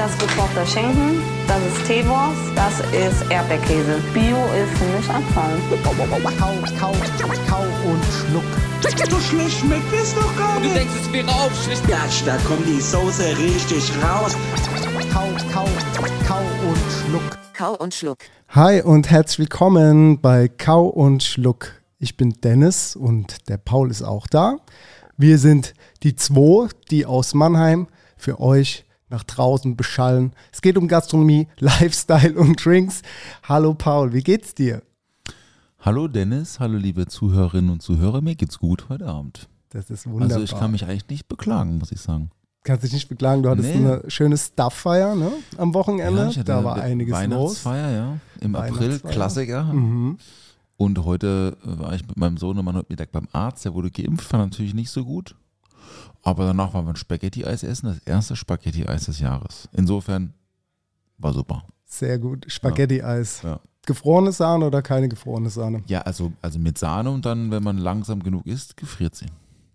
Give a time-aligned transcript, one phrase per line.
[0.00, 4.00] Das ist gekochter Schinken, das ist Teewurst, das ist Erdbeerkäse.
[4.14, 5.58] Bio ist für mich Abfall.
[5.84, 5.90] Kau,
[6.38, 8.42] kau, kau und schluck.
[9.10, 10.76] So schlecht schmeckt es doch gar Du nicht.
[10.76, 11.86] denkst, es wäre aufschlicht.
[11.86, 14.34] Gatsch, da kommt die Soße richtig raus.
[15.12, 15.68] Kau, kau,
[16.26, 17.38] kau und schluck.
[17.52, 18.18] Kau und Schluck.
[18.48, 21.72] Hi und herzlich willkommen bei Kau und Schluck.
[21.98, 24.56] Ich bin Dennis und der Paul ist auch da.
[25.18, 30.32] Wir sind die zwei, die aus Mannheim für euch nach draußen beschallen.
[30.52, 33.02] Es geht um Gastronomie, Lifestyle und Drinks.
[33.42, 34.82] Hallo Paul, wie geht's dir?
[35.80, 39.48] Hallo Dennis, hallo liebe Zuhörerinnen und Zuhörer, mir geht's gut heute Abend.
[39.70, 40.36] Das ist wunderbar.
[40.38, 42.30] Also ich kann mich eigentlich nicht beklagen, muss ich sagen.
[42.62, 43.76] Kannst dich nicht beklagen, du hattest Nee.
[43.76, 46.30] eine schöne Stuff-Feier ne, am Wochenende.
[46.32, 47.20] Ja, da war einiges los.
[47.22, 48.98] Weihnachtsfeier, ja, im April.
[49.00, 49.64] Klassiker.
[49.64, 50.18] Mhm.
[50.76, 54.40] Und heute war ich mit meinem Sohnemann heute Mittag beim Arzt, der wurde geimpft, war
[54.40, 55.34] natürlich nicht so gut.
[56.22, 59.68] Aber danach waren wir ein Spaghetti-Eis essen, das erste Spaghetti-Eis des Jahres.
[59.72, 60.34] Insofern
[61.18, 61.64] war super.
[61.86, 62.44] Sehr gut.
[62.48, 63.42] Spaghetti-Eis.
[63.42, 63.60] Ja.
[63.86, 65.82] Gefrorene Sahne oder keine gefrorene Sahne?
[65.86, 69.26] Ja, also, also mit Sahne und dann, wenn man langsam genug isst, gefriert sie.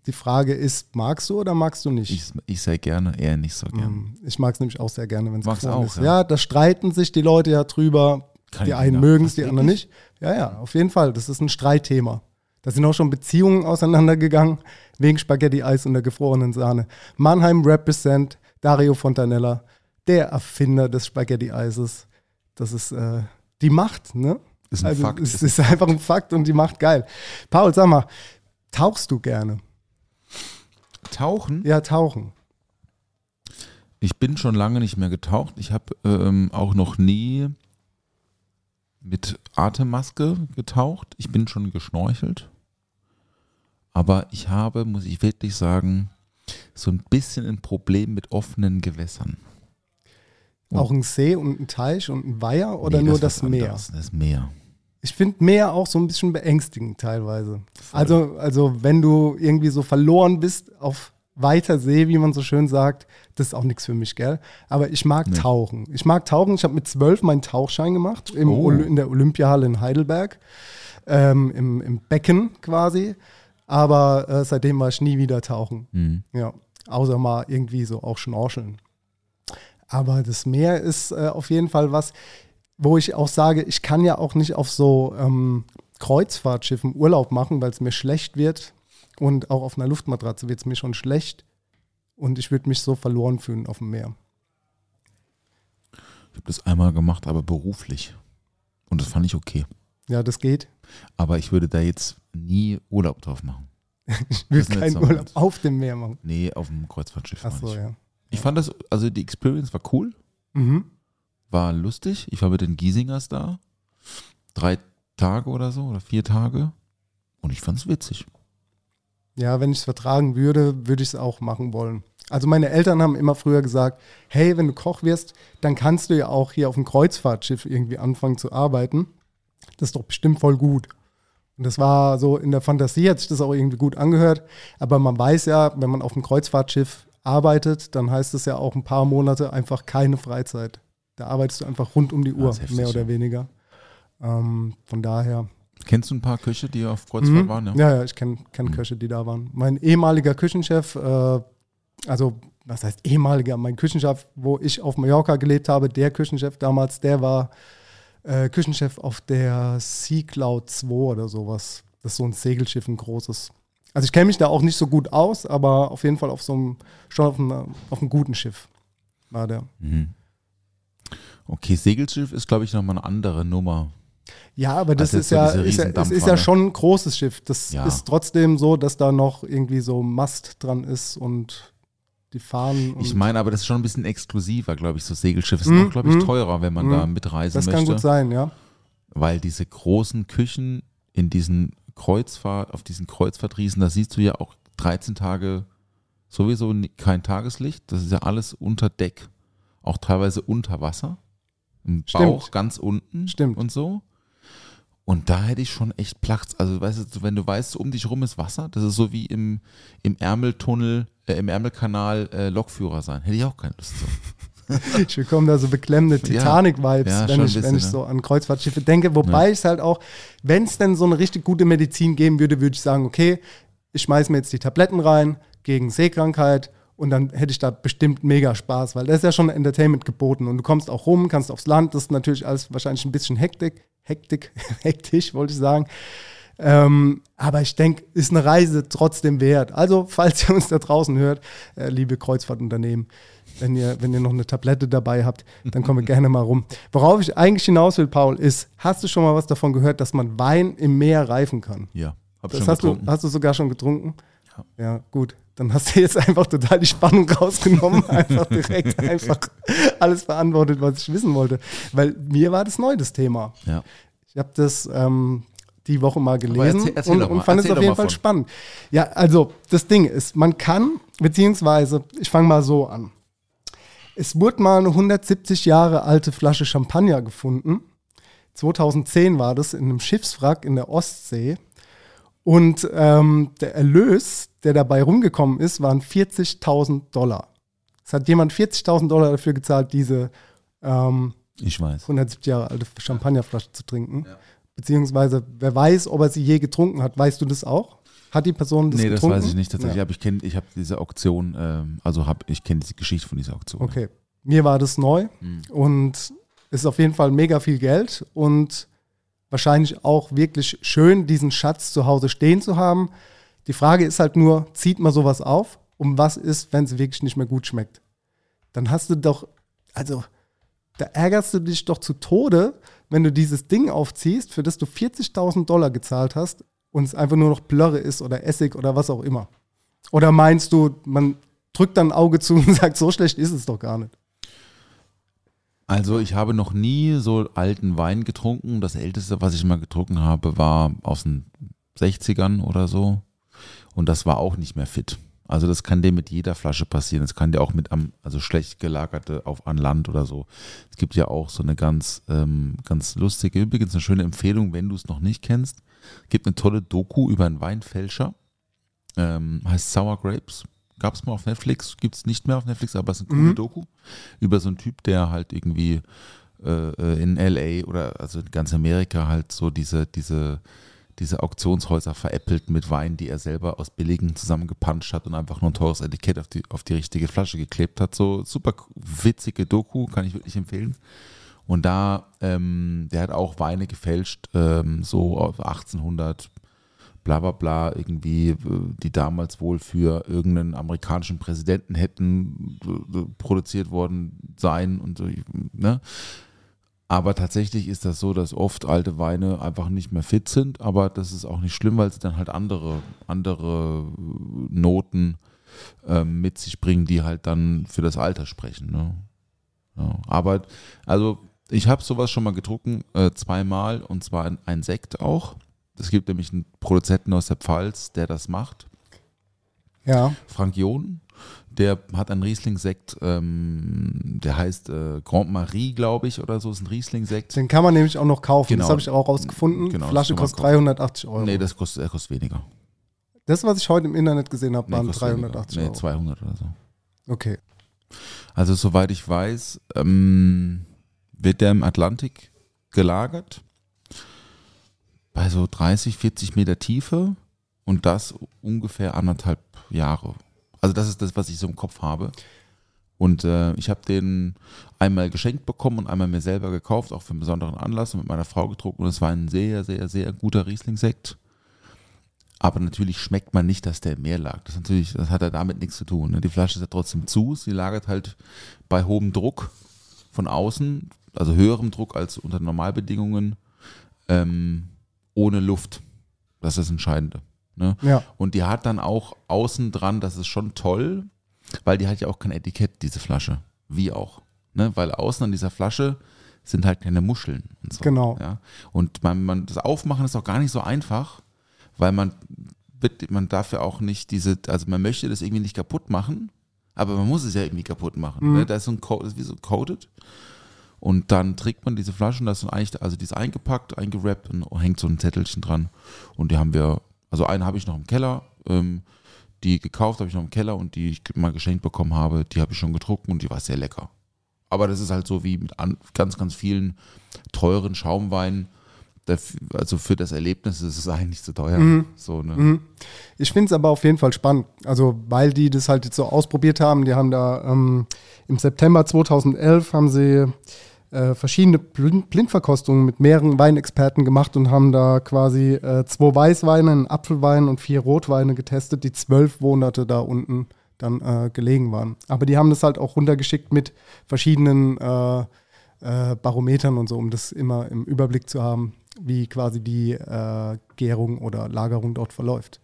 [0.06, 2.10] Die Frage ist, magst du oder magst du nicht?
[2.12, 3.88] Ich, ich sehr gerne, eher nicht so gerne.
[3.90, 5.96] Mm, Ich mag es nämlich auch sehr gerne, wenn es Magst gefroren auch, ist.
[5.96, 6.04] ja?
[6.04, 8.30] Ja, da streiten sich die Leute ja drüber.
[8.52, 9.90] Kann die einen mögen es, die anderen nicht.
[10.20, 11.12] Ja, ja, auf jeden Fall.
[11.12, 12.22] Das ist ein Streitthema.
[12.66, 14.58] Da sind auch schon Beziehungen auseinandergegangen
[14.98, 16.88] wegen Spaghetti-Eis und der gefrorenen Sahne.
[17.16, 19.62] Mannheim represent Dario Fontanella,
[20.08, 22.08] der Erfinder des Spaghetti-Eises.
[22.56, 23.22] Das ist äh,
[23.62, 24.40] die Macht, ne?
[24.70, 25.20] Ist ein also, Fakt.
[25.20, 27.06] Es ist einfach ein Fakt und die Macht geil.
[27.50, 28.04] Paul, sag mal,
[28.72, 29.58] tauchst du gerne?
[31.12, 31.64] Tauchen?
[31.64, 32.32] Ja, tauchen.
[34.00, 35.54] Ich bin schon lange nicht mehr getaucht.
[35.58, 37.46] Ich habe ähm, auch noch nie
[39.00, 41.14] mit Atemmaske getaucht.
[41.16, 42.50] Ich bin schon geschnorchelt.
[43.96, 46.10] Aber ich habe, muss ich wirklich sagen,
[46.74, 49.38] so ein bisschen ein Problem mit offenen Gewässern.
[50.70, 50.76] Oh.
[50.76, 53.62] Auch ein See und ein Teich und ein Weiher oder Nee, nur das, was Meer?
[53.64, 53.90] anderes.
[53.94, 54.50] Das Meer.
[55.00, 57.62] Ich finde Meer auch so ein bisschen beängstigend teilweise.
[57.90, 62.68] Also, also wenn du irgendwie so verloren bist auf weiter See, wie man so schön
[62.68, 64.40] sagt, das ist auch nichts für mich, gell?
[64.68, 65.38] Aber ich mag Nee.
[65.38, 65.86] Tauchen.
[65.90, 66.54] Ich mag Tauchen.
[66.56, 68.70] Ich habe mit zwölf meinen Tauchschein gemacht im Oh.
[68.70, 70.38] In der Olympiahalle in Heidelberg,
[71.06, 73.14] ähm, im, im Becken quasi.
[73.66, 75.88] Aber äh, seitdem war ich nie wieder tauchen.
[75.92, 76.24] Mhm.
[76.32, 76.54] Ja,
[76.86, 78.78] außer mal irgendwie so auch schnorcheln.
[79.88, 82.12] Aber das Meer ist äh, auf jeden Fall was,
[82.78, 85.64] wo ich auch sage, ich kann ja auch nicht auf so ähm,
[85.98, 88.72] Kreuzfahrtschiffen Urlaub machen, weil es mir schlecht wird.
[89.18, 91.44] Und auch auf einer Luftmatratze wird es mir schon schlecht.
[92.16, 94.14] Und ich würde mich so verloren fühlen auf dem Meer.
[95.92, 98.14] Ich habe das einmal gemacht, aber beruflich.
[98.90, 99.64] Und das fand ich okay.
[100.08, 100.68] Ja, das geht.
[101.16, 103.68] Aber ich würde da jetzt nie Urlaub drauf machen.
[104.28, 106.18] Ich will keinen Urlaub auf dem Meer machen.
[106.22, 107.44] Nee, auf dem Kreuzfahrtschiff.
[107.44, 107.74] Ach so, ich.
[107.74, 107.92] ja.
[108.30, 110.12] Ich fand das, also die Experience war cool.
[110.52, 110.86] Mhm.
[111.50, 112.26] war lustig.
[112.30, 113.58] Ich war mit den Giesingers da.
[114.54, 114.78] Drei
[115.16, 116.72] Tage oder so oder vier Tage.
[117.40, 118.26] Und ich fand es witzig.
[119.36, 122.04] Ja, wenn ich es vertragen würde, würde ich es auch machen wollen.
[122.30, 126.16] Also meine Eltern haben immer früher gesagt, hey, wenn du Koch wirst, dann kannst du
[126.16, 129.08] ja auch hier auf dem Kreuzfahrtschiff irgendwie anfangen zu arbeiten.
[129.78, 130.88] Das ist doch bestimmt voll gut.
[131.58, 134.42] Und das war so, in der Fantasie hat sich das auch irgendwie gut angehört.
[134.78, 138.74] Aber man weiß ja, wenn man auf dem Kreuzfahrtschiff arbeitet, dann heißt es ja auch
[138.74, 140.80] ein paar Monate einfach keine Freizeit.
[141.16, 143.08] Da arbeitest du einfach rund um die Uhr, heftig, mehr oder ja.
[143.08, 143.46] weniger.
[144.22, 145.48] Ähm, von daher,
[145.84, 147.48] Kennst du ein paar Köche, die auf Kreuzfahrt Mhm.
[147.48, 147.66] waren?
[147.66, 147.74] Ja.
[147.74, 148.70] Ja, ja, ich kenne kenn Mhm.
[148.72, 149.50] Köche, die da waren.
[149.52, 151.40] Mein ehemaliger Küchenchef, äh,
[152.06, 152.34] also
[152.64, 157.20] was heißt ehemaliger, mein Küchenchef, wo ich auf Mallorca gelebt habe, der Küchenchef damals, der
[157.22, 157.50] war
[158.26, 161.82] äh, Küchenchef auf der Sea Cloud 2 oder sowas.
[162.02, 163.50] Das ist so ein Segelschiff, ein großes.
[163.94, 166.42] Also ich kenne mich da auch nicht so gut aus, aber auf jeden Fall auf
[166.42, 166.76] so einem,
[167.08, 168.68] schon auf einem, auf einem guten Schiff
[169.30, 169.62] war der.
[169.78, 170.10] Mhm.
[171.46, 173.90] Okay, Segelschiff ist, glaube ich, nochmal eine andere Nummer.
[174.56, 177.16] Ja, aber das Also ist so ja, ist ja, es ist ja schon ein großes
[177.16, 177.40] Schiff.
[177.42, 177.86] Das Ja.
[177.86, 181.72] ist trotzdem so, dass da noch irgendwie so Mast dran ist und
[182.36, 182.96] die Fahnen.
[183.00, 185.04] Ich meine, aber das ist schon ein bisschen exklusiver, glaube ich.
[185.04, 186.20] So Segelschiff ist Mhm, auch, glaube ich, mhm.
[186.20, 186.90] teurer, wenn man Mhm.
[186.90, 187.78] da mitreisen das möchte.
[187.84, 188.50] kann gut sein, ja.
[189.10, 194.54] Weil diese großen Küchen in diesen Kreuzfahrt, auf diesen Kreuzfahrtriesen, da siehst du ja auch
[194.76, 195.64] 13 Tage
[196.28, 197.84] sowieso kein Tageslicht.
[197.90, 199.28] Das ist ja alles unter Deck,
[199.82, 201.18] auch teilweise unter Wasser.
[201.84, 202.24] Im Stimmt.
[202.24, 203.56] Bauch ganz unten Stimmt.
[203.56, 204.02] und so.
[205.08, 206.56] Und da hätte ich schon echt Platz.
[206.58, 209.26] Also, weißt du, wenn du weißt, um dich rum ist Wasser, das ist so wie
[209.26, 209.60] im,
[210.02, 213.22] im Ärmeltunnel, äh, im Ärmelkanal äh, Lokführer sein.
[213.22, 214.04] Hätte ich auch keine Lust zu.
[215.06, 216.40] Ich bekomme da so beklemmende Ja.
[216.40, 217.88] Titanic-Vibes, Ja, wenn, schon ich, wenn ich ne?
[217.88, 219.14] so an Kreuzfahrtschiffe denke.
[219.14, 220.00] Wobei ich es halt auch,
[220.42, 223.38] wenn es denn so eine richtig gute Medizin geben würde, würde ich sagen, okay,
[223.92, 228.24] ich schmeiß mir jetzt die Tabletten rein gegen Seekrankheit und dann hätte ich da bestimmt
[228.24, 231.50] mega Spaß, weil da ist ja schon Entertainment geboten und du kommst auch rum, kannst
[231.50, 234.52] aufs Land, das ist natürlich alles wahrscheinlich ein bisschen Hektik, Hektik,
[234.82, 235.86] hektisch, wollte ich sagen.
[236.58, 239.72] Ähm, aber ich denke, ist eine Reise trotzdem wert.
[239.72, 241.42] Also, falls ihr uns da draußen hört,
[241.76, 243.08] äh, liebe Kreuzfahrtunternehmen,
[243.60, 246.64] wenn ihr, wenn ihr noch eine Tablette dabei habt, dann kommen wir gerne mal rum.
[246.92, 250.14] Worauf ich eigentlich hinaus will, Paul, ist, hast du schon mal was davon gehört, dass
[250.14, 251.88] man Wein im Meer reifen kann?
[251.92, 253.10] Ja, hab Das schon hast du, getrunken.
[253.10, 254.14] hast du sogar schon getrunken?
[254.78, 255.00] Ja.
[255.10, 255.36] gut.
[255.56, 259.38] Dann hast du jetzt einfach total die Spannung rausgenommen, einfach direkt einfach
[259.98, 261.58] alles beantwortet, was ich wissen wollte.
[261.92, 263.52] Weil mir war das neu, das Thema.
[263.64, 263.82] ja.
[264.28, 265.44] Ich habe das ähm,
[265.86, 267.96] die Woche mal gelesen erzähl- erzähl und, mal, und fand es erzähl auf doch jeden
[267.96, 268.10] Fall von.
[268.10, 268.48] spannend.
[268.90, 273.12] Ja, also das Ding ist, man kann, beziehungsweise, ich fange mal so an.
[274.14, 277.80] Es wurde mal eine 170 Jahre alte Flasche Champagner gefunden.
[278.54, 281.56] 2010 war das in einem Schiffswrack in der Ostsee.
[282.44, 287.48] Und ähm, der Erlös, der dabei rumgekommen ist, waren 40.000 Dollar.
[288.04, 290.30] Es hat jemand 40.000 Dollar dafür gezahlt, diese
[290.82, 292.02] ähm, Ich weiß.
[292.02, 294.26] 170 Jahre alte Champagnerflasche zu trinken.
[294.74, 297.16] Beziehungsweise, wer weiß, ob er sie je getrunken hat.
[297.16, 297.96] Weißt du das auch?
[298.30, 299.38] Hat die Person das nee, das getrunken?
[299.38, 300.02] weiß ich nicht tatsächlich, Ja.
[300.02, 303.38] aber ich kenne, ich habe diese Auktion, ähm, also hab, ich kenne diese Geschichte von
[303.38, 303.80] dieser Auktion.
[303.80, 304.08] Okay.
[304.42, 305.62] Mir war das neu Mhm.
[305.70, 306.32] und
[306.70, 308.88] ist auf jeden Fall mega viel Geld und
[309.48, 313.10] wahrscheinlich auch wirklich schön, diesen Schatz zu Hause stehen zu haben.
[313.66, 315.78] Die Frage ist halt nur, zieht man sowas auf?
[315.96, 318.00] Und was ist, wenn es wirklich nicht mehr gut schmeckt?
[318.72, 319.48] Dann hast du doch,
[319.94, 320.22] also
[320.98, 322.74] da ärgerst du dich doch zu Tode,
[323.10, 327.36] wenn du dieses Ding aufziehst, für das du 40.000 Dollar gezahlt hast und es einfach
[327.36, 329.48] nur noch Plörre ist oder Essig oder was auch immer.
[330.12, 331.36] Oder meinst du, man
[331.72, 334.16] drückt dann ein Auge zu und sagt, so schlecht ist es doch gar nicht?
[335.86, 338.80] Also ich habe noch nie so alten Wein getrunken.
[338.80, 341.46] Das älteste, was ich mal getrunken habe, war aus den
[341.98, 343.22] 60ern oder so.
[343.96, 345.18] Und das war auch nicht mehr fit.
[345.48, 347.22] Also das kann dir mit jeder Flasche passieren.
[347.22, 350.44] Das kann dir auch mit am, also schlecht gelagerte auf an Land oder so.
[350.90, 354.90] Es gibt ja auch so eine ganz, ähm, ganz lustige, übrigens eine schöne Empfehlung, wenn
[354.90, 355.78] du es noch nicht kennst.
[356.24, 358.34] Es gibt eine tolle Doku über einen Weinfälscher.
[359.16, 360.64] Ähm, heißt Sour Grapes.
[360.98, 363.40] Gab es mal auf Netflix, gibt es nicht mehr auf Netflix, aber es ist eine
[363.40, 363.84] coole Doku
[364.40, 366.02] über so einen Typ, der halt irgendwie
[366.62, 370.60] äh, äh, in LA oder also in ganz Amerika halt so diese, diese,
[371.18, 375.70] diese Auktionshäuser veräppelt mit Wein, die er selber aus billigen zusammengepanscht hat und einfach nur
[375.70, 378.14] ein teures Etikett auf die, auf die richtige Flasche geklebt hat.
[378.14, 380.96] So super witzige Doku, kann ich wirklich empfehlen.
[381.66, 386.50] Und da, ähm, der hat auch Weine gefälscht, ähm, so auf 1800,
[387.24, 388.56] bla bla bla, irgendwie, äh,
[389.02, 395.28] die damals wohl für irgendeinen amerikanischen Präsidenten hätten äh, produziert worden sein und so,
[395.72, 396.00] ne?
[397.08, 401.08] Aber tatsächlich ist das so, dass oft alte Weine einfach nicht mehr fit sind, aber
[401.08, 405.38] das ist auch nicht schlimm, weil sie dann halt andere, andere äh, Noten
[406.06, 408.90] ähm, mit sich bringen, die halt dann für das Alter sprechen.
[408.90, 409.14] Ne?
[409.96, 410.62] Ja, aber
[411.04, 411.38] also
[411.70, 415.56] ich habe sowas schon mal getrunken, äh, zweimal, und zwar ein, ein Sekt auch.
[415.98, 418.88] Es gibt nämlich einen Produzenten aus der Pfalz, der das macht.
[420.04, 420.34] Ja.
[420.46, 421.20] Frank John,
[421.78, 426.80] der hat einen Riesling-Sekt, ähm, der heißt äh, Grand Marie, glaube ich, oder so, ist
[426.80, 427.56] ein Riesling-Sekt.
[427.56, 428.68] Den kann man nämlich auch noch kaufen.
[428.68, 428.82] Genau.
[428.84, 429.90] Das habe ich auch rausgefunden.
[429.90, 430.84] Genau, Flasche kostet kaufen.
[430.86, 431.44] 380 Euro.
[431.44, 432.62] Nee, das kostet, der kostet weniger.
[433.46, 435.90] das, was ich heute im Internet gesehen habe, Nee, waren kostet 380 weniger.
[435.90, 435.92] Euro.
[435.92, 436.64] Nee, 200 oder so.
[437.28, 437.58] Okay.
[438.54, 440.86] Also soweit ich weiß, ähm,
[441.32, 442.50] wird der im Atlantik
[442.90, 443.62] gelagert
[445.34, 447.36] bei so 30, 40 Meter Tiefe
[447.84, 450.34] und das ungefähr anderthalb Jahre.
[450.80, 452.32] Also das ist das, was ich so im Kopf habe.
[453.18, 454.54] Und äh, ich habe den
[454.98, 458.28] einmal geschenkt bekommen und einmal mir selber gekauft, auch für einen besonderen Anlass und mit
[458.28, 459.02] meiner Frau getrunken.
[459.02, 461.38] Und es war ein sehr, sehr, sehr guter Riesling-Sekt.
[462.58, 464.62] Aber natürlich schmeckt man nicht, dass der im Meer lag.
[464.64, 466.30] Das, natürlich, das hat ja damit nichts zu tun.
[466.30, 466.40] ne?
[466.40, 467.54] Die Flasche ist ja trotzdem zu.
[467.54, 468.36] Sie lagert halt
[468.88, 469.70] bei hohem Druck
[470.30, 473.56] von außen, also höherem Druck als unter Normalbedingungen,
[474.28, 474.88] ähm,
[475.34, 476.00] ohne Luft.
[476.60, 477.40] Das ist das Entscheidende.
[477.76, 477.96] Ne?
[478.02, 478.22] Ja.
[478.36, 481.24] Und die hat dann auch außen dran, das ist schon toll,
[481.84, 483.60] weil die hat ja auch kein Etikett, diese Flasche.
[483.88, 484.42] Wie auch.
[484.74, 484.92] Ne?
[484.94, 486.16] Weil außen an dieser Flasche
[486.64, 488.00] sind halt keine Muscheln und so.
[488.02, 488.36] Genau.
[488.40, 488.58] Ja?
[488.92, 491.40] Und man, man, das Aufmachen ist auch gar nicht so einfach,
[491.96, 492.32] weil man
[493.00, 496.50] wird, man darf ja auch nicht diese, also man möchte das irgendwie nicht kaputt machen,
[496.94, 498.54] aber man muss es ja irgendwie kaputt machen.
[498.54, 498.66] Ne?
[498.66, 500.08] Da ist so ein Code, das ist wie so coated.
[500.98, 504.80] Und dann trägt man diese Flaschen, das ist eigentlich, also die ist eingepackt, eingerappt und
[504.80, 505.90] hängt so ein Zettelchen dran.
[506.36, 507.02] Und die haben wir,
[507.36, 509.02] also eine habe ich noch im Keller, ähm,
[509.62, 512.62] die gekauft habe ich noch im Keller und die ich mal geschenkt bekommen habe, die
[512.62, 514.08] habe ich schon getrunken und die war sehr lecker.
[514.70, 516.96] Aber das ist halt so wie mit an, ganz, ganz vielen
[517.52, 518.68] teuren Schaumweinen.
[519.74, 522.04] Also für das Erlebnis ist es eigentlich zu teuer.
[522.14, 522.80] So, ne?
[523.36, 524.64] Ich finde es aber auf jeden Fall spannend.
[524.84, 527.04] Also, weil die das halt jetzt so ausprobiert haben.
[527.04, 528.06] Die haben da ähm,
[528.48, 530.46] im September 2011 haben sie
[531.16, 536.90] äh, verschiedene Blind Blindverkostungen mit mehreren Weinexperten gemacht und haben da quasi äh, zwei Weißweine,
[536.90, 540.66] einen Apfelwein und vier Rotweine getestet, die zwölf Monate da unten
[540.98, 542.16] dann äh, gelegen waren.
[542.28, 543.94] Aber die haben das halt auch runtergeschickt mit
[544.26, 549.80] verschiedenen äh, äh, Barometern und so, um das immer im Überblick zu haben, wie quasi
[549.80, 552.80] die äh, Gärung oder Lagerung dort verläuft.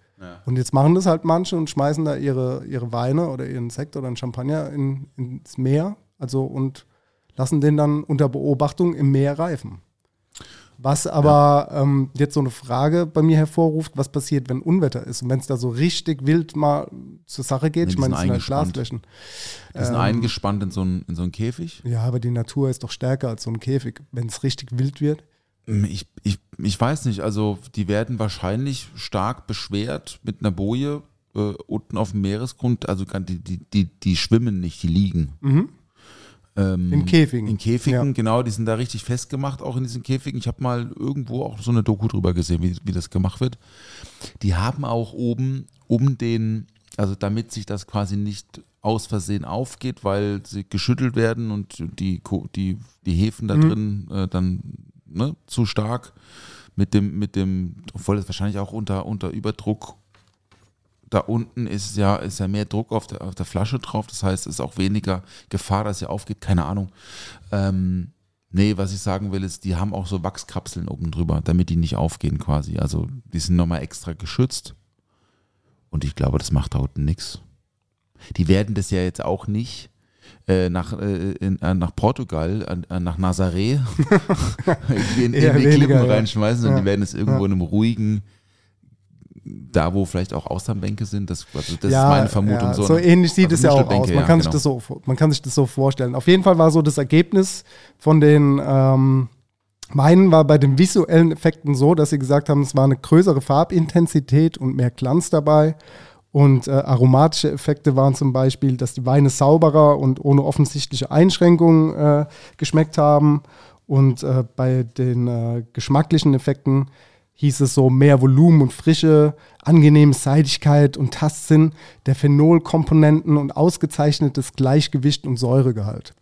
[0.47, 3.97] Und jetzt machen das halt manche und schmeißen da ihre, ihre Weine oder ihren Sekt
[3.97, 6.87] oder einen Champagner in, ins Meer, also und
[7.43, 9.81] lassen den dann unter Beobachtung im Meer reifen.
[10.79, 15.23] Was aber ähm, jetzt so eine Frage bei mir hervorruft, was passiert, wenn Unwetter ist
[15.23, 16.89] und wenn es da so richtig wild mal
[17.27, 17.89] zur Sache geht.
[17.89, 18.73] Ja, ich meine, sind das sind halt.
[18.73, 19.03] Glasflächen.
[19.75, 21.83] Die sind Ähm, eingespannt in so einen, in so einen Käfig.
[21.85, 25.01] Ja, aber die Natur ist doch stärker als so ein Käfig, wenn es richtig wild
[25.01, 25.25] wird.
[25.67, 31.03] Ich, ich, ich weiß nicht, also die werden wahrscheinlich stark beschwert mit einer Boje
[31.35, 32.89] äh, unten auf dem Meeresgrund.
[32.89, 35.33] Also die, die, die, die schwimmen nicht, die liegen.
[36.57, 37.49] Ähm, In Käfigen.
[37.49, 38.13] In Käfigen, Ja.
[38.13, 40.39] genau, die sind da richtig festgemacht, auch in diesen Käfigen.
[40.39, 43.59] Ich habe mal irgendwo auch so eine Doku drüber gesehen, wie, wie das gemacht wird.
[44.43, 46.67] Die haben auch oben um den,
[46.97, 52.21] also damit sich das quasi nicht aus Versehen aufgeht, weil sie geschüttelt werden und die,
[52.55, 54.61] die, die Hefen da drin äh, dann
[55.07, 56.13] ne, zu stark
[56.75, 59.95] mit dem, mit dem, obwohl es wahrscheinlich auch unter, unter Überdruck
[61.13, 64.07] da unten ist ja, ist ja mehr Druck auf der, auf der Flasche drauf.
[64.07, 66.41] Das heißt, es ist auch weniger Gefahr, dass sie aufgeht.
[66.41, 66.91] Keine Ahnung.
[67.51, 68.13] Ähm,
[68.51, 71.77] nee, was ich sagen will, ist, die haben auch so Wachskapseln oben drüber, damit die
[71.77, 72.79] nicht aufgehen quasi.
[72.79, 74.75] Also die sind nochmal extra geschützt.
[75.91, 77.41] Und ich glaube, das macht da unten nichts.
[78.37, 79.91] Die werden das ja jetzt auch nicht
[80.49, 83.81] äh, nach, äh, in, äh, nach Portugal, äh, nach Nazaré,
[85.19, 86.05] in, in Eher die Klippen ja.
[86.05, 86.81] reinschmeißen, sondern Ja.
[86.83, 87.47] die werden es irgendwo Ja.
[87.47, 88.23] in einem ruhigen,
[89.45, 92.69] da wo vielleicht auch Austernbänke sind, das, also das ist meine Vermutung.
[92.69, 93.01] ja, so, so, ne?
[93.05, 94.09] ähnlich sieht Also es ja auch aus.
[94.09, 94.43] Man, ja, kann genau.
[94.43, 96.15] sich das so, man kann sich das so vorstellen.
[96.15, 97.65] Auf jeden Fall war so das Ergebnis
[97.99, 99.29] von den ähm,
[99.95, 103.41] Weinen war bei den visuellen Effekten so, dass sie gesagt haben, es war eine größere
[103.41, 105.77] Farbintensität und mehr Glanz dabei.
[106.31, 111.95] Und äh, aromatische Effekte waren zum Beispiel, dass die Weine sauberer und ohne offensichtliche Einschränkungen
[111.95, 113.43] äh, geschmeckt haben.
[113.87, 116.87] Und äh, bei den äh, geschmacklichen Effekten
[117.35, 121.73] hieß es so mehr Volumen und Frische, angenehme Seidigkeit und Tastsinn
[122.07, 126.15] der Phenolkomponenten und ausgezeichnetes Gleichgewicht und Säuregehalt.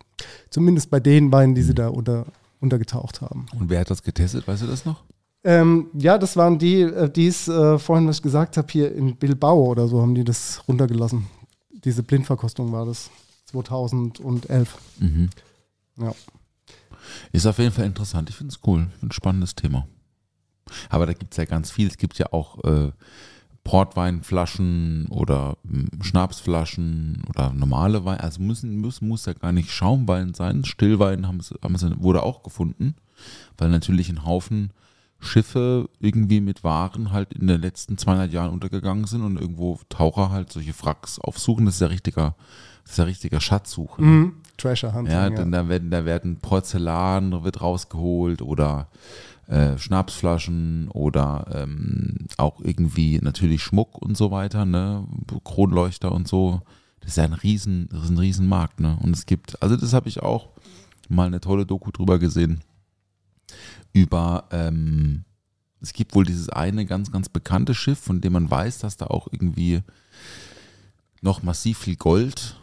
[0.49, 2.25] Zumindest bei den Weinen, die sie da unter,
[2.59, 3.45] untergetaucht haben.
[3.57, 5.03] Und wer hat das getestet, weißt du das noch?
[5.43, 8.93] Ähm, ja, das waren die, äh, die es äh, vorhin, was ich gesagt habe, hier
[8.93, 11.25] in Bilbao oder so, haben die das runtergelassen.
[11.83, 13.09] Diese Blindverkostung war das
[13.45, 14.77] 2011.
[14.99, 15.29] Mhm.
[15.97, 16.13] Ja.
[17.31, 18.29] Ist auf jeden Fall interessant.
[18.29, 18.87] Ich finde es cool.
[18.87, 19.87] Ich finde ein spannendes Thema.
[20.89, 21.87] Aber da gibt es ja ganz viel.
[21.87, 22.91] Es gibt ja auch äh,
[23.63, 28.19] Portweinflaschen oder ähm, Schnapsflaschen oder normale Wein.
[28.19, 30.65] Also müssen, muss, muss ja gar nicht Schaumwein sein.
[30.65, 32.95] Stillwein haben sie, haben sie, wurde auch gefunden,
[33.57, 34.71] weil natürlich ein Haufen
[35.21, 40.31] Schiffe irgendwie mit Waren halt in den letzten 200 Jahren untergegangen sind und irgendwo Taucher
[40.31, 41.65] halt solche Wracks aufsuchen.
[41.65, 42.35] Das ist ja richtiger,
[42.83, 44.01] das ist ja richtiger Schatzsuche.
[44.01, 44.07] ne?
[44.07, 44.33] Mhm.
[44.57, 45.13] Treasure Hunting.
[45.13, 48.87] Ja, Ja, denn da werden, da werden Porzellan wird rausgeholt oder
[49.51, 55.05] äh, Schnapsflaschen oder ähm, auch irgendwie natürlich Schmuck und so weiter, ne?
[55.43, 56.61] Kronleuchter und so.
[57.01, 58.97] Das ist ja ein riesen, das ist ein riesen Markt, ne?
[59.01, 60.51] Und es gibt, also das habe ich auch
[61.09, 62.61] mal eine tolle Doku drüber gesehen.
[63.91, 65.25] Über, ähm,
[65.81, 69.07] es gibt wohl dieses eine ganz, ganz bekannte Schiff, von dem man weiß, dass da
[69.07, 69.81] auch irgendwie
[71.21, 72.55] noch massiv viel Gold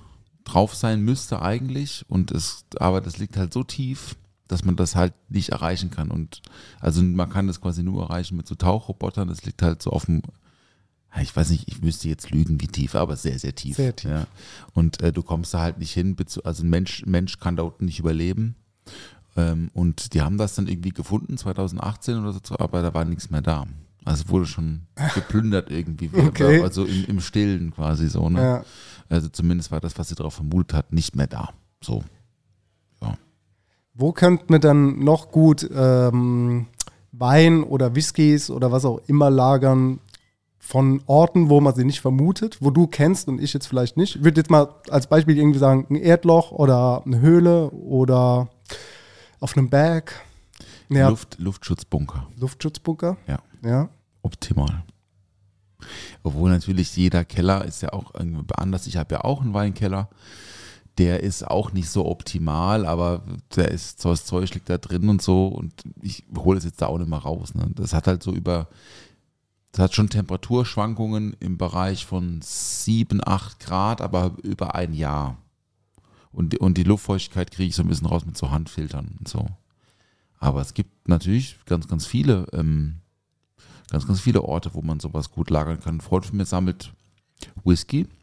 [0.45, 4.17] drauf sein müsste eigentlich und es, aber das liegt halt so tief,
[4.49, 6.43] dass man das halt nicht erreichen kann und
[6.81, 10.07] also man kann das quasi nur erreichen mit so Tauchrobotern, das liegt halt so auf
[10.07, 10.23] dem
[11.23, 13.77] ich weiß nicht, ich müsste jetzt lügen, wie tief, aber sehr, sehr tief.
[13.77, 14.11] Sehr tief.
[14.11, 14.27] Ja.
[14.75, 16.15] Und äh, du kommst da halt nicht hin,
[16.45, 18.57] also ein Mensch, Mensch kann da unten nicht überleben.
[19.37, 23.31] Ähm, und die haben das dann irgendwie gefunden, 2018 oder so, aber da war nichts
[23.31, 23.67] mehr da.
[24.05, 24.83] Also wurde schon
[25.15, 26.63] geplündert irgendwie, Okay.
[26.63, 28.29] also im, im Stillen quasi so.
[28.29, 28.43] Ne?
[28.43, 28.65] Ja.
[29.09, 31.51] Also zumindest war das, was sie darauf vermutet hat, nicht mehr da.
[31.83, 32.05] So.
[33.99, 36.67] Wo könnte man dann noch gut ähm,
[37.13, 39.99] Wein oder Whiskys oder was auch immer lagern,
[40.61, 44.17] von Orten, wo man sie nicht vermutet, wo du kennst und ich jetzt vielleicht nicht.
[44.17, 48.51] Ich würde jetzt mal als Beispiel irgendwie sagen, ein Erdloch oder eine Höhle oder
[49.41, 50.21] auf einem Berg.
[50.91, 52.27] Ja, Luft, Luftschutzbunker.
[52.39, 53.17] Luftschutzbunker.
[53.27, 53.89] Ja, Ja.
[54.23, 54.85] optimal.
[56.23, 58.87] Obwohl natürlich jeder Keller ist ja auch irgendwie anders.
[58.87, 60.11] Ich habe ja auch einen Weinkeller.
[60.99, 63.23] Der ist auch nicht so optimal, aber
[63.55, 65.47] der ist, das Zeug liegt da drin und so.
[65.47, 67.55] Und ich hole es jetzt da auch nicht mal raus.
[67.55, 67.71] Ne?
[67.75, 68.69] Das hat halt so über,
[69.73, 75.37] das hat schon Temperaturschwankungen im Bereich von 7, 8 Grad, aber über ein Jahr.
[76.33, 79.47] Und, und die Luftfeuchtigkeit kriege ich so ein bisschen raus mit so Handfiltern und so.
[80.39, 83.01] Aber es gibt natürlich ganz, ganz viele, ähm,
[83.91, 85.97] ganz, ganz viele Orte, wo man sowas gut lagern kann.
[85.97, 86.93] Ein Freund von mir sammelt
[87.65, 88.01] Whisky.
[88.03, 88.17] Ist Ex äh, ex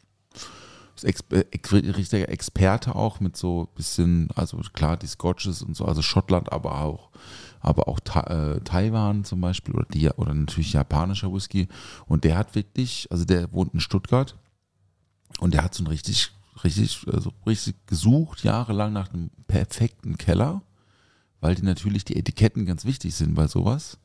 [1.04, 6.52] richtiger Experte auch mit so ein bisschen, also klar, die Scotches und so, also Schottland,
[6.52, 7.10] aber auch,
[7.60, 8.20] aber auch Ta
[8.54, 11.68] äh, Taiwan zum Beispiel oder, die, oder natürlich japanischer Whisky.
[12.06, 14.36] Und der hat wirklich, also der wohnt in Stuttgart
[15.40, 16.32] und der hat so ein richtig,
[16.64, 20.62] richtig, also richtig gesucht, jahrelang nach einem perfekten Keller,
[21.40, 23.98] weil die natürlich die Etiketten ganz wichtig sind bei sowas.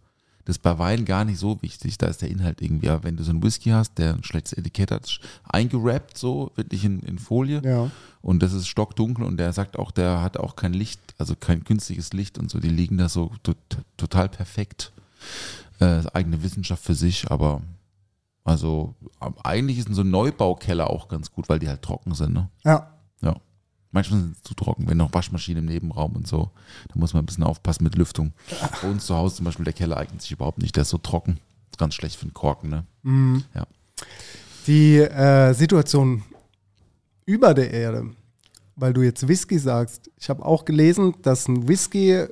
[0.46, 1.98] Das ist bei Wein gar nicht so wichtig.
[1.98, 4.54] Da ist der Inhalt irgendwie, aber wenn du so einen Whisky hast, der ein schlechtes
[4.54, 7.62] Etikett hat, eingerappt so, wirklich in, in Folie.
[7.64, 7.92] Ja.
[8.22, 11.64] Und das ist stockdunkel und der sagt auch, der hat auch kein Licht, also kein
[11.64, 12.60] künstliches Licht und so.
[12.60, 13.58] Die liegen da so tot,
[13.98, 14.92] total perfekt.
[15.80, 17.62] Äh, eigene Wissenschaft für sich, aber
[18.44, 18.96] also
[19.44, 22.34] eigentlich ist so ein Neubaukeller auch ganz gut, weil die halt trocken sind.
[22.34, 22.50] Ne?
[22.64, 22.92] Ja.
[23.92, 26.52] Manchmal sind sie zu trocken, wenn noch Waschmaschine im Nebenraum und so.
[26.88, 28.34] Da muss man ein bisschen aufpassen mit Lüftung.
[28.82, 30.76] Bei uns zu Hause zum Beispiel, der Keller eignet sich überhaupt nicht.
[30.76, 31.40] Der ist so trocken.
[31.70, 32.86] Ist ganz schlecht für den Korken, ne?
[33.54, 33.68] Ja.
[34.68, 36.24] Die äh, Situation
[37.26, 38.12] über der Erde,
[38.76, 40.10] weil du jetzt Whisky sagst.
[40.18, 42.26] Ich habe auch gelesen, dass ein Whisky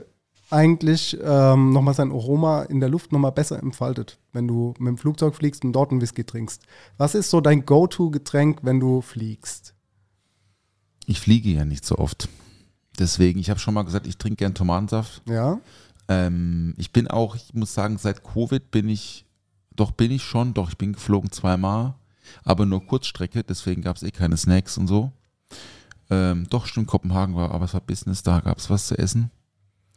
[0.52, 4.98] eigentlich ähm, nochmal sein Aroma in der Luft nochmal besser entfaltet, wenn du mit dem
[4.98, 6.64] Flugzeug fliegst und dort einen Whisky trinkst.
[6.98, 9.76] Was ist so dein Go-To-Getränk, wenn du fliegst?
[11.10, 12.30] Ich fliege ja nicht so oft.
[13.00, 15.24] Deswegen, ich habe schon mal gesagt, ich trinke gern Tomatensaft.
[15.26, 15.60] Ja?
[16.08, 19.26] Ähm, ich bin auch, ich muss sagen, seit Covid bin ich,
[19.76, 21.96] doch bin ich schon, doch, ich bin geflogen zweimal,
[22.44, 25.12] aber nur Kurzstrecke, deswegen gab es eh keine Snacks und so.
[26.12, 29.32] Ähm, doch, stimmt, Kopenhagen war, aber es war Business, da gab es was zu essen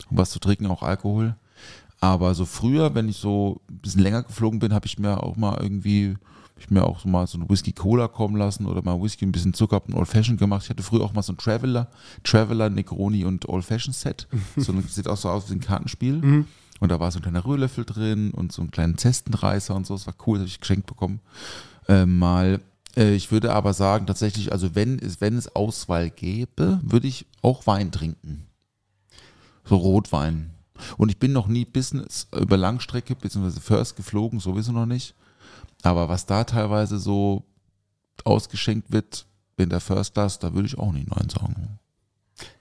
[0.08, 1.36] und was zu trinken, auch Alkohol.
[2.00, 5.36] Aber so früher, wenn ich so ein bisschen länger geflogen bin, habe ich mir auch
[5.36, 6.16] mal irgendwie,
[6.62, 9.54] ich mir auch mal so ein Whisky Cola kommen lassen oder mal Whisky, ein bisschen
[9.54, 10.64] Zucker, ein Old Fashioned gemacht.
[10.64, 11.88] Ich hatte früher auch mal so ein Traveler,
[12.24, 14.28] Traveler, Negroni und Old Fashioned Set.
[14.56, 16.22] So ein, sieht auch so aus wie ein Kartenspiel.
[16.80, 19.94] Und da war so ein kleiner Rührlöffel drin und so einen kleinen Zestenreißer und so.
[19.94, 21.20] Das war cool, das habe ich geschenkt bekommen.
[21.88, 22.60] Äh, mal.
[22.96, 27.26] Äh, ich würde aber sagen, tatsächlich, also wenn es, wenn es Auswahl gäbe, würde ich
[27.40, 28.46] auch Wein trinken.
[29.64, 30.50] So Rotwein.
[30.96, 33.60] Und ich bin noch nie Business über Langstrecke bzw.
[33.60, 35.14] First geflogen, sowieso noch nicht.
[35.82, 37.42] Aber was da teilweise so
[38.24, 41.78] ausgeschenkt wird in der First Class, da würde ich auch nicht Nein sagen.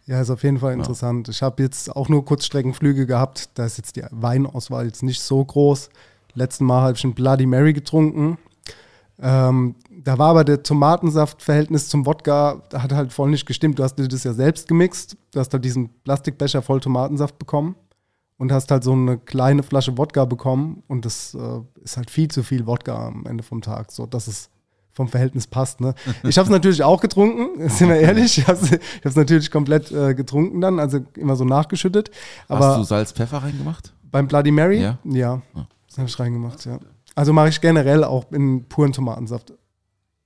[0.05, 1.29] Ja, ist auf jeden Fall interessant.
[1.29, 3.49] Ich habe jetzt auch nur Kurzstreckenflüge gehabt.
[3.53, 5.89] Da ist jetzt die Weinauswahl jetzt nicht so groß.
[6.33, 8.37] Letzten Mal habe ich einen Bloody Mary getrunken.
[9.19, 13.77] Ähm, da war aber der Tomatensaftverhältnis zum Wodka, da hat halt voll nicht gestimmt.
[13.77, 15.15] Du hast dir das ja selbst gemixt.
[15.31, 17.75] Du hast halt diesen Plastikbecher voll Tomatensaft bekommen
[18.41, 20.81] und hast halt so eine kleine Flasche Wodka bekommen.
[20.87, 24.27] Und das äh, ist halt viel zu viel Wodka am Ende vom Tag, so dass
[24.27, 24.49] es
[24.91, 25.79] vom Verhältnis passt.
[25.79, 25.93] Ne?
[26.23, 28.39] Ich habe es natürlich auch getrunken, sind wir ehrlich.
[28.39, 28.59] Ich habe
[29.03, 32.09] es natürlich komplett äh, getrunken dann, also immer so nachgeschüttet.
[32.47, 33.93] Aber Hast du Salz, Pfeffer reingemacht?
[34.11, 34.81] beim Bloody Mary?
[34.81, 34.97] Ja?
[35.05, 35.67] Ja, Ah.
[35.87, 36.79] das habe ich reingemacht, ja.
[37.13, 39.53] Also mache ich generell auch in puren Tomatensaft.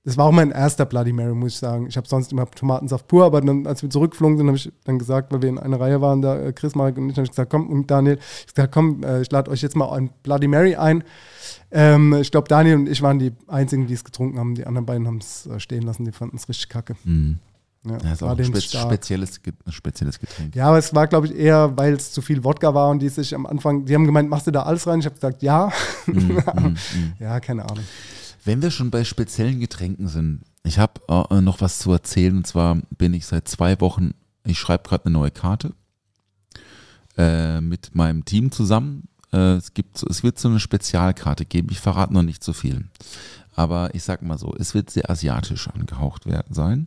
[0.06, 1.88] Das war auch mein erster Bloody Mary, muss ich sagen.
[1.88, 5.00] Ich habe sonst immer Tomatensaft pur, aber dann, als wir zurückgeflogen sind, habe ich dann
[5.00, 7.30] gesagt, weil wir in einer Reihe waren, da äh, Chris, Marek und ich, habe ich
[7.30, 8.16] gesagt, komm, und Daniel,
[8.46, 11.02] ich gesagt, komm, äh, ich lade euch jetzt mal ein Bloody Mary ein.
[11.72, 14.54] Ähm, ich glaube, Daniel und ich waren die einzigen, die es getrunken haben.
[14.54, 16.94] Die anderen beiden haben es äh, stehen lassen, die fanden es richtig kacke.
[17.02, 17.40] Mhm.
[17.84, 18.84] Ja, Das ist war auch ein spe stark.
[18.86, 19.40] spezielles,
[19.70, 20.54] spezielles Getränk.
[20.54, 23.08] Ja, aber es war, glaube ich, eher, weil es zu viel Wodka war und die
[23.08, 25.00] sich am Anfang, die haben gemeint, machst du da alles rein?
[25.00, 25.70] Ich habe gesagt, ja.
[26.06, 26.36] Mhm,
[27.18, 27.84] ja, keine Ahnung.
[28.46, 32.36] Wenn wir schon bei speziellen Getränken sind, ich habe äh, noch was zu erzählen.
[32.36, 35.74] Und zwar bin ich seit zwei Wochen, ich schreibe gerade eine neue Karte
[37.18, 39.08] äh, mit meinem Team zusammen.
[39.32, 41.70] Äh, es, gibt, es wird so eine Spezialkarte geben.
[41.72, 42.88] Ich verrate noch nicht so viel.
[43.56, 46.86] Aber ich sag mal so, es wird sehr asiatisch angehaucht werden, sein.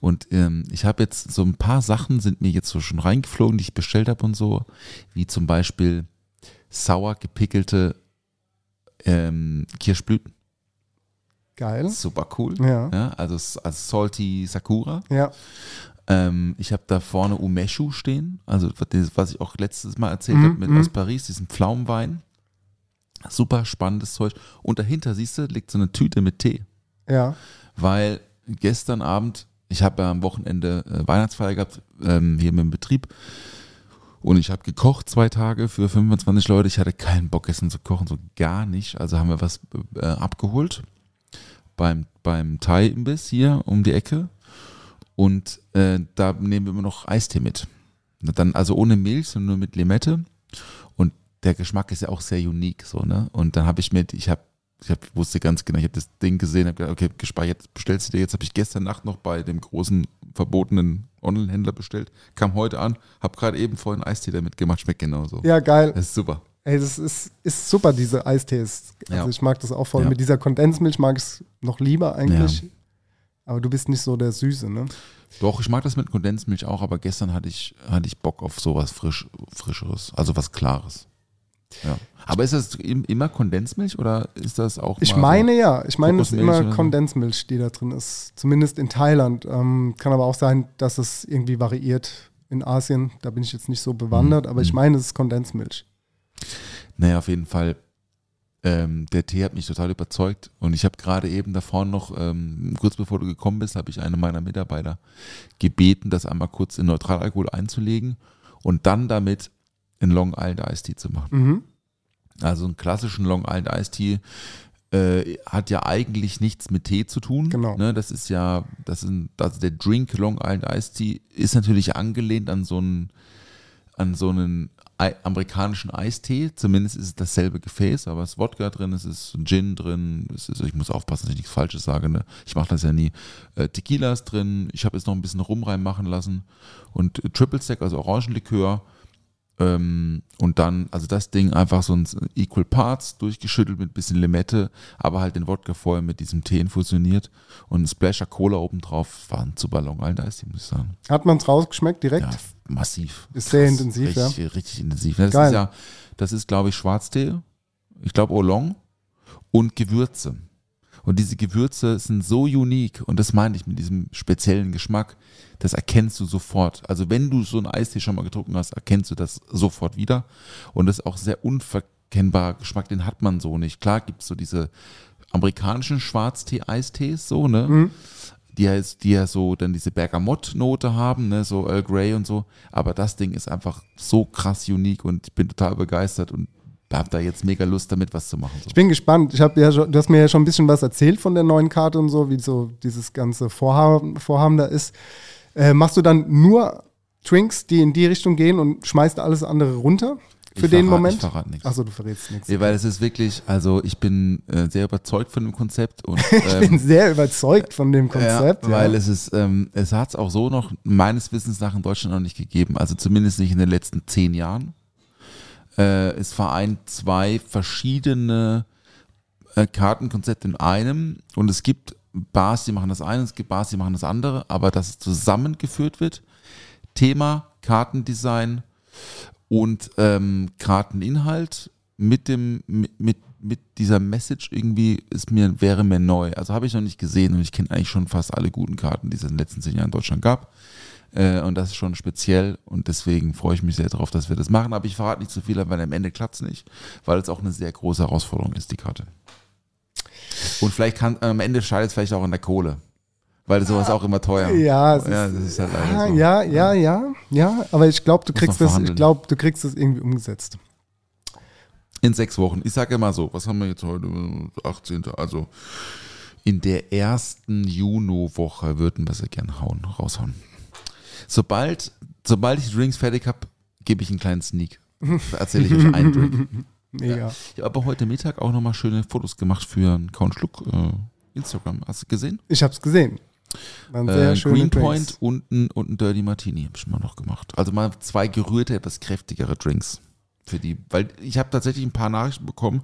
[0.00, 3.58] Und ähm, ich habe jetzt so ein paar Sachen sind mir jetzt so schon reingeflogen,
[3.58, 4.64] die ich bestellt habe und so,
[5.12, 6.06] wie zum Beispiel
[6.70, 7.96] sauer gepickelte
[9.04, 10.35] ähm, Kirschblüten.
[11.56, 11.88] Geil.
[11.88, 12.54] Super cool.
[12.60, 12.90] Ja.
[12.92, 15.02] Ja, also, also Salty Sakura.
[15.10, 15.30] Ja.
[16.06, 18.70] Ähm, ich habe da vorne Umeshu stehen, also
[19.14, 20.80] was ich auch letztes Mal erzählt Mhm, habe mit mhm.
[20.80, 22.22] aus Paris, diesen Pflaumenwein.
[23.28, 24.34] Super spannendes Zeug.
[24.62, 26.62] Und dahinter, siehst du, liegt so eine Tüte mit Tee.
[27.08, 27.34] Ja.
[27.74, 32.70] Weil gestern Abend, ich habe ja am Wochenende äh, Weihnachtsfeier gehabt, ähm, hier mit dem
[32.70, 33.08] Betrieb.
[34.20, 36.68] Und ich habe gekocht zwei Tage für 25 Leute.
[36.68, 39.00] Ich hatte keinen Bock, Essen zu kochen, so gar nicht.
[39.00, 39.60] Also haben wir was
[39.96, 40.82] äh, abgeholt
[41.76, 44.28] beim, beim Thai-Imbiss hier um die Ecke.
[45.14, 47.66] Und äh, da nehmen wir immer noch Eistee mit.
[48.20, 50.24] Dann also ohne Milch, sondern nur mit Limette.
[50.96, 51.12] Und
[51.42, 53.28] der Geschmack ist ja auch sehr unique, so, ne?
[53.32, 54.42] Und dann habe ich mit, ich habe,
[54.82, 58.08] ich hab, wusste ganz genau, ich habe das Ding gesehen, habe gedacht, okay, gespeichert, bestellst
[58.08, 62.54] du dir jetzt, habe ich gestern Nacht noch bei dem großen verbotenen Online-Händler bestellt, kam
[62.54, 65.40] heute an, habe gerade eben vorhin Eistee damit gemacht, schmeckt genauso.
[65.44, 65.92] Ja, geil.
[65.94, 66.42] Das ist super.
[66.66, 68.94] Ey, das ist, ist super, diese Eistees.
[69.08, 69.28] Also Ja.
[69.28, 70.02] ich mag das auch voll.
[70.02, 70.08] Ja.
[70.08, 72.64] Mit dieser Kondensmilch mag ich es noch lieber eigentlich.
[73.44, 74.86] Aber du bist nicht so der Süße, ne?
[75.40, 78.58] Doch, ich mag das mit Kondensmilch auch, aber gestern hatte ich, hatte ich Bock auf
[78.58, 81.06] sowas frisch, Frischeres, also was Klares.
[81.84, 81.96] Ja.
[82.26, 86.20] Aber ist das im- immer Kondensmilch oder ist das auch Ich meine ja, ich meine,
[86.22, 86.70] es ist immer so?
[86.70, 88.32] Kondensmilch, die da drin ist.
[88.34, 89.44] Zumindest in Thailand.
[89.46, 92.10] Ähm, kann aber auch sein, dass es irgendwie variiert
[92.50, 93.12] in Asien.
[93.22, 94.76] Da bin ich jetzt nicht so bewandert, aber ich Mhm.
[94.76, 95.84] meine, es ist Kondensmilch.
[96.96, 97.76] Naja, auf jeden Fall.
[98.62, 102.74] Ähm, der Tee hat mich total überzeugt und ich habe gerade eben davor noch, ähm,
[102.80, 104.98] kurz bevor du gekommen bist, habe ich eine meiner Mitarbeiter
[105.60, 108.16] gebeten, das einmal kurz in Neutralalkohol einzulegen
[108.64, 109.52] und dann damit
[110.00, 111.28] in Long Island Iced Tea zu machen.
[111.30, 111.62] Mhm.
[112.40, 114.18] Also einen klassischen Long Island Iced Tea
[114.90, 117.50] äh, hat ja eigentlich nichts mit Tee zu tun.
[117.50, 117.76] Genau.
[117.76, 121.94] Ne, das ist ja, das ist, also der Drink Long Island Iced Tea ist natürlich
[121.94, 123.10] angelehnt an so einen,
[123.96, 126.50] an so einen Ei- amerikanischen Eistee.
[126.54, 130.48] Zumindest ist es dasselbe Gefäß, aber es ist Wodka drin, es ist Gin drin, es
[130.48, 132.08] ist, ich muss aufpassen, dass ich nichts Falsches sage.
[132.08, 132.24] Ne?
[132.46, 133.12] Ich mache das ja nie.
[133.56, 136.44] Äh, Tequila ist drin, ich habe jetzt noch ein bisschen Rum reinmachen lassen
[136.92, 138.82] und äh, Triple Stack, also Orangenlikör.
[139.58, 144.18] Ähm, und dann, also das Ding einfach so ein Equal Parts durchgeschüttelt mit ein bisschen
[144.18, 147.30] Limette, aber halt den Wodka vorher mit diesem Tee infusioniert
[147.68, 149.30] und ein Splasher Cola obendrauf.
[149.30, 150.96] War ein super Long Island Iced Tea, muss ich sagen.
[151.08, 152.26] Hat man es rausgeschmeckt direkt?
[152.30, 152.38] Ja,
[152.68, 153.28] massiv.
[153.32, 155.16] Ist sehr intensiv, richtig, Richtig intensiv.
[155.16, 155.46] Das Geil.
[155.46, 155.70] ist ja,
[156.18, 157.34] das ist, glaube ich, Schwarztee,
[158.02, 158.74] ich glaube Oolong
[159.52, 160.36] und Gewürze.
[161.06, 165.16] Und diese Gewürze sind so unique und das meine ich mit diesem speziellen Geschmack,
[165.60, 166.82] das erkennst du sofort.
[166.90, 170.24] Also wenn du so einen Eistee schon mal getrunken hast, erkennst du das sofort wieder.
[170.74, 173.80] Und das ist auch sehr unverkennbarer Geschmack, den hat man so nicht.
[173.80, 174.68] Klar gibt es so diese
[175.30, 177.90] amerikanischen Schwarztee-Eistees, so, ne?
[178.58, 182.46] die ja, die ja so dann diese Bergamott-Note haben, ne, so Earl Grey und so.
[182.72, 186.48] Aber das Ding ist einfach so krass unique und ich bin total begeistert und
[186.92, 188.58] habe da jetzt mega Lust damit was zu machen.
[188.62, 188.68] So.
[188.68, 189.34] Ich bin gespannt.
[189.34, 191.68] Ich ja schon, du hast mir ja schon ein bisschen was erzählt von der neuen
[191.68, 194.94] Karte und so, wie so dieses ganze Vorhaben, Vorhaben da ist.
[195.54, 196.84] Äh, machst du dann nur
[197.24, 200.16] Drinks, die in die Richtung gehen und schmeißt alles andere runter
[200.54, 201.14] für Ich den verrat- Moment?
[201.14, 201.66] Ich verrate nichts.
[201.66, 202.48] Achso, du verrätst nichts.
[202.48, 206.20] Nee, weil es ist wirklich, also ich bin äh, sehr überzeugt von dem Konzept und
[206.32, 208.64] Ich bin ähm, sehr überzeugt von dem Konzept.
[208.64, 211.82] Ja, weil es ist, ähm, es hat es auch so noch meines Wissens nach in
[211.82, 212.76] Deutschland noch nicht gegeben.
[212.78, 214.72] Also zumindest nicht in den letzten zehn Jahren.
[215.78, 218.64] Äh, es vereint zwei verschiedene
[219.54, 223.70] äh, Kartenkonzepte in einem und es gibt Bars, die machen das eine, es gibt Bars,
[223.70, 226.22] die machen das andere, aber dass es zusammengeführt wird.
[226.94, 228.62] Thema, Kartendesign
[229.48, 233.18] und ähm, Karteninhalt mit dem mit, mit,
[233.78, 236.32] dieser Message irgendwie ist mir wäre mir neu.
[236.32, 239.10] Also habe ich noch nicht gesehen und ich kenne eigentlich schon fast alle guten Karten,
[239.10, 240.52] die es in den letzten zehn Jahren in Deutschland gab.
[241.14, 244.36] Äh, und das ist schon speziell und deswegen freue ich mich sehr darauf, dass wir
[244.36, 244.72] das machen.
[244.72, 246.68] Aber ich verrate nicht zu viel, weil am Ende klappt es nicht,
[247.04, 249.06] weil es auch eine sehr große Herausforderung ist, die Karte.
[250.60, 252.76] Und vielleicht kann am Ende scheidet es vielleicht auch an der Kohle.
[253.48, 254.50] Weil sowas auch immer teuer.
[254.50, 256.14] Ja, ja ist- halt Ah, so.
[256.14, 259.62] ja, ja, ja, ja, aber ich glaube, du Muss kriegst das, ich glaube, du kriegst
[259.64, 260.58] das irgendwie umgesetzt.
[262.02, 262.60] In sechs Wochen.
[262.64, 264.08] Ich sage immer so, was haben wir jetzt heute?
[264.64, 265.04] 18.
[265.16, 265.46] Also
[266.44, 270.34] in der ersten Juni-Woche würden wir sie gern hauen, raushauen.
[271.28, 271.92] Sobald,
[272.26, 273.40] sobald ich die Drinks fertig habe,
[273.84, 274.80] gebe ich einen kleinen Sneak.
[275.32, 276.48] Erzähle ich euch einen Drink.
[276.92, 277.28] Mega.
[277.54, 280.92] Ich habe aber heute Mittag auch nochmal schöne Fotos gemacht für einen Count Schluck äh,
[281.34, 281.80] Instagram.
[281.86, 282.40] Hast du gesehen?
[282.48, 283.18] Ich habe es gesehen.
[283.90, 287.52] Waren sehr Äh, Greenpoint und ein, und ein Dirty Martini habe ich mal noch gemacht.
[287.58, 290.00] Also mal zwei gerührte, etwas kräftigere Drinks.
[290.46, 292.82] Für die, weil ich habe tatsächlich ein paar Nachrichten bekommen,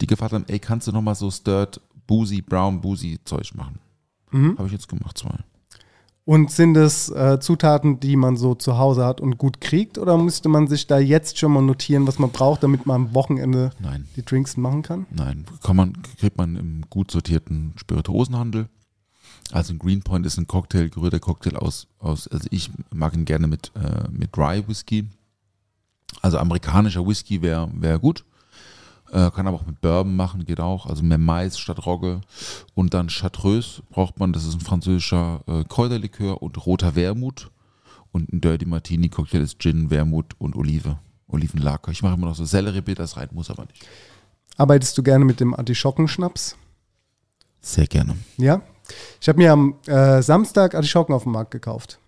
[0.00, 3.78] die gefragt haben, ey, kannst du nochmal so Stirred, Boozy, Brown, Boozy Zeug machen?
[4.30, 4.56] Mhm.
[4.58, 5.38] Habe ich jetzt gemacht, zwei.
[6.28, 9.96] Und sind es äh, Zutaten, die man so zu Hause hat und gut kriegt?
[9.96, 13.14] Oder müsste man sich da jetzt schon mal notieren, was man braucht, damit man am
[13.14, 15.06] Wochenende Nein, die Drinks machen kann?
[15.08, 15.46] nein.
[15.62, 18.68] Kann man, kriegt man im gut sortierten Spirituosenhandel.
[19.52, 23.46] Also ein Greenpoint ist ein Cocktail, gerührter Cocktail aus, aus also ich mag ihn gerne
[23.46, 25.06] mit, äh, mit Dry Whisky.
[26.20, 28.26] Also amerikanischer Whisky wäre wär gut.
[29.12, 30.86] Äh, kann aber auch mit Bourbon machen, geht auch.
[30.86, 32.20] Also mehr Mais statt Rogge.
[32.74, 37.50] Und dann Chartreuse braucht man, das ist ein französischer äh, Kräuterlikör und roter Wermut.
[38.12, 40.98] Und ein Dirty Martini Cocktail ist Gin, Wermut und Olive.
[41.28, 41.92] Olivenlaker.
[41.92, 43.86] Ich mache immer noch so Selleriebitters rein, muss aber nicht.
[44.56, 46.56] Arbeitest du gerne mit dem Artischockenschnaps?
[47.60, 48.16] Sehr gerne.
[48.36, 48.62] Ja.
[49.20, 51.98] Ich habe mir am äh, Samstag Artischocken auf dem Markt gekauft.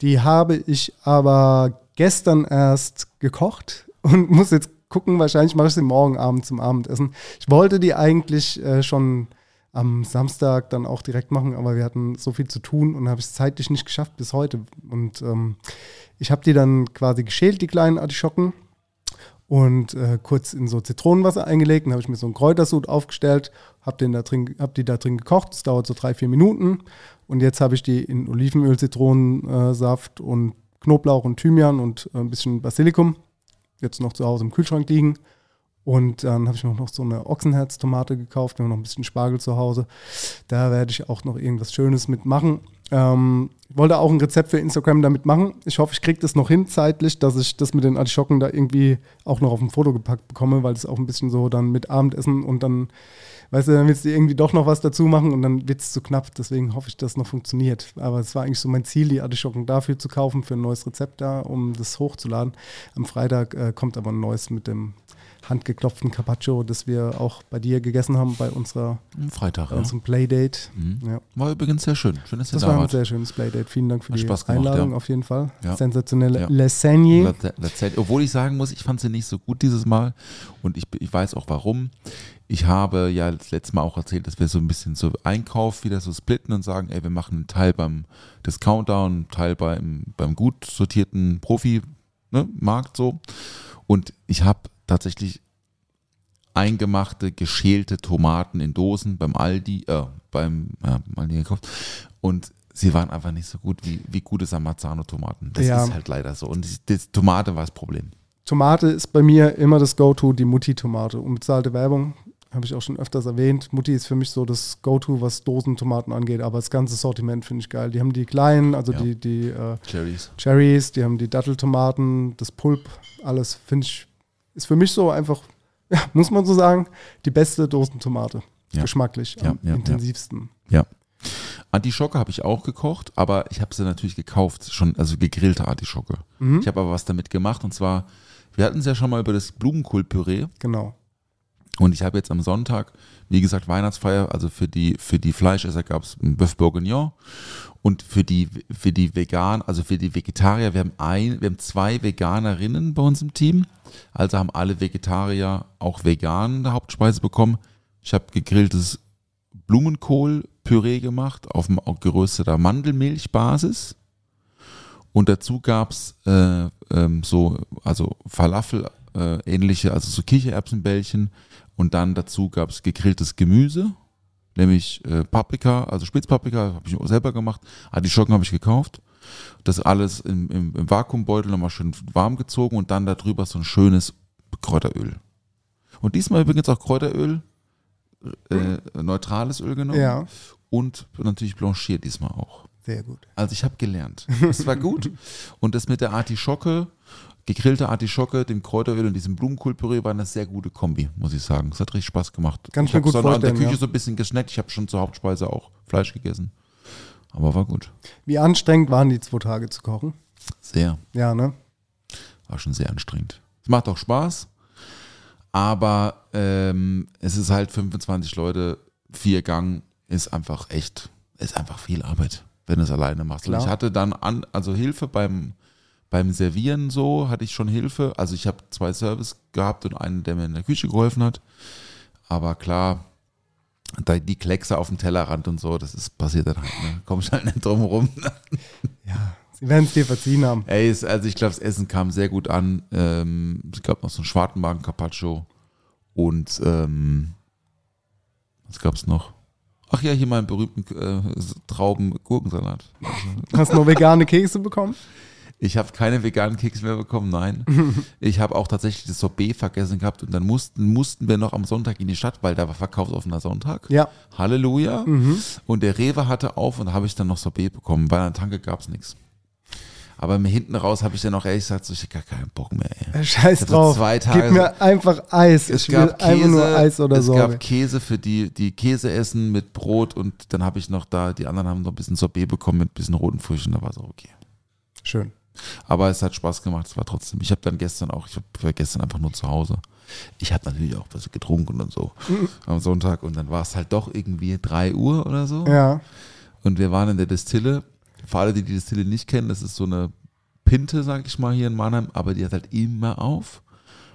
[0.00, 5.82] Die habe ich aber gestern erst gekocht und muss jetzt gucken, wahrscheinlich mache ich sie
[5.82, 7.12] morgen Abend zum Abendessen.
[7.38, 9.28] Ich wollte die eigentlich äh, schon
[9.74, 13.20] am Samstag dann auch direkt machen, aber wir hatten so viel zu tun und habe
[13.20, 14.60] es zeitlich nicht geschafft bis heute.
[14.90, 15.56] Und ähm,
[16.18, 18.54] ich habe die dann quasi geschält, die kleinen Artischocken,
[19.48, 21.86] und äh, kurz in so Zitronenwasser eingelegt.
[21.86, 23.96] Dann habe ich mir so einen Kräutersud aufgestellt, habe
[24.58, 25.50] hab die da drin gekocht.
[25.50, 26.78] Das dauert so drei, vier Minuten.
[27.28, 32.30] Und jetzt habe ich die in Olivenöl, Zitronensaft und Knoblauch und Thymian und äh, ein
[32.30, 33.14] bisschen Basilikum
[33.80, 35.18] jetzt noch zu Hause im Kühlschrank liegen.
[35.84, 39.04] Und dann habe ich mir noch so eine Ochsenherztomate gekauft, wir haben noch ein bisschen
[39.04, 39.86] Spargel zu Hause.
[40.48, 42.60] Da werde ich auch noch irgendwas Schönes mitmachen.
[42.90, 45.54] Ähm, ich wollte auch ein Rezept für Instagram damit machen.
[45.64, 48.46] Ich hoffe, ich kriege das noch hin zeitlich, dass ich das mit den Artischocken da
[48.46, 51.70] irgendwie auch noch auf ein Foto gepackt bekomme, weil das auch ein bisschen so dann
[51.70, 52.88] mit Abendessen und dann,
[53.50, 55.92] weißt du, dann willst du irgendwie doch noch was dazu machen und dann wird es
[55.92, 56.34] zu knapp.
[56.34, 57.92] Deswegen hoffe ich, dass es noch funktioniert.
[57.96, 60.86] Aber es war eigentlich so mein Ziel, die Artischocken dafür zu kaufen, für ein neues
[60.86, 62.52] Rezept da, um das hochzuladen.
[62.94, 64.94] Am Freitag äh, kommt aber ein neues mit dem
[65.48, 68.98] handgeklopften Carpaccio, das wir auch bei dir gegessen haben bei unserer
[69.30, 69.78] Freitag, bei ja.
[69.78, 70.58] unserem Playdate.
[70.74, 70.98] Mhm.
[71.06, 71.20] Ja.
[71.36, 72.18] War übrigens sehr schön.
[72.28, 73.64] Schön, dass ihr Das da war ein sehr schönes Playdate.
[73.68, 74.96] Vielen Dank für Hat die gemacht, Einladung ja.
[74.96, 75.50] auf jeden Fall.
[75.62, 75.76] Ja.
[75.76, 76.46] Sensationelle Ja.
[76.50, 77.22] Lasagne.
[77.22, 80.14] La- La- Obwohl ich sagen muss, ich fand sie nicht so gut dieses Mal
[80.62, 81.90] und ich, ich weiß auch warum.
[82.48, 85.82] Ich habe ja das letzte Mal auch erzählt, dass wir so ein bisschen so Einkauf
[85.84, 88.04] wieder so splitten und sagen, ey, wir machen einen Teil beim
[88.46, 93.18] Discounter und einen Teil beim, beim gut sortierten Profi-Markt so.
[93.88, 95.40] Und ich habe tatsächlich
[96.54, 101.68] eingemachte, geschälte Tomaten in Dosen beim Aldi, äh, beim, ja, beim Aldi gekauft.
[102.20, 105.50] Und sie waren einfach nicht so gut wie, wie gute Samazano-Tomaten.
[105.52, 105.84] Das Ja.
[105.84, 106.46] ist halt leider so.
[106.46, 108.10] Und die, die Tomate war das Problem.
[108.44, 111.18] Tomate ist bei mir immer das Go-To, die Mutti-Tomate.
[111.20, 112.14] Unbezahlte Werbung,
[112.52, 113.72] habe ich auch schon öfters erwähnt.
[113.72, 116.40] Mutti ist für mich so das Go-To, was Dosentomaten angeht.
[116.40, 117.90] Aber das ganze Sortiment finde ich geil.
[117.90, 119.00] Die haben die kleinen, also Ja.
[119.00, 120.30] die, die äh, Cherries.
[120.38, 122.88] Cherries, die haben die Datteltomaten, das Pulp,
[123.24, 124.06] alles finde ich,
[124.54, 125.40] ist für mich so einfach,
[125.90, 126.86] ja, muss man so sagen,
[127.24, 128.42] die beste Dosentomate.
[128.72, 128.82] Ja.
[128.82, 130.48] Geschmacklich, am intensivsten.
[130.68, 130.84] Ja.
[131.70, 136.18] Artischocke habe ich auch gekocht, aber ich habe sie natürlich gekauft, schon, also gegrillte Artischocke.
[136.38, 136.60] Mhm.
[136.60, 138.06] Ich habe aber was damit gemacht und zwar,
[138.54, 140.94] wir hatten es ja schon mal über das Blumenkohlpüree Genau.
[141.78, 142.92] Und ich habe jetzt am Sonntag,
[143.28, 147.12] wie gesagt, Weihnachtsfeier, also für die, für die Fleischesser gab es ein Bœuf Bourguignon
[147.82, 151.58] und für die, für die Vegan, also für die Vegetarier, wir haben ein, wir haben
[151.58, 153.66] zwei Veganerinnen bei uns im Team,
[154.12, 157.58] also haben alle Vegetarier auch vegan eine Hauptspeise bekommen.
[158.00, 159.00] Ich habe gegrilltes
[159.66, 161.68] Blumenkohlpüree gemacht auf
[162.00, 163.96] gerösteter Mandelmilchbasis.
[165.12, 171.30] Und dazu gab es äh, ähm, so, also Falafel äh, ähnliche, also so Kichererbsenbällchen.
[171.76, 173.92] Und dann dazu gab es gegrilltes Gemüse,
[174.56, 177.60] nämlich äh, Paprika, also Spitzpaprika habe ich selber gemacht.
[177.90, 179.00] Artischocken habe ich gekauft.
[179.64, 183.64] Das alles im, im, im Vakuumbeutel nochmal schön warm gezogen und dann darüber so ein
[183.64, 184.14] schönes
[184.62, 185.16] Kräuteröl.
[186.00, 187.42] Und diesmal übrigens auch Kräuteröl,
[188.50, 190.00] äh, neutrales Öl genommen.
[190.00, 190.26] Ja,
[190.70, 192.66] Und natürlich blanchiert diesmal auch.
[192.84, 193.26] sehr gut.
[193.34, 194.26] Also ich habe gelernt.
[194.48, 195.10] Es war gut.
[195.60, 196.86] Und das mit der Artischocke,
[197.46, 201.70] gegrillte Artischocke, dem Kräuteröl und diesem Blumenkohlpüree war eine sehr gute Kombi, muss ich sagen.
[201.72, 202.60] Es hat richtig Spaß gemacht.
[202.68, 203.76] Ich mir hab gut so an der vorstellen, Küche ja.
[203.76, 204.50] so ein bisschen gesnackt.
[204.50, 206.50] Ich habe schon zur Hauptspeise auch Fleisch gegessen.
[207.32, 207.92] Aber war gut.
[208.24, 210.14] Wie anstrengend waren die zwei Tage zu kochen?
[210.60, 210.98] Sehr.
[211.12, 211.52] Ja, ne?
[212.48, 213.40] War schon sehr anstrengend.
[213.62, 214.48] Es macht auch Spaß,
[215.52, 218.78] aber ähm, es ist halt 25 Leute,
[219.12, 223.48] vier Gang, ist einfach echt, ist einfach viel Arbeit, wenn du es alleine machst.
[223.48, 225.54] Und ich hatte dann an, also Hilfe beim,
[226.10, 228.12] beim Servieren so, hatte ich schon Hilfe.
[228.16, 231.40] Also ich habe zwei Service gehabt und einen, der mir in der Küche geholfen hat.
[232.28, 233.04] Aber klar,
[234.04, 237.02] da die Kleckse auf dem Tellerrand und so, das ist passiert dann halt, ne?
[237.04, 238.08] Komm ich halt nicht drum rum.
[239.04, 240.64] Ja, sie werden es dir verziehen haben.
[240.66, 242.82] Ey, also ich glaube, das Essen kam sehr gut an.
[242.90, 245.46] Ähm, es gab noch so einen Schwartenmagen Carpaccio
[246.12, 247.34] und ähm,
[248.66, 249.32] was gab es noch?
[249.90, 251.22] Ach ja, hier meinen berühmten äh,
[251.68, 252.92] Trauben-Gurkensalat.
[253.56, 254.96] Hast du noch vegane Kekse bekommen?
[255.58, 257.64] Ich habe keine veganen Kekse mehr bekommen, nein.
[258.20, 261.64] ich habe auch tatsächlich das Sorbet vergessen gehabt und dann mussten, mussten wir noch am
[261.64, 263.88] Sonntag in die Stadt, weil da war verkaufsoffener Sonntag.
[263.88, 264.08] Ja.
[264.36, 265.04] Halleluja.
[265.66, 268.32] Und der Rewe hatte auf und da habe ich dann noch Sorbet bekommen, weil an
[268.32, 269.16] der Tanke gab es nichts.
[270.18, 272.72] Aber hinten raus habe ich dann auch ehrlich gesagt, so, ich hab gar keinen Bock
[272.72, 272.88] mehr.
[273.12, 273.24] Ey.
[273.24, 273.96] Scheiß hab so drauf.
[273.96, 275.68] zwei Tage Gib mir einfach Eis.
[275.68, 277.34] Es ich gab, einfach nur Käse, Eis oder es so.
[277.34, 281.34] gab Käse für die, die Käse essen mit Brot und dann habe ich noch da,
[281.34, 283.90] die anderen haben noch ein bisschen Sorbet bekommen mit ein bisschen roten Früchten, da war
[283.90, 284.30] es auch okay.
[285.02, 285.32] Schön.
[285.86, 287.40] Aber es hat Spaß gemacht, es war trotzdem.
[287.42, 289.76] Ich habe dann gestern auch, ich war gestern einfach nur zu Hause.
[290.38, 292.48] Ich habe natürlich auch was getrunken und so Mhm.
[292.66, 295.64] am Sonntag und dann war es halt doch irgendwie 3 Uhr oder so.
[295.66, 296.00] Ja.
[296.62, 297.82] Und wir waren in der Distille.
[298.24, 300.10] Für alle, die die Distille nicht kennen, das ist so eine
[300.64, 303.62] Pinte, sag ich mal, hier in Mannheim, aber die hat halt immer auf.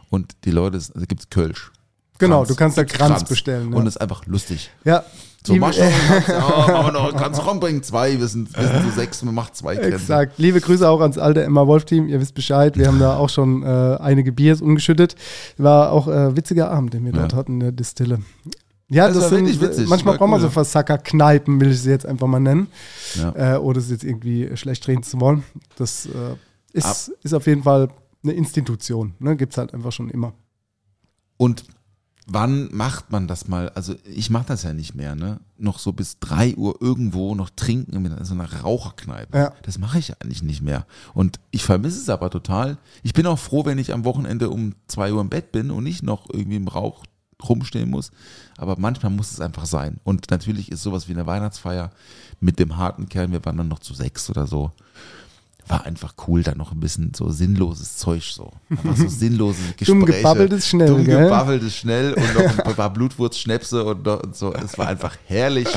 [0.10, 1.72] Und die Leute, es also gibt Kölsch.
[2.18, 2.48] Genau, Kranz.
[2.50, 3.78] du kannst da Gibt's Kranz bestellen, ja.
[3.78, 4.70] Und es ist einfach lustig.
[4.84, 5.04] Ja.
[5.46, 5.84] So, Die- mach schon,
[6.28, 6.40] ja,
[6.76, 9.76] aber noch, kannst du ranbringen, zwei, wir sind, wir sind so sechs, man macht zwei
[9.76, 9.94] Grenzen.
[9.96, 10.34] Exakt.
[10.38, 12.08] Liebe Grüße auch ans alte Emma Wolf-Team.
[12.10, 12.78] Ihr wisst Bescheid.
[12.78, 13.66] Wir haben da auch schon äh,
[14.00, 15.16] einige Biers umgeschüttet.
[15.58, 17.38] War auch äh, witziger Abend, den wir dort Ja.
[17.40, 18.20] hatten in der Distille.
[18.90, 19.88] Ja, Das das, sind, wirklich witzig.
[19.90, 20.52] manchmal braucht man cool, so ja.
[20.52, 22.68] Versacker-Kneipen, will ich sie jetzt einfach mal nennen.
[23.16, 23.56] Ja.
[23.56, 25.44] Äh, ohne es jetzt irgendwie schlecht reden zu wollen.
[25.78, 26.36] Das äh,
[26.74, 27.88] ist, Ab- ist auf jeden Fall
[28.24, 29.14] eine Institution.
[29.20, 29.36] Ne?
[29.38, 30.34] Gibt es halt einfach schon immer.
[31.38, 31.64] Und
[32.28, 33.70] wann macht man das mal?
[33.70, 35.40] Also ich mache das ja nicht mehr, ne?
[35.58, 39.38] Noch so bis 3 Uhr irgendwo noch trinken in so einer Raucherkneipe.
[39.38, 39.54] Ja.
[39.64, 40.86] Das mache ich eigentlich nicht mehr.
[41.14, 42.78] Und ich vermisse es aber total.
[43.04, 45.84] Ich bin auch froh, wenn ich am Wochenende um 2 Uhr im Bett bin und
[45.84, 47.04] nicht noch irgendwie im Rauch
[47.48, 48.12] rumstehen muss.
[48.58, 49.98] Aber manchmal muss es einfach sein.
[50.04, 51.92] Und natürlich ist sowas wie eine Weihnachtsfeier
[52.40, 54.72] mit dem harten Kern, wir waren dann noch zu sechs oder so.
[55.72, 58.52] War einfach cool, dann noch ein bisschen so sinnloses Zeug so.
[58.70, 59.86] Einfach so sinnlose Gespräche.
[59.92, 64.54] Dumm gebabbelt ist schnell, Dumm gebabbelt ist schnell und noch ein paar Blutwurzschnäpse und, so.
[64.54, 65.68] Es war einfach herrlich.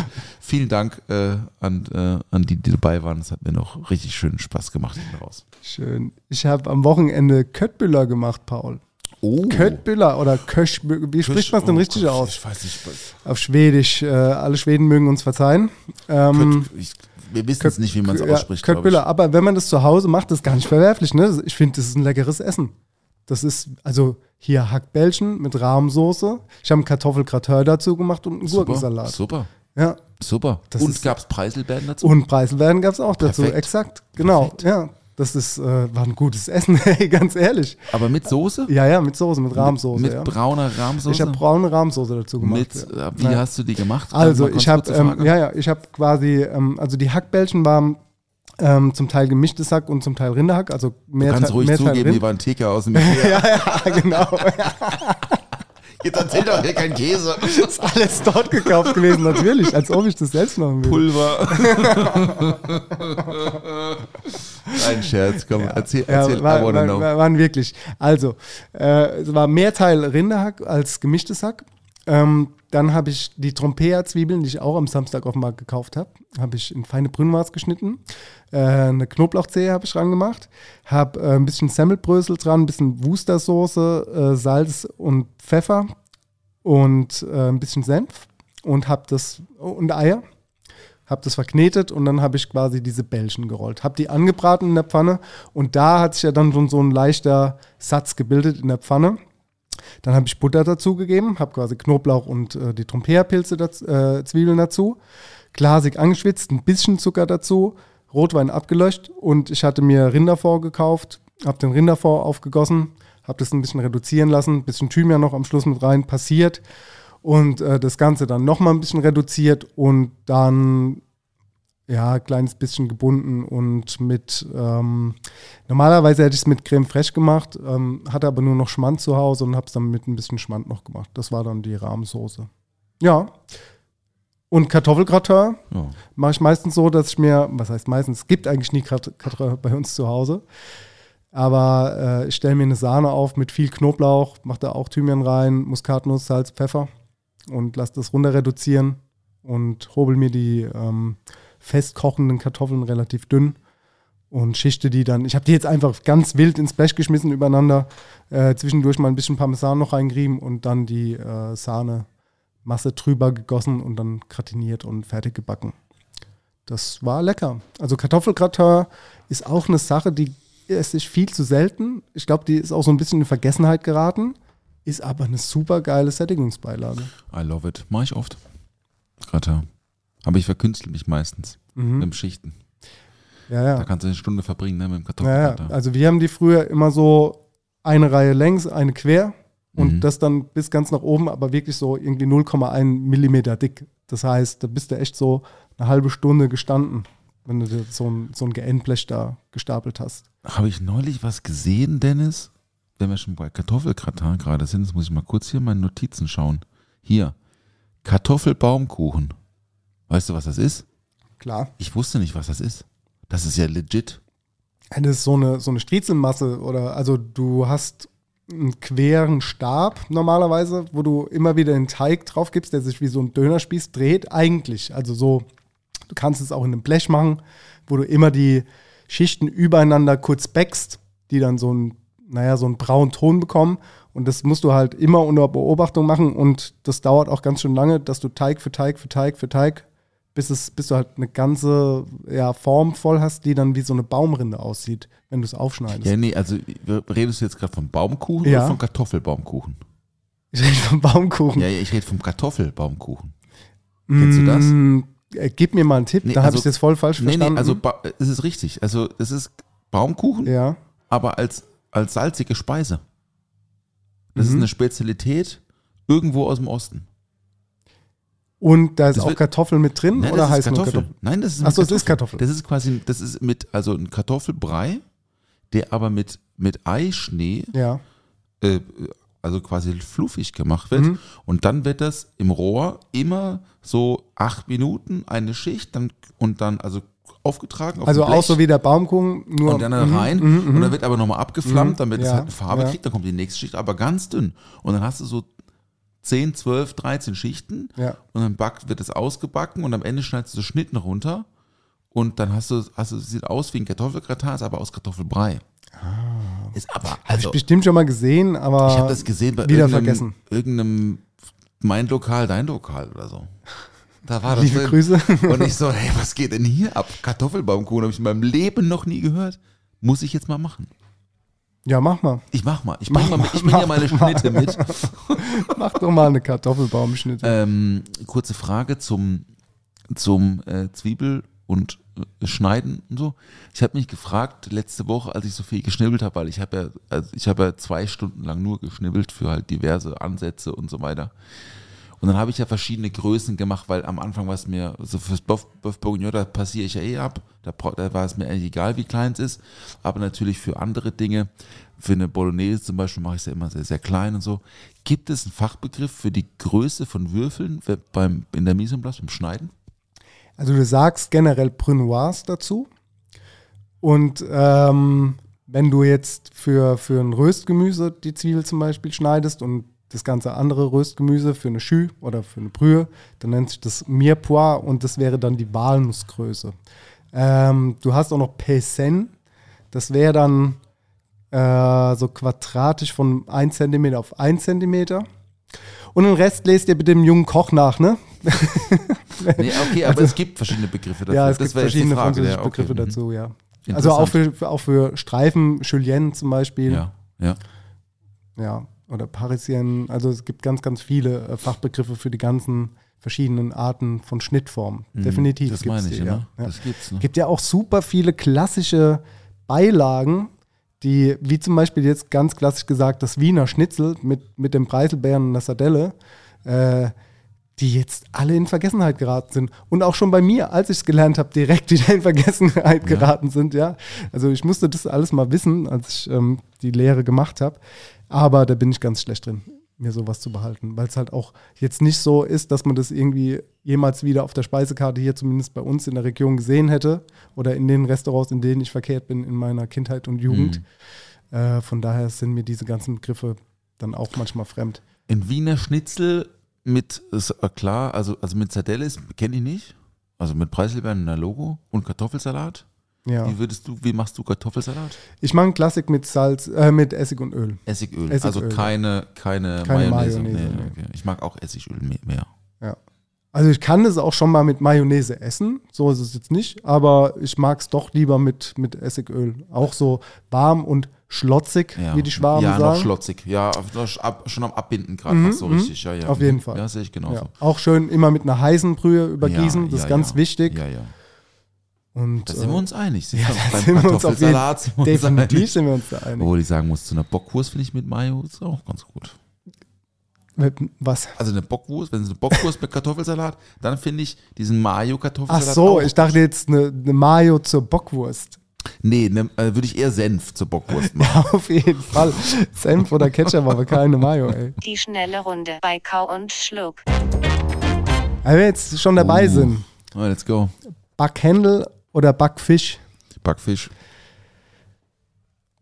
[0.41, 3.21] Vielen Dank äh, an, äh, an die, die dabei waren.
[3.21, 5.47] Es hat mir noch richtig schön Spaß gemacht raus.
[5.63, 6.13] Schön.
[6.29, 8.81] Ich habe am Wochenende Köttbüller gemacht, Paul.
[9.21, 9.47] Oh.
[9.49, 11.07] Köttbüller oder Köschbüller.
[11.11, 12.29] Wie spricht man es denn Oh richtig Gott, aus?
[12.31, 12.79] Ich weiß nicht.
[13.25, 14.03] Auf Schwedisch.
[14.03, 15.71] Äh, alle Schweden mögen uns verzeihen.
[16.11, 16.93] Ähm, Kött- ich,
[17.35, 18.63] wir wissen es nicht, wie man es ja, ausspricht.
[18.63, 19.07] glaub Köttbüller.
[19.07, 21.15] Aber wenn man das zu Hause macht, ist gar nicht verwerflich.
[21.15, 21.43] Ne?
[21.45, 22.71] Ich finde, das ist ein leckeres Essen.
[23.27, 26.39] Das ist, also hier Hackbällchen mit Rahmsoße.
[26.63, 28.49] Ich habe einen Kartoffelgratin dazu gemacht und einen.
[28.49, 29.09] Super, Gurkensalat.
[29.11, 29.97] super, Ja.
[30.23, 30.61] super.
[30.71, 32.07] Das und gab es Preiselbeeren dazu?
[32.07, 33.43] Und Preiselbeeren gab es auch dazu.
[33.43, 33.59] Perfekt.
[33.59, 34.03] Exakt.
[34.17, 34.41] Genau.
[34.49, 34.63] Perfekt.
[34.65, 34.91] Ja.
[35.17, 37.79] Das ist, äh, war ein gutes Essen, ey, ganz ehrlich.
[37.93, 38.67] Aber mit Soße?
[38.69, 40.03] Ja, ja, mit Soße, mit Rahmsoße.
[40.03, 40.23] Mit ja.
[40.25, 41.13] brauner Rahmsoße?
[41.13, 42.59] Ich habe braune Rahmsoße dazu gemacht.
[42.59, 43.09] mit, ja.
[43.09, 43.37] äh, wie Ja.
[43.39, 44.09] hast du die gemacht?
[44.13, 47.97] Also ich habe, ähm, ja, ja, ich habe quasi, ähm, also die Hackbällchen waren
[48.59, 51.67] ähm, zum Teil gemischtes Hack und zum Teil Rinderhack, also Du mehr, kannst Teil- ruhig
[51.69, 53.29] mehr Teil zugeben, die waren Theke aus dem Ikea.
[53.31, 53.43] ja,
[53.85, 54.27] ja, genau.
[56.05, 57.35] Jetzt erzählt doch hier kein Käse.
[57.43, 60.91] ist alles dort gekauft gewesen, natürlich, als ob ich das selbst machen würde.
[60.91, 61.49] Pulver.
[64.89, 67.75] Ein Scherz, komm, erzähl, erzähl, Ja, war, war, war, waren wirklich.
[67.99, 68.37] Also,
[68.75, 71.65] äh, es war mehr Teil Rinderhack als gemischtes Hack.
[72.07, 75.97] Ähm, dann habe ich die Trompea-Zwiebeln, die ich auch am Samstag auf dem Markt gekauft
[75.97, 78.01] habe, habe ich in feine Brünnwars geschnitten.
[78.53, 80.49] Äh, eine Knoblauchzehe habe ich rangemacht.
[80.85, 85.87] Habe äh, ein bisschen Semmelbrösel dran, ein bisschen Wustersoße, äh, Salz und Pfeffer
[86.63, 88.27] und äh, ein bisschen Senf
[88.65, 90.23] und habe das und Eier
[91.07, 93.85] habe das verknetet und dann habe ich quasi diese Bällchen gerollt.
[93.85, 95.21] Habe die angebraten in der Pfanne
[95.53, 99.19] und da hat sich ja dann schon so ein leichter Satz gebildet in der Pfanne.
[100.03, 104.59] Dann habe ich Butter dazu gegeben, habe quasi Knoblauch und äh, die Trompea-Pilze, äh, Zwiebeln
[104.59, 104.99] dazu,
[105.53, 107.75] glasig angeschwitzt, ein bisschen Zucker dazu,
[108.13, 112.93] Rotwein abgelöscht und ich hatte mir Rinderfond gekauft, habe den Rinderfond aufgegossen,
[113.25, 116.63] habe das ein bisschen reduzieren lassen, ein bisschen Thymian noch am Schluss mit rein, passiert
[117.23, 121.01] und äh, das Ganze dann nochmal ein bisschen reduziert und dann
[121.87, 125.15] ja, ein kleines bisschen gebunden und mit, ähm,
[125.69, 129.17] normalerweise hätte ich es mit Creme Fraiche gemacht, ähm, hatte aber nur noch Schmand zu
[129.17, 131.11] Hause und habe es dann mit ein bisschen Schmand noch gemacht.
[131.15, 132.49] Das war dann die Rahmsoße.
[133.03, 133.27] Ja.
[134.49, 135.91] Und Kartoffelgratin Ja.
[136.15, 139.19] mache ich meistens so, dass ich mir, was heißt meistens, es gibt eigentlich nie Kat-
[139.19, 140.43] Gratin bei uns zu Hause,
[141.33, 145.23] aber äh, ich stelle mir eine Sahne auf mit viel Knoblauch, mache da auch Thymian
[145.23, 146.89] rein, Muskatnuss, Salz, Pfeffer
[147.51, 148.97] und lasse das runter reduzieren
[149.43, 151.17] und hobel mir die ähm,
[151.65, 153.57] festkochenden Kartoffeln relativ dünn
[154.29, 155.25] und schichte die dann.
[155.25, 157.89] Ich habe die jetzt einfach ganz wild ins Blech geschmissen übereinander,
[158.29, 163.81] äh, zwischendurch mal ein bisschen Parmesan noch reingerieben und dann die äh, Sahne-Masse drüber gegossen
[163.81, 165.73] und dann gratiniert und fertig gebacken.
[166.67, 167.61] Das war lecker.
[167.81, 168.87] Also Kartoffelgratin
[169.31, 170.35] ist auch eine Sache, die
[170.69, 172.03] esse ich viel zu selten.
[172.13, 174.35] Ich glaube, die ist auch so ein bisschen in Vergessenheit geraten,
[174.85, 177.03] ist aber eine super geile Sättigungsbeilage.
[177.35, 177.87] I love it.
[177.89, 178.37] Mach ich oft.
[179.27, 179.74] Gratin.
[180.25, 181.99] Aber ich verkünstle mich meistens Mhm.
[181.99, 182.55] mit Schichten.
[183.51, 183.77] Ja, ja.
[183.77, 185.67] Da kannst du eine Stunde verbringen, ne, mit dem Ja, Kartoffelgratin.
[185.69, 185.75] ja.
[185.75, 187.51] Also wir haben die früher immer so
[187.83, 189.35] eine Reihe längs, eine quer
[189.77, 190.01] und Mhm.
[190.01, 193.87] das dann bis ganz nach oben, aber wirklich so irgendwie 0,1 Millimeter dick.
[194.07, 195.43] Das heißt, da bist du echt so
[195.77, 197.05] eine halbe Stunde gestanden.
[197.47, 200.31] wenn du dir so ein, so ein Geendblech da gestapelt hast.
[200.45, 202.51] Habe ich neulich was gesehen, Dennis?
[202.99, 206.27] Wenn wir schon bei Kartoffelgratin gerade sind, jetzt muss ich mal kurz hier meine Notizen
[206.27, 206.61] schauen.
[207.03, 207.35] Hier,
[208.03, 209.35] Kartoffelbaumkuchen.
[210.15, 210.87] Weißt du, was das ist?
[211.41, 211.71] Klar.
[211.79, 212.85] Ich wusste nicht, was das ist.
[213.29, 214.21] Das ist ja legit.
[214.91, 218.09] Das ist so eine, so eine Striezelmasse oder also du hast
[218.49, 223.09] einen queren Stab normalerweise, wo du immer wieder den Teig drauf gibst, der sich wie
[223.09, 224.31] so ein Dönerspieß dreht.
[224.31, 225.43] Eigentlich, also so,
[226.07, 227.43] du kannst es auch in einem Blech machen,
[227.89, 228.63] wo du immer die
[229.09, 231.01] Schichten übereinander kurz backst,
[231.33, 231.97] die dann so ein,
[232.29, 233.79] naja, so einen braunen Ton bekommen.
[234.13, 237.75] Und das musst du halt immer unter Beobachtung machen und das dauert auch ganz schön
[237.75, 239.89] lange, dass du Teig für Teig für Teig für Teig,
[240.35, 243.93] bis, es, bis du halt eine ganze ja, Form voll hast, die dann wie so
[243.93, 246.07] eine Baumrinde aussieht, wenn du es aufschneidest.
[246.07, 246.57] Ja, nee, also
[247.09, 248.59] redest du jetzt gerade vom Baumkuchen Ja.
[248.61, 249.77] oder vom Kartoffelbaumkuchen?
[250.51, 251.63] Ich rede vom Baumkuchen.
[251.63, 253.33] Ja, ich rede vom Kartoffelbaumkuchen.
[254.09, 254.65] Kennst du das?
[254.65, 255.01] Mm,
[255.35, 257.39] äh, gib mir mal einen Tipp, Nee, da habe also- ich das voll falsch Nee,
[257.39, 257.55] verstanden.
[257.55, 257.77] nee, also
[258.19, 258.83] es ist richtig.
[258.83, 259.51] Also es ist
[259.91, 260.77] Baumkuchen, ja.
[261.09, 263.01] aber als, als salzige Speise.
[264.35, 264.59] Das ist Mhm.
[264.61, 265.61] eine Spezialität
[266.09, 267.07] irgendwo aus dem Osten.
[268.67, 270.93] Und da ist Das auch wird- Kartoffel mit drin Nein, oder das heißt Kartoffel.
[270.95, 271.15] Kartoffel?
[271.21, 272.39] Nein, das ist Ach mit so, es ist Kartoffel.
[272.39, 275.01] Das ist quasi, das ist mit, also ein Kartoffelbrei,
[275.75, 278.01] der aber mit, mit Eischnee, Ja.
[278.63, 278.81] äh,
[279.43, 281.03] also quasi fluffig gemacht wird.
[281.03, 281.19] Mhm.
[281.45, 286.81] Und dann wird das im Rohr immer so acht Minuten eine Schicht dann, und dann
[286.81, 287.03] also
[287.43, 290.59] aufgetragen auf Also auch so wie der Baumkuchen, nur und dann da Mhm, rein mhm,
[290.69, 290.81] und mhm.
[290.81, 292.89] dann wird aber nochmal abgeflammt, Mhm, damit es ja, halt eine Farbe ja.
[292.89, 294.55] kriegt, dann kommt die nächste Schicht, aber ganz dünn.
[294.83, 295.45] Und dann hast du so
[296.25, 298.17] 10, 12, 13 Schichten Ja.
[298.33, 301.45] und dann backt, wird es ausgebacken und am Ende schneidest du Schnitten runter
[302.11, 305.59] und dann hast du, hast du, sieht aus wie ein Kartoffelgratin, ist aber aus Kartoffelbrei.
[306.75, 309.65] Ist aber, Habe also, ich bestimmt schon mal gesehen, aber ich habe das gesehen bei
[309.69, 310.35] wieder irgendeinem, vergessen.
[310.51, 311.19] irgendeinem
[311.81, 313.47] Mein Lokal, dein Lokal oder so.
[314.27, 314.91] Da war das Liebe drin.
[314.91, 315.21] Grüße.
[315.49, 317.07] Und ich so, hey, was geht denn hier ab?
[317.23, 319.61] Kartoffelbaumkuchen habe ich in meinem Leben noch nie gehört.
[320.01, 320.89] Muss ich jetzt mal machen.
[321.87, 322.41] Ja, mach mal.
[322.51, 322.97] Ich mach mal.
[323.01, 323.53] Ich bring, mal, mit.
[323.53, 324.77] ich bring ja meine Schnitte mit.
[325.77, 327.47] Mach doch mal eine Kartoffelbaumschnitte.
[327.47, 329.45] Ähm, kurze Frage zum,
[330.15, 331.99] zum äh, Zwiebel und
[332.41, 333.35] äh, Schneiden und so.
[333.75, 336.77] Ich habe mich gefragt letzte Woche, als ich so viel geschnibbelt habe, weil ich habe
[336.77, 340.89] ja, also ich habe ja zwei Stunden lang nur geschnibbelt für halt diverse Ansätze und
[340.89, 341.33] so weiter.
[342.25, 345.19] Und dann habe ich ja verschiedene Größen gemacht, weil am Anfang war es mir, so
[345.19, 347.43] fürs Boeuf Boeuf Bourguignon, da passiere ich ja eh ab.
[347.63, 349.61] Da, da war es mir eigentlich egal, wie klein es ist.
[350.03, 351.51] Aber natürlich für andere Dinge,
[351.99, 354.63] für eine Bolognese zum Beispiel, mache ich es ja immer sehr, sehr klein und so.
[355.05, 359.19] Gibt es einen Fachbegriff für die Größe von Würfeln beim, in der Mise en place,
[359.19, 359.69] beim Schneiden?
[360.57, 362.89] Also du sagst generell Brunoise dazu.
[364.01, 365.35] Und ähm,
[365.67, 369.85] wenn du jetzt für, für ein Röstgemüse die Zwiebel zum Beispiel schneidest und
[370.15, 373.09] das ganze andere Röstgemüse für eine Schü oder für eine Brühe,
[373.41, 376.73] dann nennt sich das Mirepoix und das wäre dann die Walnussgröße.
[377.33, 379.31] Ähm, du hast auch noch Paysen,
[379.91, 380.77] das wäre dann
[381.51, 385.25] äh, so quadratisch von 1 cm auf 1 cm.
[386.15, 388.17] Und den Rest lest ihr bitte dem jungen Koch nach, ne?
[389.59, 391.35] Nee, okay, aber es gibt verschiedene Begriffe dafür.
[391.35, 393.07] Ja, es Das gibt verschiedene Frage, französische ja, okay, Begriffe mhm.
[393.07, 393.51] dazu, ja.
[393.93, 397.13] Also auch für, für, auch für Streifen, Julienne zum Beispiel, ja.
[397.41, 397.57] Ja,
[398.57, 398.87] ja.
[399.09, 400.09] Oder Parisien.
[400.09, 405.07] Also es gibt ganz, ganz viele äh, Fachbegriffe für die ganzen verschiedenen Arten von Schnittformen.
[405.13, 405.23] Mhm.
[405.23, 405.71] Definitiv.
[405.71, 406.27] Das meine ich, die, ne?
[406.27, 406.49] ja.
[406.59, 406.67] Ja.
[406.67, 407.19] Das gibt's, ne?
[407.21, 409.23] gibt ja auch super viele klassische
[409.67, 410.51] Beilagen,
[411.03, 415.49] die, wie zum Beispiel jetzt ganz klassisch gesagt, das Wiener Schnitzel mit, mit dem Preiselbeeren
[415.49, 416.15] und der Sardelle,
[416.65, 417.11] äh,
[417.81, 419.71] die jetzt alle in Vergessenheit geraten sind.
[419.89, 423.51] Und auch schon bei mir, als ich es gelernt habe, direkt wieder in Vergessenheit geraten
[423.51, 423.97] sind, ja.
[424.33, 427.79] Also ich musste das alles mal wissen, als ich ähm, die Lehre gemacht habe.
[428.29, 429.63] Aber da bin ich ganz schlecht drin,
[429.99, 433.11] mir sowas zu behalten, weil es halt auch jetzt nicht so ist, dass man das
[433.11, 437.25] irgendwie jemals wieder auf der Speisekarte hier zumindest bei uns in der Region gesehen hätte
[437.57, 440.81] oder in den Restaurants, in denen ich verkehrt bin in meiner Kindheit und Jugend.
[441.51, 443.57] Äh, von daher sind mir diese ganzen Begriffe
[443.99, 445.03] dann auch manchmal fremd.
[445.29, 446.49] Ein Wiener Schnitzel
[446.85, 449.97] mit, ist äh, klar, also, also mit Sardelle kenne ich nicht.
[450.39, 452.87] Also mit Preiselbeeren in der Logo und Kartoffelsalat.
[453.27, 453.49] Ja.
[453.49, 455.17] Wie würdest du, wie machst du Kartoffelsalat?
[455.41, 457.79] Ich mache einen Klassik mit Salz, äh, mit Essig und Öl.
[457.87, 458.31] Essigöl.
[458.31, 460.41] Essigöl, also keine, keine, Keine Mayonnaise.
[460.41, 460.91] Mayonnaise, nee, nee.
[460.91, 461.07] okay.
[461.15, 462.47] Ich mag auch Essigöl me- mehr.
[462.83, 462.97] Ja.
[463.55, 466.85] Also ich kann es auch schon mal mit Mayonnaise essen, so ist es jetzt nicht,
[466.85, 469.55] aber ich mag es doch lieber mit, mit Essigöl.
[469.71, 470.19] Auch so
[470.51, 472.17] warm und schlotzig, Ja.
[472.17, 472.95] wie die Schwaben ja, sagen.
[472.97, 473.47] noch schlotzig.
[473.47, 473.71] Ja,
[474.47, 475.77] schon am Abbinden gerade Mhm, so mhm.
[475.79, 476.03] richtig.
[476.03, 476.27] Ja, ja.
[476.27, 476.77] Auf jeden Fall.
[476.79, 477.35] Ja, sehe ich genauso.
[477.37, 477.49] ja.
[477.61, 480.37] Auch schön immer mit einer heißen Brühe übergießen, Ja, das ja, ist ganz ja.
[480.37, 480.77] wichtig.
[480.77, 481.01] Ja, ja.
[482.15, 483.31] Und, Da sind wir äh, uns einig.
[483.33, 485.73] ja, beim da sind wir uns auf jeden Kartoffelsalat sind Definitiv einig.
[485.73, 486.41] sind wir uns da einig.
[486.41, 489.31] Obwohl ich sagen muss, zu einer Bockwurst finde ich mit Mayo ist auch ganz gut.
[491.01, 491.29] Was?
[491.37, 495.75] Also eine Bockwurst, wenn es eine Bockwurst mit Kartoffelsalat, dann finde ich diesen Ach Mayo-Kartoffelsalat.
[495.75, 498.59] so, auch ich dachte jetzt eine, eine Mayo zur Bockwurst.
[499.03, 501.45] Nee, ne, äh, würde ich eher Senf zur Bockwurst machen.
[501.47, 502.33] Ja, auf jeden Fall.
[502.73, 504.73] Senf oder Ketchup, aber keine Mayo, ey.
[504.85, 507.03] Die schnelle Runde bei Kau und Schluck.
[508.43, 509.51] Weil wir jetzt schon dabei Uh.
[509.51, 509.85] sind.
[510.15, 510.69] Oh, let's go.
[511.17, 512.99] Backhändel oder Backfisch?
[513.43, 513.91] Backfisch.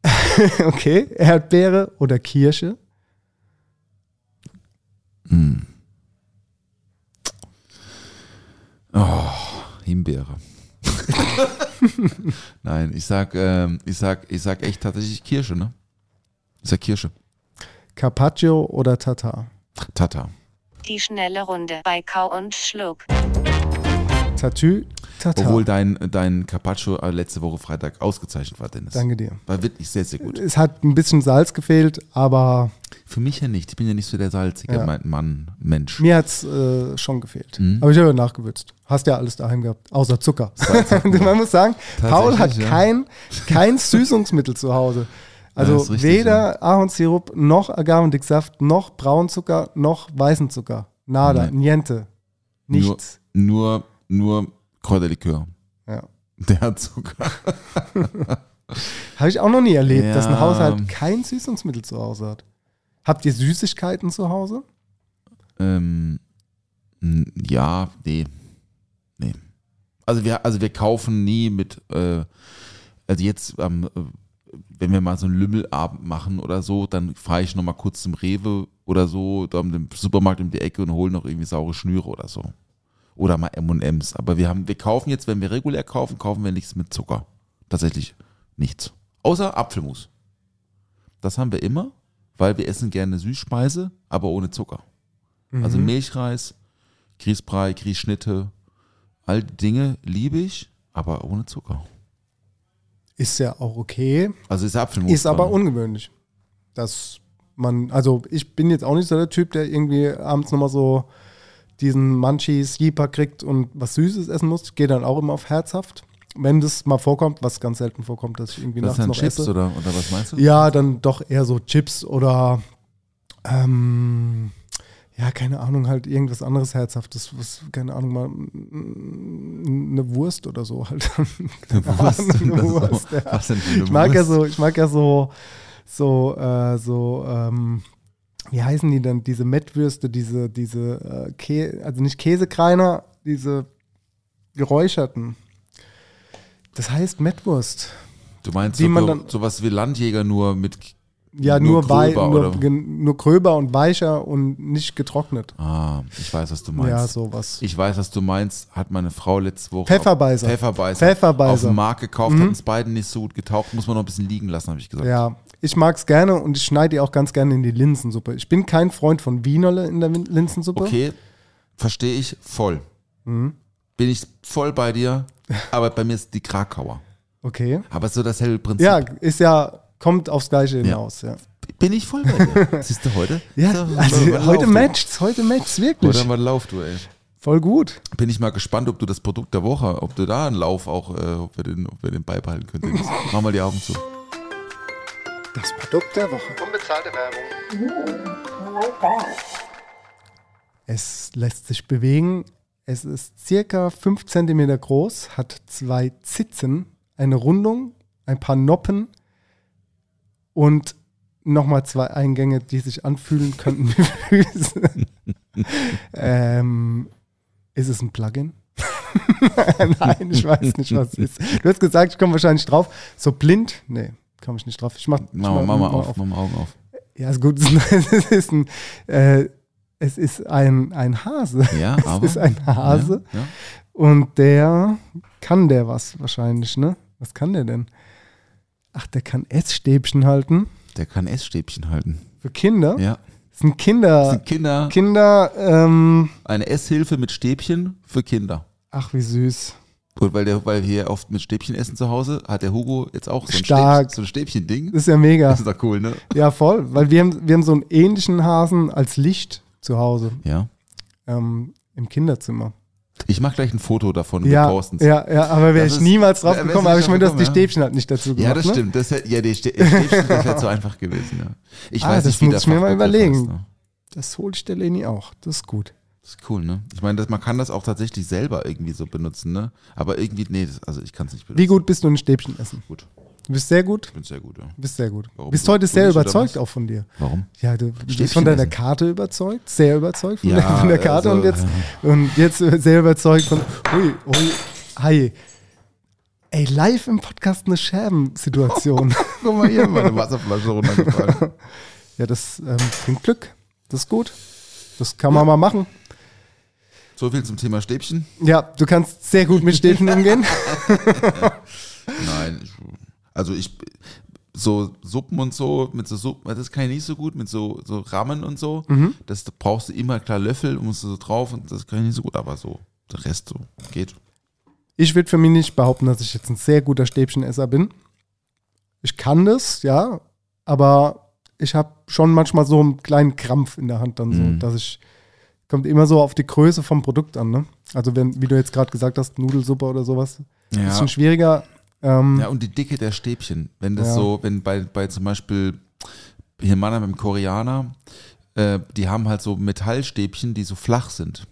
[0.65, 1.09] Okay.
[1.17, 2.79] Erdbeere oder Kirsche?
[9.93, 10.37] Himbeere.
[12.63, 15.73] Nein, ich sag, ähm, ich sag, ich sag echt tatsächlich Kirsche, ne?
[16.63, 17.11] Ich sag Kirsche.
[17.95, 19.51] Carpaccio oder Tatar?
[19.95, 20.31] Tata.
[20.89, 23.05] Die schnelle Runde bei Kau und Schluck.
[24.41, 24.87] Tatü,
[25.23, 25.47] Tatar.
[25.47, 28.93] Obwohl dein, dein Carpaccio äh, letzte Woche Freitag ausgezeichnet war, Dennis.
[28.93, 29.31] Danke dir.
[29.47, 30.39] War wirklich sehr, sehr gut.
[30.39, 32.71] Es hat ein bisschen Salz gefehlt, aber
[33.07, 33.71] Für mich ja nicht.
[33.71, 34.99] Ich bin ja nicht so der salzige Ja.
[35.05, 36.01] Mann, Mensch.
[36.01, 37.61] mir hat es äh, schon gefehlt.
[37.61, 37.79] Mhm.
[37.81, 38.75] Aber ich habe nachgewürzt.
[38.85, 40.53] Hast ja alles daheim gehabt, außer Zucker.
[41.05, 42.69] Man muss sagen, Paul hat ja.
[42.69, 43.07] kein,
[43.47, 45.07] kein Süßungsmittel zu Hause.
[45.55, 50.87] Also ist richtig, weder Ahornsirup, noch Agavendicksaft, noch Braunzucker, noch weißen Zucker.
[51.05, 51.57] Nada, Nein.
[51.57, 52.07] niente.
[52.69, 53.21] Nichts.
[53.35, 54.53] Nur, nur, nur
[54.83, 55.47] Kräuterlikör.
[55.87, 56.09] Ja.
[56.37, 57.31] Der hat Zucker.
[59.17, 60.41] Habe ich auch noch nie erlebt, dass ein Ja.
[60.41, 62.45] Haushalt kein Süßungsmittel zu Hause hat.
[63.05, 64.63] Habt ihr Süßigkeiten zu Hause?
[65.59, 66.19] Ähm,
[67.35, 68.25] ja, nee.
[69.19, 69.33] Nee.
[70.07, 72.25] Also wir, also wir kaufen nie mit, äh,
[73.07, 74.01] also jetzt, ähm, äh,
[74.79, 78.15] wenn wir mal so einen Lümmelabend machen oder so, dann fahre ich nochmal kurz zum
[78.15, 82.09] Rewe oder so, da im Supermarkt um die Ecke und hole noch irgendwie saure Schnüre
[82.09, 82.43] oder so.
[83.15, 84.15] Oder mal M&M's.
[84.17, 87.27] Aber wir haben, wir kaufen jetzt, wenn wir regulär kaufen, kaufen wir nichts mit Zucker.
[87.69, 88.15] Tatsächlich
[88.57, 88.93] nichts.
[89.23, 90.09] Außer Apfelmus.
[91.21, 91.93] Das haben wir immer,
[92.37, 94.83] weil wir essen gerne Süßspeise, aber ohne Zucker.
[95.63, 96.55] Also Milchreis,
[97.19, 98.51] Grießbrei, Grießschnitte,
[99.27, 101.85] all die Dinge liebe ich, aber ohne Zucker.
[103.17, 104.33] Ist ja auch okay.
[104.49, 105.13] Also ist Apfelmus.
[105.13, 106.11] Ist aber ungewöhnlich,
[106.73, 107.21] dass
[107.55, 111.05] man, also ich bin jetzt auch nicht so der Typ, der irgendwie abends nochmal so
[111.83, 114.63] diesen Munchies, Jeeper kriegt und was Süßes essen muss.
[114.63, 116.05] Ich gehe dann auch immer auf herzhaft.
[116.35, 119.39] Wenn das mal vorkommt, was ganz selten vorkommt, dass ich irgendwie Das nachts noch Chips
[119.41, 119.51] esse.
[119.51, 120.37] oder, oder was meinst du?
[120.39, 122.63] Ja, dann doch eher so Chips oder
[123.45, 124.51] ähm,
[125.19, 130.65] ja, keine Ahnung, halt irgendwas anderes Herzhaftes, was, keine Ahnung, mal mm, eine Wurst oder
[130.65, 131.11] so halt.
[131.69, 132.43] Eine Wurst.
[132.43, 132.63] Eine.
[132.63, 133.23] Wurst, ja.
[133.25, 134.29] Was denn für eine Ich mag ja Wurst?
[134.29, 135.31] so, ich mag ja so,
[135.85, 137.83] so, äh, so, ähm,
[138.51, 143.67] wie heißen die denn, diese Mettwürste, diese, diese, äh, Kä also nicht Käsekreiner, diese
[144.57, 145.37] geräucherten.
[146.75, 147.91] Das heißt Mettwurst.
[148.43, 150.77] Du meinst die so, man dann- sowas wie Landjäger nur mit.
[151.35, 155.55] Ja, Nur nur, wei gröber, nur, nur gröber und weicher und nicht getrocknet.
[155.57, 156.91] Ah, ich weiß, was du meinst.
[156.91, 157.57] Ja, sowas.
[157.63, 158.71] Ich weiß, was du meinst.
[158.73, 159.87] Hat meine Frau letzte Woche.
[159.87, 160.47] Pfefferbeißer.
[160.47, 160.99] Pfefferbeißer.
[161.07, 161.53] Pfefferbeißer.
[161.55, 163.73] Auf dem Markt gekauft, hat uns beiden nicht so gut getaucht.
[163.73, 165.09] Muss man noch ein bisschen liegen lassen, habe ich gesagt.
[165.09, 168.35] Ja, ich mag es gerne und ich schneide die auch ganz gerne in die Linsensuppe.
[168.35, 170.83] Ich bin kein Freund von Wienerle in der Linsensuppe.
[170.83, 171.13] Okay,
[171.77, 172.81] verstehe ich voll.
[173.25, 173.55] Mhm.
[173.97, 175.25] Bin ich voll bei dir,
[175.71, 177.01] aber bei mir ist die Krakauer.
[177.43, 177.81] Okay.
[177.91, 178.85] Aber so dasselbe Prinzip.
[178.85, 181.37] Ja, ist ja, kommt aufs Gleiche hinaus, ja.
[181.79, 182.83] Bin ich voll bei dir.
[182.83, 183.41] Siehst du heute?
[183.55, 186.09] Ja, So, also heute lauft, matcht's, heute matcht's wirklich.
[186.09, 186.97] Heute haben wir einen Lauf, du, ey.
[187.39, 188.01] Voll gut.
[188.17, 190.89] Bin ich mal gespannt, ob du das Produkt der Woche, ob du da einen Lauf
[190.89, 193.01] auch, äh, ob, wir den, ob wir den beibehalten können.
[193.33, 193.95] Mach mal die Augen zu.
[195.55, 196.57] Das Produkt der Woche.
[200.87, 202.47] Es lässt sich bewegen.
[202.87, 206.87] Es ist circa 5 cm groß, hat zwei Zitzen,
[207.17, 207.95] eine Rundung,
[208.25, 209.09] ein paar Noppen
[210.55, 210.97] und
[211.45, 214.91] nochmal zwei Eingänge, die sich anfühlen könnten wie Füße.
[216.15, 217.11] ähm,
[217.75, 218.55] ist es ein Plugin?
[220.01, 221.41] Nein, ich weiß nicht, was es ist.
[221.63, 222.93] Du hast gesagt, ich komme wahrscheinlich drauf.
[223.17, 223.83] So blind?
[223.87, 224.13] Nee,
[224.45, 224.95] komme ich nicht drauf.
[224.97, 226.77] Ich mach, ich Mach, mal- mach mal auf, mach mal Augen auf.
[227.17, 227.61] Ja, ist gut.
[227.91, 228.67] Es ist ein,
[229.07, 229.49] äh,
[229.99, 231.67] es ist ein, ein Hase.
[231.79, 232.27] Ja, es aber.
[232.27, 233.23] ist ein Hase.
[233.33, 233.45] Ja, ja.
[233.93, 234.97] Und der
[235.41, 236.97] kann der was wahrscheinlich, ne?
[237.19, 237.87] Was kann der denn?
[238.95, 240.67] Ach, der kann Essstäbchen halten.
[240.97, 242.19] Der kann Essstäbchen halten.
[242.41, 242.97] Für Kinder.
[242.99, 243.19] Ja.
[243.51, 244.23] Das sind Kinder.
[244.25, 244.89] Das sind Kinder.
[244.91, 248.65] Kinder, ähm, Eine Esshilfe mit Stäbchen für Kinder.
[248.91, 249.75] ach, wie süß.
[250.21, 253.29] Und weil, der, weil wir oft mit Stäbchen essen zu Hause, hat der Hugo jetzt
[253.29, 254.01] auch so ein, Stark.
[254.11, 254.93] Stäbchen, so ein Stäbchen-Ding.
[254.93, 255.49] Das ist ja mega.
[255.51, 256.13] Das ist doch cool, ne?
[256.35, 256.93] Ja, voll.
[256.95, 260.69] Weil wir haben, wir haben so einen ähnlichen Hasen als Licht zu Hause Ja.
[261.27, 262.73] ähm, im Kinderzimmer.
[263.27, 265.03] Ich mache gleich ein Foto davon Ja, wir posten's.
[265.03, 267.45] ja, ja, aber wäre ich ist- niemals drauf gekommen, aber ich meine, drauf die.
[267.47, 268.49] Stäbchen halt nicht dazu gemacht.
[268.49, 268.73] Ja, das ne?
[268.73, 268.95] stimmt.
[268.95, 271.39] Das, wär- ja, die Stä- Stäbchen, das wäre zu einfach gewesen.
[271.39, 271.47] Ja.
[271.91, 273.35] Ich Ah, weiß das nicht, wie muss ich mir mal überlegen.
[273.35, 273.67] heißt, ne?
[274.15, 275.33] Das hole ich der Leni auch.
[275.41, 275.95] Das ist gut.
[276.23, 276.83] Das ist cool, ne?
[276.95, 279.73] Ich meine, das, man kann das auch tatsächlich selber irgendwie so benutzen, ne?
[279.97, 281.61] Aber irgendwie, nee, das, also ich kann es nicht benutzen.
[281.61, 282.83] Wie gut bist du in Stäbchen essen?
[282.87, 283.07] Gut.
[283.45, 284.07] Du bist sehr gut.
[284.07, 284.69] Ich bin sehr gut, ja.
[284.77, 285.29] Bist sehr gut.
[285.35, 285.51] Warum?
[285.51, 287.07] Bist heute sehr überzeugt auch von dir.
[287.19, 287.47] Warum?
[287.61, 288.71] Ja, du bist Stäbchen von deiner essen.
[288.71, 291.67] Karte überzeugt, sehr überzeugt von, Ja, der, von der Karte also, und jetzt
[292.03, 293.61] und jetzt sehr überzeugt von
[293.93, 294.51] ui, ui,
[295.01, 295.33] hi.
[296.53, 299.13] Ey, live im Podcast eine Scherbensituation.
[299.43, 301.51] Guck mal hier, meine Wasserflasche runtergefallen.
[302.19, 303.53] ja, das ähm, bringt Glück.
[303.89, 304.33] Das ist gut.
[305.01, 305.87] Das kann man mal machen.
[307.23, 308.27] So viel zum Thema Stäbchen.
[308.41, 310.45] Ja, du kannst sehr gut mit Stäbchen umgehen.
[312.27, 312.61] Nein,
[313.33, 313.79] also ich,
[314.53, 317.81] so Suppen und so, mit so Suppen, das kann ich nicht so gut, mit so,
[317.85, 318.83] so Ramen und so.
[318.89, 319.15] Mhm.
[319.27, 322.07] Das da brauchst du immer klar Löffel, musst du so drauf und das kann ich
[322.07, 322.81] nicht so gut, aber so,
[323.13, 323.55] der Rest so,
[323.93, 324.17] geht.
[324.97, 327.91] Ich würde für mich nicht behaupten, dass ich jetzt ein sehr guter Stäbchenesser bin.
[329.01, 330.21] Ich kann das, ja,
[330.65, 334.59] aber ich habe schon manchmal so einen kleinen Krampf in der Hand dann so, Mhm.
[334.59, 334.99] dass ich
[335.73, 337.65] kommt immer so auf die Größe vom Produkt an, ne?
[337.95, 340.39] Also wenn, wie du jetzt gerade gesagt hast, Nudelsuppe oder sowas,
[340.73, 340.85] Ja.
[340.85, 341.65] bisschen schwieriger.
[342.03, 343.71] Ähm, Ja, und die Dicke der Stäbchen.
[343.81, 344.15] Wenn das Ja.
[344.15, 345.79] so, wenn bei, bei zum Beispiel
[346.61, 347.95] hier Mann beim Koreaner,
[348.55, 351.47] äh, die haben halt so Metallstäbchen, die so flach sind.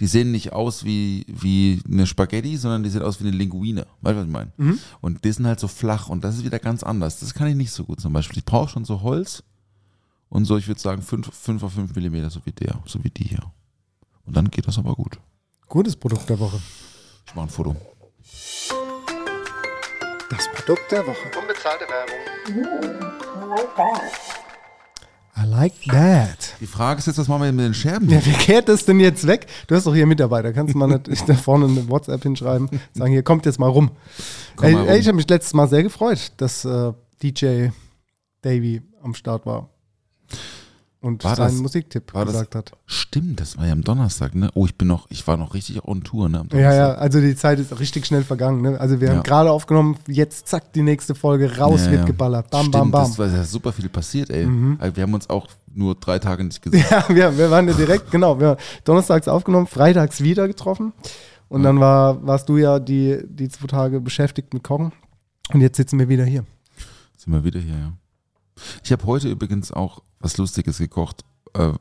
[0.00, 3.86] Die sehen nicht aus wie, wie eine Spaghetti, sondern die sehen aus wie eine Linguine.
[4.02, 4.52] Weißt du, was ich meine?
[4.58, 4.78] Mhm.
[5.00, 7.20] Und die sind halt so flach und das ist wieder ganz anders.
[7.20, 8.38] Das kann ich nicht so gut zum Beispiel.
[8.38, 9.42] Ich brauche schon so Holz
[10.30, 13.24] und so, ich würde sagen, 5 auf 5 Millimeter, so wie der, so wie die
[13.24, 13.42] hier.
[14.24, 15.18] Und dann geht das aber gut.
[15.68, 16.60] gutes Produkt der Woche.
[17.26, 17.76] Ich mache ein Foto.
[20.30, 21.30] Das Produkt der Woche.
[21.40, 23.10] Unbezahlte Werbung.
[25.36, 26.54] I like that.
[26.60, 28.08] Die Frage ist jetzt, was machen wir mit den Scherben?
[28.08, 29.46] Ja, wie kehrt das denn jetzt weg?
[29.66, 33.10] Du hast doch hier Mitarbeiter, kannst du mal nicht da vorne eine WhatsApp hinschreiben, sagen,
[33.10, 33.90] hier kommt jetzt mal rum.
[34.54, 35.00] Komm mal ey, rum.
[35.00, 37.68] ich habe mich letztes Mal sehr gefreut, dass äh, DJ
[38.42, 39.69] Davy am Start war
[41.02, 42.72] und War seinen das- Musiktipp war das- gesagt hat.
[42.86, 44.50] Stimmt, das war ja am Donnerstag, ne?
[44.54, 46.44] Oh, ich bin noch, ich war noch richtig on Tour, ne?
[46.52, 48.60] Ja, ja, also die Zeit ist richtig schnell vergangen.
[48.62, 48.78] Ne?
[48.78, 49.14] Also wir Ja.
[49.14, 52.06] haben gerade aufgenommen, jetzt zack, die nächste Folge, raus Ja, wird ja.
[52.06, 52.50] geballert.
[52.50, 53.04] Bam, Stimmt, bam, bam.
[53.08, 54.46] Das war ja super viel passiert, ey.
[54.78, 56.84] Also Wir haben uns auch nur drei Tage nicht gesehen.
[56.90, 60.92] Ja, wir, wir waren ja direkt, genau, wir haben donnerstags aufgenommen, freitags wieder getroffen.
[61.48, 64.92] Und dann war, warst du ja die, die zwei Tage beschäftigt mit Kochen.
[65.52, 66.44] Und jetzt sitzen wir wieder hier.
[67.16, 67.92] Sind wir wieder hier, ja.
[68.84, 71.24] Ich habe heute übrigens auch was Lustiges gekocht.
[71.54, 71.72] Äh,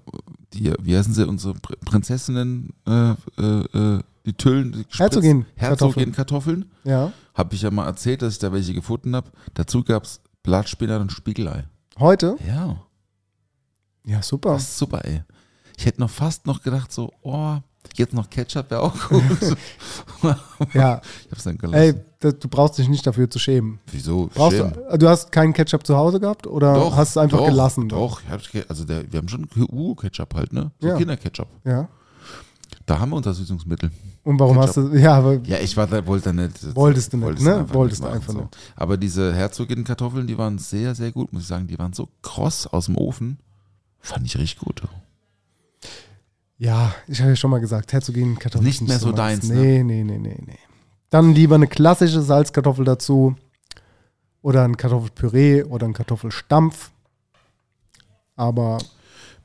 [0.53, 6.11] die, wie heißen sie, unsere Pr Prinzessinnen, äh, äh, äh, die Tüllen, die Herzogin- Herzogin
[6.11, 6.65] Kartoffeln.
[6.83, 7.11] Ja.
[7.35, 9.31] Habe ich ja mal erzählt, dass ich da welche gefunden habe.
[9.53, 11.65] Dazu gab es Blattspinat und Spiegelei.
[11.99, 12.37] Heute?
[12.47, 12.81] Ja.
[14.05, 14.53] Ja, super.
[14.53, 15.23] Das ist super, ey.
[15.77, 17.57] Ich hätte noch fast noch gedacht, so, oh,
[17.95, 19.23] jetzt noch Ketchup wäre auch gut.
[20.73, 21.75] Ja, Ich hab's dann gelassen.
[21.81, 23.79] ey, das, du brauchst dich nicht dafür zu schämen.
[23.91, 24.29] Wieso?
[24.33, 24.73] Brauchst Schämen.
[24.91, 27.87] du, du hast keinen Ketchup zu Hause gehabt oder hast du einfach doch, gelassen?
[27.89, 30.71] Doch, ich hab, also der, wir haben schon Uhu-Ketchup halt, ne?
[30.79, 30.97] So Ja.
[30.97, 31.47] Kinderketchup.
[31.63, 31.87] Ja.
[32.85, 33.91] Da haben wir unser Süßungsmittel.
[34.23, 36.75] Und warum hast du, ja, aber Ja, ich war da, wollte da nicht.
[36.75, 37.55] Wolltest du nicht, wollte es ne?
[37.59, 38.39] einfach Wolltest du machen, einfach so.
[38.41, 38.57] nicht.
[38.75, 41.67] Aber diese Herzogin-Kartoffeln, die waren sehr, sehr gut, muss ich sagen.
[41.67, 43.39] Die waren so kross aus dem Ofen.
[44.01, 44.81] Fand ich richtig gut.
[46.59, 48.67] Ja, ich habe ja schon mal gesagt, Herzogin Kartoffeln.
[48.67, 49.55] Nicht mehr so deins, ne?
[49.55, 50.59] Nee, nee, nee, nee, nee.
[51.09, 53.35] Dann lieber eine klassische Salzkartoffel dazu.
[54.41, 56.91] Oder ein Kartoffelpüree oder ein Kartoffelstampf.
[58.35, 58.77] Aber,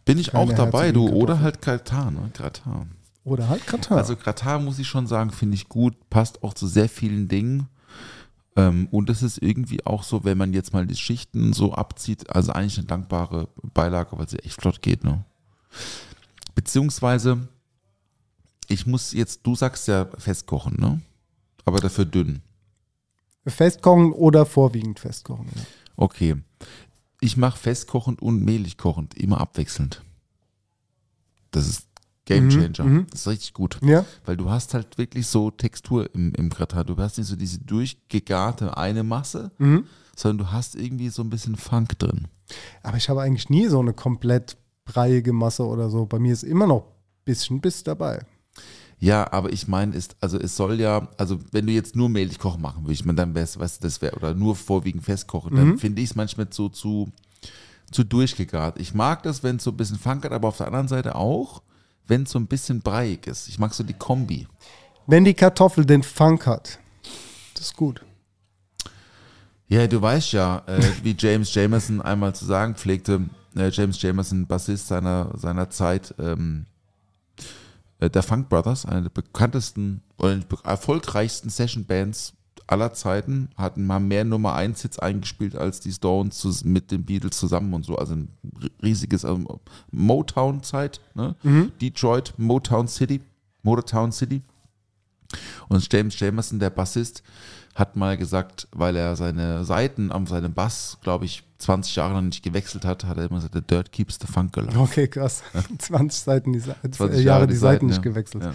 [0.05, 1.03] Bin ich auch dabei, du.
[1.03, 1.23] Herzogin-Kartoffeln.
[1.23, 2.31] Oder halt Gratin, ne?
[2.33, 2.91] Gratin.
[3.25, 3.97] oder halt Gratin.
[3.97, 7.69] Also Gratin muss ich schon sagen, finde ich gut, passt auch zu sehr vielen Dingen.
[8.57, 12.35] Ähm, und es ist irgendwie auch so, wenn man jetzt mal die Schichten so abzieht,
[12.35, 15.25] also eigentlich eine dankbare Beilage, weil sie echt flott geht, ne?
[16.65, 17.47] Beziehungsweise,
[18.69, 21.03] ich muss jetzt, du sagst ja festkochen, ne?
[21.67, 22.41] Aber dafür dünn.
[23.47, 25.47] Festkochen oder vorwiegend festkochen.
[25.55, 25.61] Ja.
[25.97, 26.37] Okay.
[27.21, 30.03] Ich mache festkochend und mehlig kochend, immer abwechselnd.
[31.51, 31.87] Das ist
[32.25, 32.85] Game Mhm, Changer.
[32.85, 33.07] mhm.
[33.11, 33.79] Das ist richtig gut.
[33.83, 34.07] ja?
[34.25, 36.87] Weil du hast halt wirklich so Textur im, im Gratin.
[36.87, 39.85] Du hast nicht so diese durchgegarte eine Masse, Mhm.
[40.17, 42.29] sondern du hast irgendwie so ein bisschen Funk drin.
[42.83, 46.07] Aber ich habe eigentlich nie so eine komplett breiige Masse oder so.
[46.07, 48.24] Bei mir ist immer noch ein bisschen Biss dabei.
[48.99, 52.39] Ja, aber ich meine, ist, also es soll ja, also wenn du jetzt nur mehlig
[52.39, 55.57] kochen machen würdest, ich meine, dann wär's, weißt du, das wäre, oder nur vorwiegend festkochen,
[55.57, 57.11] dann finde ich es manchmal so zu,
[57.91, 58.80] zu durchgegart.
[58.80, 61.16] Ich mag das, wenn es so ein bisschen Funk hat, aber auf der anderen Seite
[61.16, 61.62] auch,
[62.07, 63.49] wenn es so ein bisschen breiig ist.
[63.49, 64.47] Ich mag so die Kombi.
[65.07, 66.78] Wenn die Kartoffel den Funk hat,
[67.55, 68.03] das ist gut.
[69.66, 73.22] Ja, du weißt ja, äh, wie James Jamerson einmal zu sagen pflegte,
[73.73, 76.67] James Jamerson, Bassist seiner, seiner Zeit, ähm,
[78.01, 82.35] äh, der Funk Brothers, eine der bekanntesten be- erfolgreichsten Session-Bands
[82.67, 87.37] aller Zeiten, hatten mal mehr Nummer 1 Hits eingespielt als die Stones mit den Beatles
[87.39, 87.97] zusammen und so.
[87.97, 88.29] Also ein
[88.83, 89.47] riesiges ähm,
[89.91, 91.35] Motown-Zeit, ne?
[91.81, 93.21] Detroit, Motown City,
[93.63, 94.43] Motown City.
[95.69, 97.23] Und James Jamerson, der Bassist,
[97.75, 102.27] hat mal gesagt, weil er seine Seiten an seinem Bass, glaube ich, 20 Jahre lang
[102.27, 104.79] nicht gewechselt hat, hat er immer gesagt, the dirt keeps the funk alive.
[104.79, 105.43] Okay, krass.
[105.79, 108.03] 20 Seiten die, Sa- 20 äh, Jahre die Seiten nicht ja.
[108.03, 108.45] gewechselt.
[108.45, 108.53] Ja.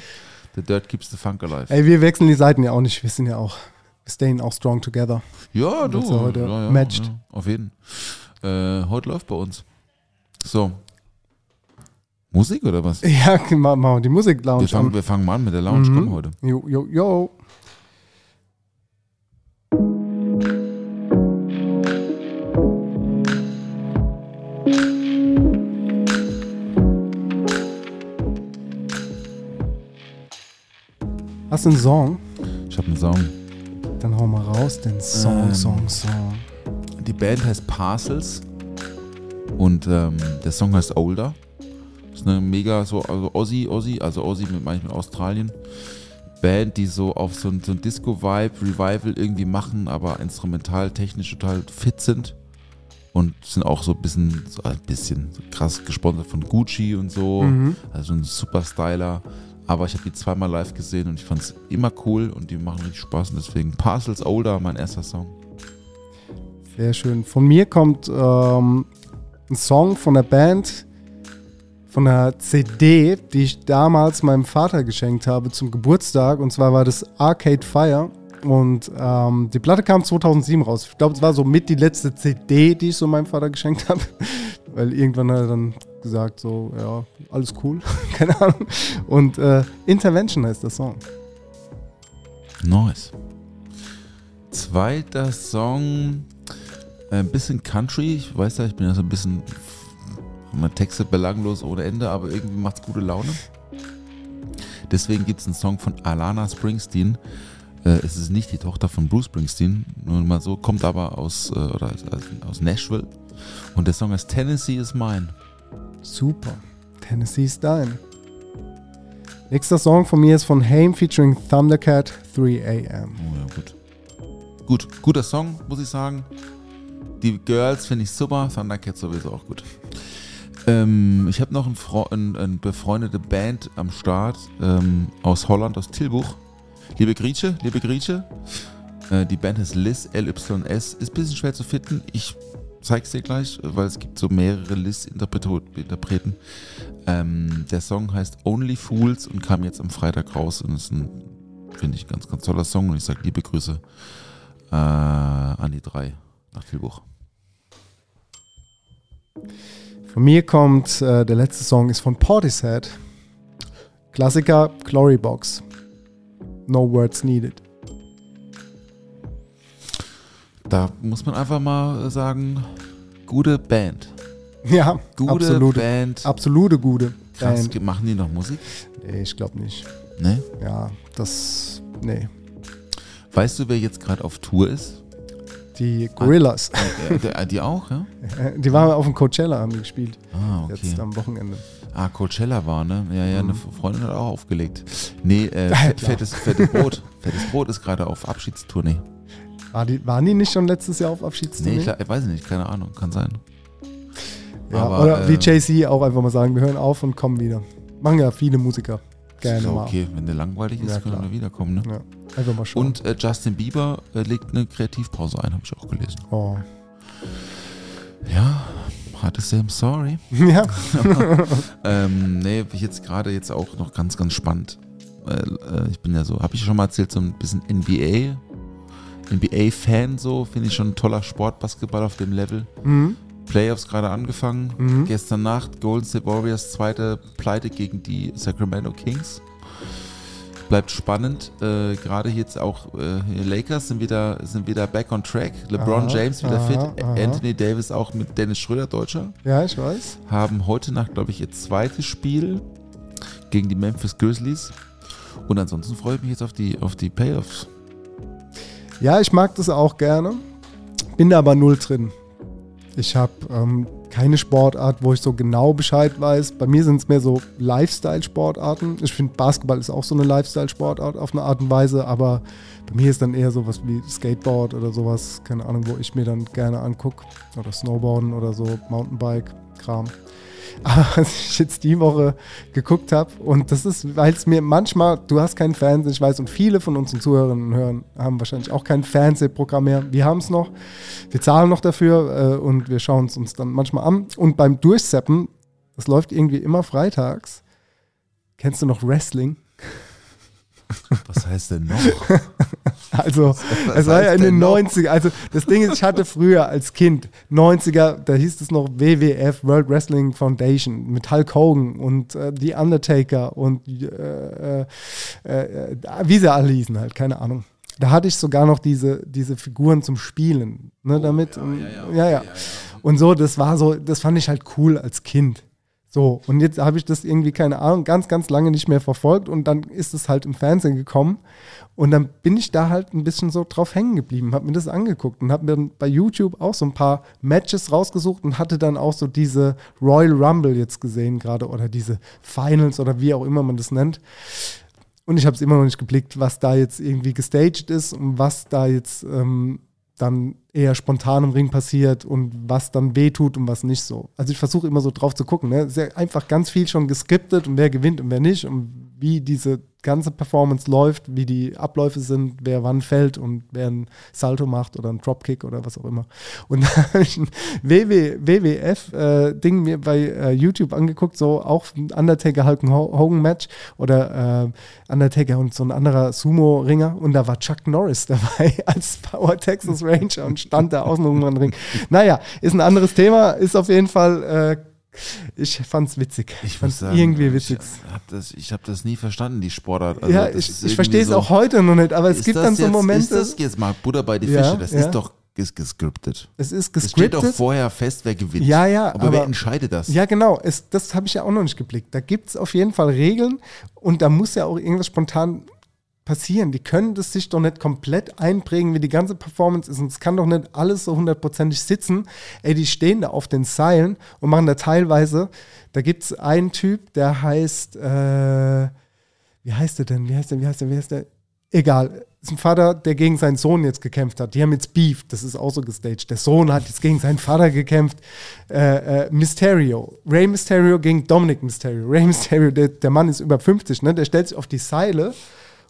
[0.56, 1.66] The dirt keeps the funk alive.
[1.70, 3.04] Ey, wir wechseln die Seiten ja auch nicht.
[3.04, 3.58] Wir sind ja auch,
[4.06, 5.22] wir staying auch strong together.
[5.54, 6.00] Ja, du.
[6.00, 7.06] Er heute ja, ja, matcht.
[7.06, 7.72] Ja, auf jeden.
[8.42, 9.66] Äh, heute läuft bei uns.
[10.46, 10.72] So.
[12.32, 13.02] Musik oder was?
[13.04, 14.94] Ja, machen wir die Musik-Lounge Wir fangen, an.
[14.94, 15.90] wir fangen mal an mit der Lounge.
[15.90, 15.96] Mhm.
[15.96, 16.32] Komm heute.
[16.42, 17.30] Jo, jo, jo.
[31.50, 32.20] Hast du einen Song?
[32.70, 33.30] Ich habe einen Song.
[34.00, 35.56] Dann hau mal raus, den Song, Ähm.
[35.56, 36.34] Song, Song.
[37.08, 38.42] Die Band heißt Parcels
[39.58, 41.34] und ähm, der Song heißt Older.
[42.14, 45.52] Ist eine mega so, also Aussie, Aussie, also Aussie mit manchmal Australien.
[46.42, 51.32] Band, die so auf so ein, so ein Disco-Vibe, Revival irgendwie machen, aber instrumental, technisch
[51.32, 52.36] total fit sind.
[53.12, 57.42] Und sind auch so ein bisschen, so ein bisschen krass gesponsert von Gucci und so.
[57.42, 57.76] Mhm.
[57.92, 59.24] Also ein super Styler.
[59.70, 62.58] Aber ich habe die zweimal live gesehen und ich fand es immer cool und die
[62.58, 63.30] machen richtig Spaß.
[63.30, 65.28] Und deswegen Parcels Older, mein erster Song.
[66.76, 67.24] Sehr schön.
[67.24, 68.88] Von mir kommt ähm,
[69.48, 70.88] ein Song von der Band,
[71.88, 76.40] von der CD, die ich damals meinem Vater geschenkt habe zum Geburtstag.
[76.40, 78.10] Und zwar war das Arcade Fire.
[78.44, 80.88] Und ähm, die Platte kam 2007 raus.
[80.90, 83.88] Ich glaube, es war so mit die letzte CD, die ich so meinem Vater geschenkt
[83.90, 84.02] habe.
[84.74, 87.80] Weil irgendwann hat er dann gesagt, so, ja, alles cool.
[88.14, 88.68] Keine Ahnung.
[89.08, 90.96] Und äh, Intervention heißt der Song.
[92.64, 93.12] Nice.
[94.52, 96.26] Zweiter Song,
[97.12, 98.16] äh, ein bisschen Country.
[98.16, 99.42] Ich weiß ja, ich bin ja so ein bisschen,
[100.52, 103.30] meine Texte belanglos ohne Ende, aber irgendwie macht's gute Laune.
[104.92, 107.18] Deswegen gibt es einen Song von Alana Springsteen.
[107.86, 111.52] Äh, es ist nicht die Tochter von Bruce Springsteen, nur mal so, kommt aber aus,
[111.52, 112.04] äh, oder aus,
[112.50, 113.08] aus Nashville.
[113.76, 115.30] Und der Song heißt Tennessee is Mine.
[116.02, 116.56] Super.
[117.02, 117.98] Tennessee ist dein.
[119.50, 123.16] Nächster Song von mir ist von Haim featuring Thundercat 3 AM.
[123.18, 123.76] Oh ja, gut.
[124.66, 126.24] Gut, guter Song, muss ich sagen.
[127.24, 129.64] Die Girls finde ich super, Thundercat sowieso auch gut.
[130.68, 135.90] Ähm, ich habe noch eine ein, ein befreundete Band am Start ähm, aus Holland, aus
[135.90, 136.36] Tilbuch.
[136.98, 138.26] Liebe Grieche, liebe Grieche.
[139.10, 140.94] Äh, die Band heißt Liz, LYS.
[140.94, 142.04] Ist ein bisschen schwer zu finden.
[142.14, 142.36] Ich
[142.82, 146.36] zeig's dir gleich, weil es gibt so mehrere Liz-Interpreten.
[147.08, 151.10] Ähm, der Song heißt Only Fools und kam jetzt am Freitag raus und ist ein,
[151.78, 152.90] finde ich, ganz, ganz toller Song.
[152.90, 153.80] Und ich sage liebe Grüße
[154.72, 156.14] äh, an die drei
[156.54, 157.02] nach Tilbuch.
[160.14, 162.90] Von mir kommt äh, der letzte Song ist von Portishead.
[164.12, 165.64] Klassiker Glory Box.
[166.68, 167.69] No words needed.
[170.70, 172.64] Da muss man einfach mal sagen,
[173.26, 174.10] gute Band.
[174.66, 176.26] Ja, Gute absolute, Band.
[176.26, 177.84] absolute gute Krass, Band.
[177.84, 178.60] machen die noch Musik?
[179.06, 179.86] Nee, ich glaube nicht.
[180.20, 180.42] Ne?
[180.62, 181.82] Ja, das.
[182.02, 182.28] Nee.
[183.34, 185.02] Weißt du, wer jetzt gerade auf Tour ist?
[185.80, 186.72] Die Gorillas.
[187.10, 188.06] Äh, äh, die auch, ja?
[188.58, 190.20] Die waren auf dem Coachella, haben die gespielt.
[190.34, 190.78] Ah, okay.
[190.84, 191.58] Jetzt am Wochenende.
[191.94, 193.06] Ah, Coachella war, ne?
[193.12, 194.84] Ja, ja, eine Freundin hat auch aufgelegt.
[195.24, 197.02] Nee, äh, Ja, fettes, fettes Brot.
[197.22, 199.00] fettes Brot ist gerade auf Abschiedstournee.
[199.72, 201.78] War die, waren die nicht schon letztes Jahr auf Nee, Abschiedstournee?
[201.78, 203.30] ich, glaub- ich weiß nicht, keine Ahnung, kann sein.
[204.72, 207.40] Ja, Aber, oder wie äh, JC auch einfach mal sagen, wir hören auf und kommen
[207.40, 207.62] wieder.
[208.02, 209.00] Machen ja viele Musiker.
[209.42, 209.84] Gerne mal.
[209.84, 211.84] okay, wenn der langweilig ist, Ja, können wir wiederkommen, ne?
[211.88, 212.00] Ja,
[212.38, 212.88] einfach mal schauen.
[212.88, 216.20] Und äh, Justin Bieber äh, legt eine Kreativpause ein, habe ich auch gelesen.
[216.30, 216.58] Oh.
[218.34, 218.62] Ja,
[219.22, 220.18] hatte Sam, sorry.
[220.32, 220.66] Ja,
[221.84, 224.78] Ähm, nee, jetzt gerade jetzt auch noch ganz, ganz spannend.
[225.26, 228.38] Weil, äh, ich bin ja so, habe ich schon mal erzählt, so ein bisschen NBA.
[229.32, 232.66] NBA-Fan so, finde ich schon ein toller Sport, Basketball auf dem Level.
[232.84, 233.16] mhm.
[233.46, 234.72] Playoffs gerade angefangen.
[234.78, 235.06] Mhm.
[235.06, 239.42] Gestern Nacht Golden State Warriors zweite Pleite gegen die Sacramento Kings.
[240.70, 241.52] Bleibt spannend.
[241.60, 245.54] Äh, gerade jetzt auch äh, Lakers sind wieder, sind wieder back on track.
[245.70, 247.04] LeBron Aha, James wieder aha, fit.
[247.04, 247.16] aha.
[247.16, 250.20] Anthony Davis auch mit Dennis Schröder, Deutscher ja, ich weiß.
[250.30, 252.62] haben heute Nacht, glaube ich, ihr zweites Spiel
[253.50, 254.72] gegen die Memphis Grizzlies.
[255.48, 257.68] Und ansonsten freue ich mich jetzt auf die, auf die Playoffs.
[259.02, 260.34] Ja, ich mag das auch gerne.
[261.16, 262.12] Bin da aber null drin.
[262.98, 266.54] Ich habe ähm, keine Sportart, wo ich so genau Bescheid weiß.
[266.54, 268.98] Bei mir sind es mehr so Lifestyle-Sportarten.
[269.02, 272.42] Ich finde, Basketball ist auch so eine Lifestyle-Sportart auf eine Art und Weise, aber
[272.88, 276.26] bei mir ist dann eher sowas wie Skateboard oder sowas, keine Ahnung, wo ich mir
[276.26, 277.24] dann gerne angucke.
[277.58, 280.06] Oder Snowboarden oder so, Mountainbike-Kram.
[280.84, 282.36] Aber was ich jetzt die Woche
[282.74, 286.40] geguckt habe, und das ist, weil es mir manchmal, du hast keinen Fernsehen, ich weiß,
[286.40, 290.12] und viele von unseren Zuhörerinnen und Hörern haben wahrscheinlich auch kein Fernsehprogramm mehr.
[290.12, 290.72] Wir haben es noch,
[291.30, 294.28] wir zahlen noch dafür äh, und wir schauen es uns dann manchmal an.
[294.38, 295.50] Und beim Durchseppen,
[295.96, 297.64] das läuft irgendwie immer freitags.
[298.58, 299.58] Kennst du noch Wrestling?
[301.28, 302.00] Was heißt denn noch?
[303.12, 303.56] Also,
[303.88, 304.78] Was es war ja in den denn noch?
[304.78, 305.08] 90er.
[305.08, 309.64] Also, das Ding ist, ich hatte früher als Kind, 90er, da hieß es noch WWF,
[309.64, 314.86] World Wrestling Foundation, mit Hulk Hogan und äh, The Undertaker und äh, äh,
[315.44, 317.64] äh, wie sie alle hießen halt, keine Ahnung.
[318.00, 321.58] Da hatte ich sogar noch diese, diese Figuren zum Spielen, ne, damit.
[321.58, 322.16] Oh, und, ja, ja, ja, ja.
[322.16, 322.44] ja, ja.
[323.02, 325.64] Und so, das war so, das fand ich halt cool als Kind.
[326.12, 329.48] So, und jetzt habe ich das irgendwie, keine Ahnung, ganz, ganz lange nicht mehr verfolgt
[329.48, 331.38] und dann ist es halt im Fernsehen gekommen
[331.96, 334.88] und dann bin ich da halt ein bisschen so drauf hängen geblieben, habe mir das
[334.88, 338.80] angeguckt und habe mir dann bei YouTube auch so ein paar Matches rausgesucht und hatte
[338.80, 343.46] dann auch so diese Royal Rumble jetzt gesehen gerade oder diese Finals oder wie auch
[343.46, 344.20] immer man das nennt.
[345.26, 348.40] Und ich habe es immer noch nicht geblickt, was da jetzt irgendwie gestaged ist und
[348.40, 349.80] was da jetzt ähm,
[350.18, 354.30] dann eher spontan im Ring passiert und was dann wehtut und was nicht so.
[354.38, 355.70] Also ich versuche immer so drauf zu gucken.
[355.70, 355.80] Ne?
[355.80, 359.10] Es ist ja einfach ganz viel schon geskriptet und wer gewinnt und wer nicht und
[359.20, 364.08] wie diese ganze Performance läuft, wie die Abläufe sind, wer wann fällt und wer einen
[364.32, 366.26] Salto macht oder einen Dropkick oder was auch immer.
[366.70, 367.50] Und da habe ich ein
[367.84, 373.68] WWF-Ding mir bei äh, YouTube angeguckt, so auch ein Undertaker Hulk Hogan Match
[373.98, 379.18] oder äh, Undertaker und so ein anderer Sumo-Ringer und da war Chuck Norris dabei als
[379.18, 381.74] Power Texas Ranger und stand da außen um den Ring.
[382.10, 384.90] Naja, ist ein anderes Thema, ist auf jeden Fall äh,
[385.56, 386.56] ich fand's witzig.
[386.64, 387.80] Ich fand's sagen, irgendwie witzig.
[387.82, 390.22] Ich habe das, ich hab das nie verstanden, die Sportart.
[390.24, 392.76] Also ja, ich, ich verstehe es irgendwie auch heute noch nicht, aber es gibt dann
[392.76, 393.22] so jetzt, Momente.
[393.22, 394.78] Ist das jetzt mal Butter bei die Ja, Fische?
[394.78, 395.00] das ja.
[395.00, 396.48] ist doch ist gescriptet.
[396.56, 397.56] es ist Es steht doch gescriptet.
[397.58, 398.66] vorher fest, wer gewinnt.
[398.66, 400.08] Ja, ja, Aber, wer aber- entscheidet das?
[400.08, 400.58] Ja, genau.
[400.64, 402.16] Es, das habe ich ja auch noch nicht geblickt.
[402.16, 403.60] Da gibt es auf jeden Fall Regeln
[403.96, 405.64] und da muss ja auch irgendwas spontan
[406.30, 406.72] passieren.
[406.72, 409.98] Die können das sich doch nicht komplett einprägen, wie die ganze Performance ist.
[409.98, 412.28] Und es kann doch nicht alles so hundertprozentig sitzen.
[412.62, 415.50] Ey, die stehen da auf den Seilen und machen da teilweise,
[415.92, 418.90] da gibt es einen Typ, der heißt, äh,
[419.64, 420.30] wie heißt der denn?
[420.30, 420.62] Wie heißt der?
[420.62, 420.90] Wie heißt der?
[420.92, 421.26] Wie heißt der?
[421.72, 422.24] Egal.
[422.44, 424.54] Ist ein Vater, der gegen seinen Sohn jetzt gekämpft hat.
[424.54, 426.30] Die haben jetzt Beef, das ist auch so gestaged.
[426.30, 428.20] Der Sohn hat jetzt gegen seinen Vater gekämpft.
[428.70, 430.20] Äh, äh, Mysterio.
[430.30, 432.08] Rey Mysterio gegen Dominic Mysterio.
[432.08, 434.14] Rey Mysterio, der, der Mann ist über 50, ne?
[434.14, 435.34] Der stellt sich auf die Seile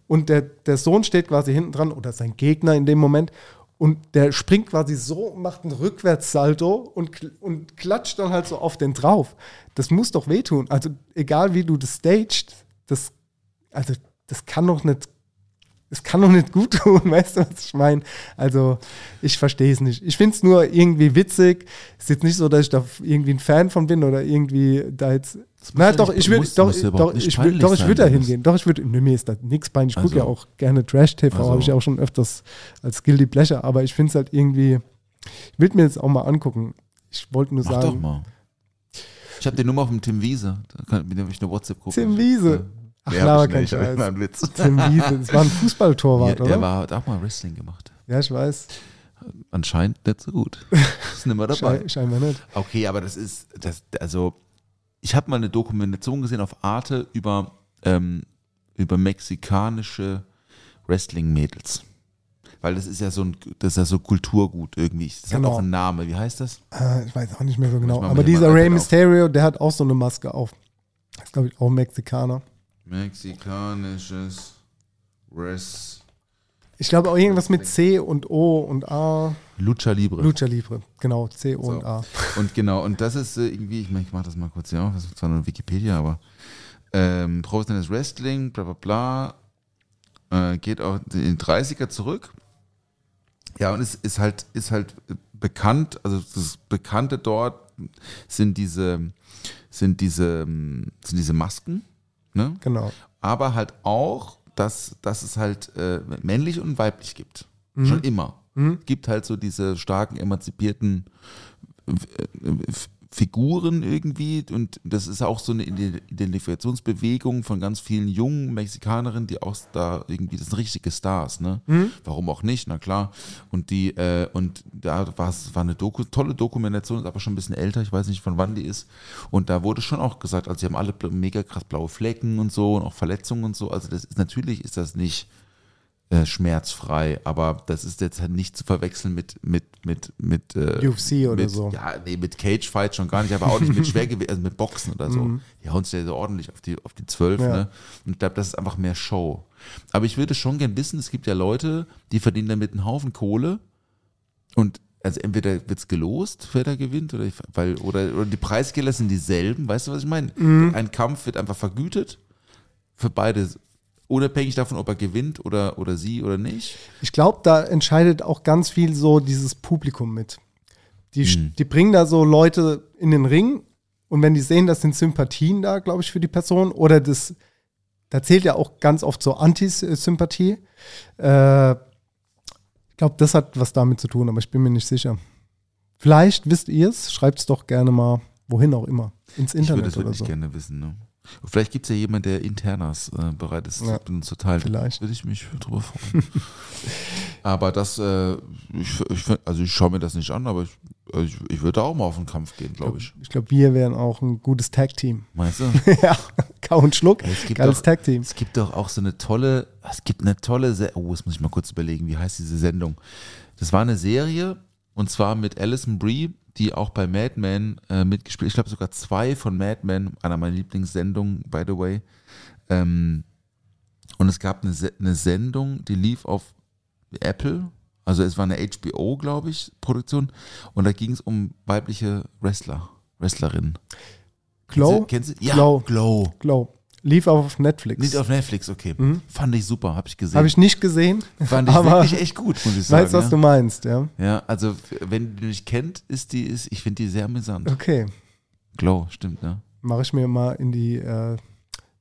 [0.10, 3.32] und der, der Sohn steht quasi hinten dran oder sein Gegner in dem Moment
[3.78, 8.58] und der springt quasi so und macht einen Rückwärtssalto und, und klatscht dann halt so
[8.58, 9.36] auf den drauf.
[9.76, 10.70] Das muss doch wehtun.
[10.70, 12.56] Also egal wie du das staged,
[12.88, 13.12] das,
[13.72, 13.94] also
[14.26, 15.08] das kann doch nicht,
[15.90, 18.02] das kann doch nicht gut tun, weißt du, was ich meine?
[18.38, 18.78] Also
[19.22, 20.04] ich verstehe es nicht.
[20.04, 21.66] Ich finde es nur irgendwie witzig.
[21.98, 25.12] Ist jetzt nicht so, dass ich da irgendwie ein Fan von bin oder irgendwie da
[25.14, 25.40] jetzt.
[25.74, 28.44] Na ja doch, nicht- ich würde doch, doch, ich peinlich doch, ich würde da hingehen.
[28.44, 29.98] Doch, ich würde, nee, mir ist da nichts peinlich.
[29.98, 32.44] Ich gucke ja Also- auch gerne Trash-TV, Also- habe ich ja auch schon öfters
[32.82, 34.80] als Guilty Pleasure, aber ich finde es halt irgendwie,
[35.52, 36.76] ich will mir jetzt auch mal angucken.
[37.12, 38.24] Ich wollte nur Mach sagen, doch mal.
[39.40, 40.60] Ich habe die Nummer vom Tim Wiese.
[40.76, 41.96] Da kann, mit dem ich eine WhatsApp-Gruppe.
[41.96, 42.66] Tim Wiese.
[43.10, 43.98] Ach, laber hab ich nicht, Scheiß.
[43.98, 44.42] war ein Witz.
[44.56, 46.54] Tim Wiese, das war ein Fußballtorwart, Ja, oder?
[46.54, 47.92] der war, hat auch mal Wrestling gemacht.
[48.08, 48.68] ja, ich weiß.
[49.52, 50.66] Anscheinend nicht so gut.
[51.14, 51.80] Ist nicht mehr dabei.
[51.82, 52.42] Schei scheinbar nicht.
[52.54, 54.34] Okay, aber das ist, das, also,
[55.02, 57.52] ich habe mal eine Dokumentation gesehen auf Arte über,
[57.84, 58.22] ähm,
[58.76, 60.24] über mexikanische
[60.88, 61.84] Wrestling-Mädels.
[62.62, 65.08] Weil das ist ja so ein, das ist ja so Kulturgut irgendwie.
[65.08, 65.50] Das Genau.
[65.50, 66.08] hat auch einen Namen.
[66.08, 66.60] Wie heißt das?
[66.74, 68.04] Äh, ich weiß auch nicht mehr so genau.
[68.04, 68.70] Aber dieser Rey.
[68.70, 70.52] Mysterio, der hat auch so eine Maske auf.
[71.16, 72.42] Das ist, glaube ich, auch Mexikaner.
[72.90, 74.54] Mexikanisches
[75.30, 76.00] Wrestling.
[76.82, 79.36] Ich glaube auch irgendwas mit C und O und A.
[79.58, 80.22] Lucha Libre.
[80.22, 80.82] Lucha Libre.
[81.02, 81.72] Genau, C, O So.
[81.72, 82.04] und A.
[82.38, 84.82] Und genau, und das ist äh, irgendwie, ich, mein, ich mache das mal kurz hier
[84.82, 86.20] auf, das ist zwar nur Wikipedia, aber
[86.94, 88.74] ähm, professionelles Wrestling, bla bla
[90.30, 92.34] bla, äh, geht auch in die 30er zurück.
[93.60, 94.96] Ja, und es ist halt, ist halt
[95.34, 97.74] bekannt, also das Bekannte dort
[98.30, 99.12] sind diese,
[99.70, 101.84] sind diese, ähm, sind diese Masken,
[102.40, 102.56] ne?
[102.62, 102.92] Genau.
[103.22, 107.48] aber halt auch, dass, dass es halt äh, männlich und weiblich gibt.
[107.86, 108.34] Schon immer.
[108.86, 111.06] Gibt halt so diese starken, emanzipierten
[111.88, 111.94] äh,
[112.50, 112.58] äh,
[113.12, 119.42] Figuren irgendwie und das ist auch so eine Identifikationsbewegung von ganz vielen jungen Mexikanerinnen, die
[119.42, 121.62] auch da irgendwie, das sind richtige Stars, ne?
[122.04, 123.12] Warum auch nicht, na klar.
[123.50, 127.34] Und die, äh, und da war es war eine Doku, tolle Dokumentation, ist aber schon
[127.34, 128.88] ein bisschen älter, ich weiß nicht von wann die ist.
[129.32, 132.52] Und da wurde schon auch gesagt, also sie haben alle mega krass blaue Flecken und
[132.52, 133.72] so und auch Verletzungen und so.
[133.72, 135.28] Also das ist natürlich ist das nicht
[136.12, 140.88] äh, schmerzfrei, aber das ist jetzt halt nicht zu verwechseln mit mit mit mit äh,
[140.88, 141.70] UFC oder mit, so.
[141.72, 144.58] Ja, nee, mit Cage Fight schon gar nicht, aber auch nicht mit Schwergewicht, also mit
[144.58, 145.40] Boxen oder so.
[145.64, 147.46] Die hauen sich ja so ordentlich auf die auf die zwölf, Mhm.
[147.48, 147.56] Ja.
[147.58, 147.70] ne?
[148.06, 149.46] Und ich glaube, das ist einfach mehr Show.
[149.92, 153.14] Aber ich würde schon gern wissen, es gibt ja Leute, die verdienen damit einen Haufen
[153.14, 153.60] Kohle
[154.56, 158.36] und also entweder wird es gelost, wer da gewinnt, oder, ich, weil, oder, oder die
[158.36, 160.32] Preisgelder sind dieselben, weißt du, was ich meine?
[160.36, 160.74] Mhm.
[160.76, 162.18] Ein Kampf wird einfach vergütet
[162.96, 163.48] für beide,
[164.10, 166.78] unabhängig davon, ob er gewinnt oder, oder sie oder nicht.
[167.02, 170.38] Ich glaube, da entscheidet auch ganz viel so dieses Publikum mit.
[171.14, 171.54] Die, Mhm.
[171.58, 173.64] die bringen da so Leute in den Ring
[174.10, 177.34] und wenn die sehen, das sind Sympathien da, glaube ich, für die Person oder das,
[178.10, 180.58] da zählt ja auch ganz oft so Antisympathie.
[181.18, 185.18] Äh, ich glaube, das hat was damit zu tun, aber ich bin mir nicht sicher.
[185.98, 189.74] Vielleicht wisst ihr es, schreibt es doch gerne mal, wohin auch immer, ins Ich würde
[189.74, 190.26] Internet das oder wirklich so.
[190.26, 190.80] gerne wissen.
[190.80, 190.96] Ne?
[191.46, 194.62] Vielleicht gibt es ja jemanden, der Internas äh, bereit ist, Ja, zu teilen.
[194.62, 195.02] vielleicht.
[195.02, 196.24] Würde ich mich drüber freuen.
[197.44, 198.34] aber das, äh,
[198.74, 200.70] ich, ich, also ich schaue mir das nicht an, aber ich,
[201.14, 203.14] also ich, ich würde auch mal auf einen Kampf gehen, glaube ich.
[203.22, 205.26] Ich glaube, wir wären auch ein gutes Tag-Team.
[205.34, 205.66] Meinst du?
[206.02, 206.18] ja,
[206.62, 208.22] Kau und Schluck, Ey, es gibt geiles Tag-Team.
[208.22, 211.36] Es gibt doch auch so eine tolle, es gibt eine tolle, Se oh, jetzt muss
[211.36, 213.00] ich mal kurz überlegen, wie heißt diese Sendung?
[213.58, 214.58] Das war eine Serie
[214.94, 218.50] und zwar mit Alison Brie, die auch bei Mad Men äh, mitgespielt.
[218.50, 222.02] Ich glaube sogar zwei von Mad Men, einer meiner Lieblingssendungen, by the way.
[222.70, 223.24] Ähm,
[224.18, 226.54] und es gab eine, Se eine Sendung, die lief auf
[227.22, 227.72] Apple.
[228.06, 230.32] Also es war eine HBO, glaube ich, Produktion.
[230.74, 232.90] Und da ging es um weibliche Wrestler,
[233.20, 233.78] Wrestlerinnen.
[234.68, 235.06] Glow?
[235.06, 235.34] Kennst du?
[235.36, 235.46] Kennst du?
[235.46, 235.80] Ja, Glow.
[235.80, 236.34] Glow.
[236.40, 236.79] Glow.
[237.02, 238.02] Lief auf Netflix.
[238.02, 238.96] Nicht auf Netflix, okay.
[239.28, 240.38] Fand ich super, habe ich gesehen.
[240.38, 241.24] Habe ich nicht gesehen.
[241.44, 243.04] Fand ich wirklich echt gut, muss ich sagen.
[243.04, 243.30] Weißt, was ja.
[243.30, 244.08] du meinst, ja?
[244.18, 247.72] Ja, also wenn die nicht kennt, ist die, ist, ich finde die sehr amüsant.
[247.72, 248.06] Okay.
[248.78, 249.62] Glow, stimmt, ne?
[249.82, 251.38] Mache ich mir mal in die äh,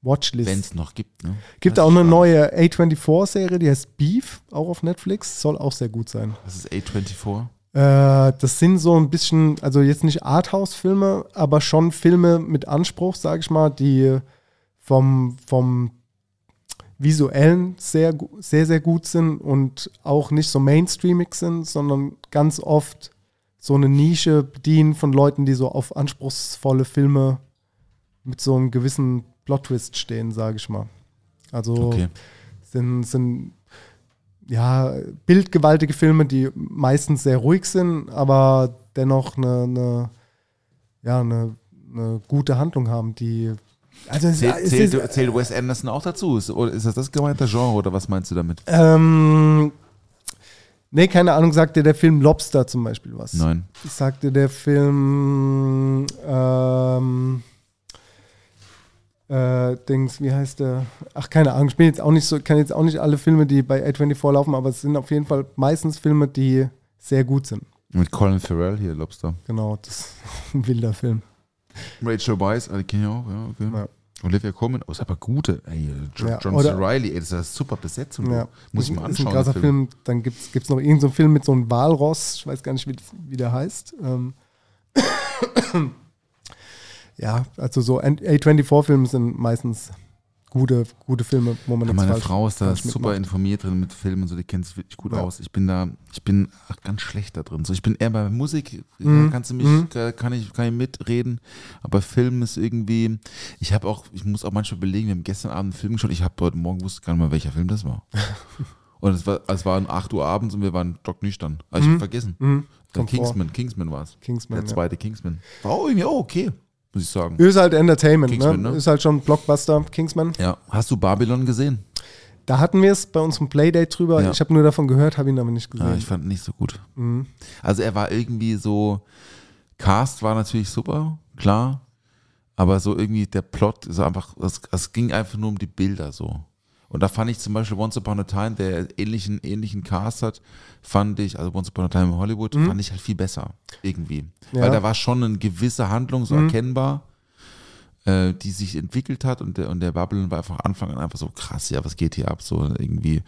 [0.02, 0.48] Watchlist.
[0.50, 1.36] Wenn es noch gibt, ne?
[1.60, 2.10] Gibt Das auch eine spannend.
[2.10, 5.40] neue A24-Serie, die heißt Beef, auch auf Netflix.
[5.40, 6.34] Soll auch sehr gut sein.
[6.44, 7.46] Das ist A24.
[7.74, 13.14] Äh, das sind so ein bisschen, also jetzt nicht Arthouse-Filme, aber schon Filme mit Anspruch,
[13.14, 14.18] sage ich mal, die
[14.88, 15.90] vom, vom
[16.96, 23.10] visuellen sehr, sehr, sehr gut sind und auch nicht so mainstreamig sind, sondern ganz oft
[23.58, 27.38] so eine Nische bedienen von Leuten, die so auf anspruchsvolle Filme
[28.24, 30.86] mit so einem gewissen Plot-Twist stehen, sage ich mal.
[31.52, 32.08] Also Okay.
[32.62, 33.52] sind, sind
[34.46, 34.94] ja
[35.26, 40.10] bildgewaltige Filme, die meistens sehr ruhig sind, aber dennoch eine, eine,
[41.02, 41.56] ja, eine,
[41.92, 43.52] eine gute Handlung haben, die
[44.08, 46.36] also es, Zählt, zählt, ist, zählt Wes Anderson auch dazu?
[46.36, 48.62] Ist, oder ist das das gemeinte Genre oder was meinst du damit?
[48.66, 49.72] ähm,
[50.90, 53.34] nee, keine Ahnung, sagt dir der Film Lobster zum Beispiel was?
[53.34, 53.64] Nein.
[53.88, 57.42] Sagte der Film ähm,
[59.28, 60.86] äh, Dings, wie heißt der?
[61.14, 63.46] Ach, keine Ahnung, ich bin jetzt auch nicht so, kann jetzt auch nicht alle Filme,
[63.46, 66.66] die bei A24 laufen, aber es sind auf jeden Fall meistens Filme, die
[66.98, 67.64] sehr gut sind.
[67.90, 69.34] Mit Colin Farrell hier, Lobster.
[69.46, 70.14] Genau, das ist
[70.54, 71.22] ein wilder Film.
[72.02, 73.70] Rachel Weisz, die kenne ich auch, ja, okay.
[73.72, 73.88] Ja.
[74.24, 75.62] Olivia Colman, oh, ist aber gute.
[75.66, 76.70] Ey, John, Ja, John C.
[76.70, 78.30] Reilly, ey, das ist eine super Besetzung.
[78.32, 78.48] Ja.
[78.72, 79.26] Muss ich mal Ist anschauen.
[79.28, 79.88] ein krasser den Film.
[80.04, 82.34] Dann gibt es noch irgendeinen so Film mit so einem Walross.
[82.36, 82.96] Ich weiß gar nicht, wie,
[83.28, 83.94] wie der heißt.
[84.02, 84.34] Ähm
[87.16, 89.90] ja, also so A24-Filme sind meistens
[90.50, 93.92] gute, gute Filme, wo man Ja, meine falsch- Frau ist da super informiert drin mit
[93.92, 95.20] Filmen und so, die kennt sich wirklich gut Ja.
[95.20, 95.40] aus.
[95.40, 96.48] Ich bin da, ich bin
[96.84, 97.64] ganz schlecht da drin.
[97.64, 99.24] So, ich bin eher bei Musik, Mhm.
[99.26, 99.88] da kannst du mich, Mhm.
[100.16, 101.40] kann ich, kann ich mitreden,
[101.82, 103.18] aber Film ist irgendwie,
[103.60, 106.10] ich habe auch, ich muss auch manchmal überlegen, wir haben gestern Abend einen Film geschaut,
[106.12, 108.06] ich habe heute Morgen wusste gar nicht mal, welcher Film das war.
[109.00, 111.58] und es war, es waren 8 Uhr abends und wir waren stocknüchtern.
[111.70, 111.92] Also ich Mhm.
[111.94, 112.36] hab vergessen.
[112.38, 112.64] Mhm.
[112.94, 113.18] Der Kommt vor.
[113.24, 114.16] Kingsman, Kingsman war es.
[114.26, 114.64] Der ja.
[114.64, 115.40] zweite Kingsman.
[115.62, 116.50] War irgendwie auch okay,
[116.92, 117.36] muss ich sagen.
[117.36, 118.70] Ist halt Entertainment, Kingsman, ne?
[118.70, 118.76] ne?
[118.76, 120.32] Ist halt schon Blockbuster, Kingsman.
[120.38, 120.56] Ja.
[120.70, 121.80] Hast du Babylon gesehen?
[122.46, 124.22] Da hatten wir es bei unserem Playdate drüber.
[124.22, 124.30] Ja.
[124.30, 125.86] Ich habe nur davon gehört, habe ihn aber nicht gesehen.
[125.86, 126.80] Ja, ich fand ihn nicht so gut.
[126.94, 127.26] Mhm.
[127.62, 129.02] Also er war irgendwie so,
[129.76, 131.82] Cast war natürlich super, klar,
[132.56, 136.10] aber so irgendwie der Plot ist einfach, es, es ging einfach nur um die Bilder
[136.10, 136.40] so.
[136.88, 140.40] Und da fand ich zum Beispiel Once Upon a Time, der ähnlichen, ähnlichen Cast hat,
[140.80, 143.50] fand ich, also Once Upon a Time in Hollywood, fand ich halt viel besser
[143.82, 144.24] irgendwie.
[144.52, 144.62] Ja.
[144.62, 147.02] Weil da war schon eine gewisse Handlung so erkennbar,
[148.06, 151.18] äh, die sich entwickelt hat und der, und der Babylon war einfach Anfang an einfach
[151.18, 152.40] so krass, ja, was geht hier ab?
[152.40, 153.22] So irgendwie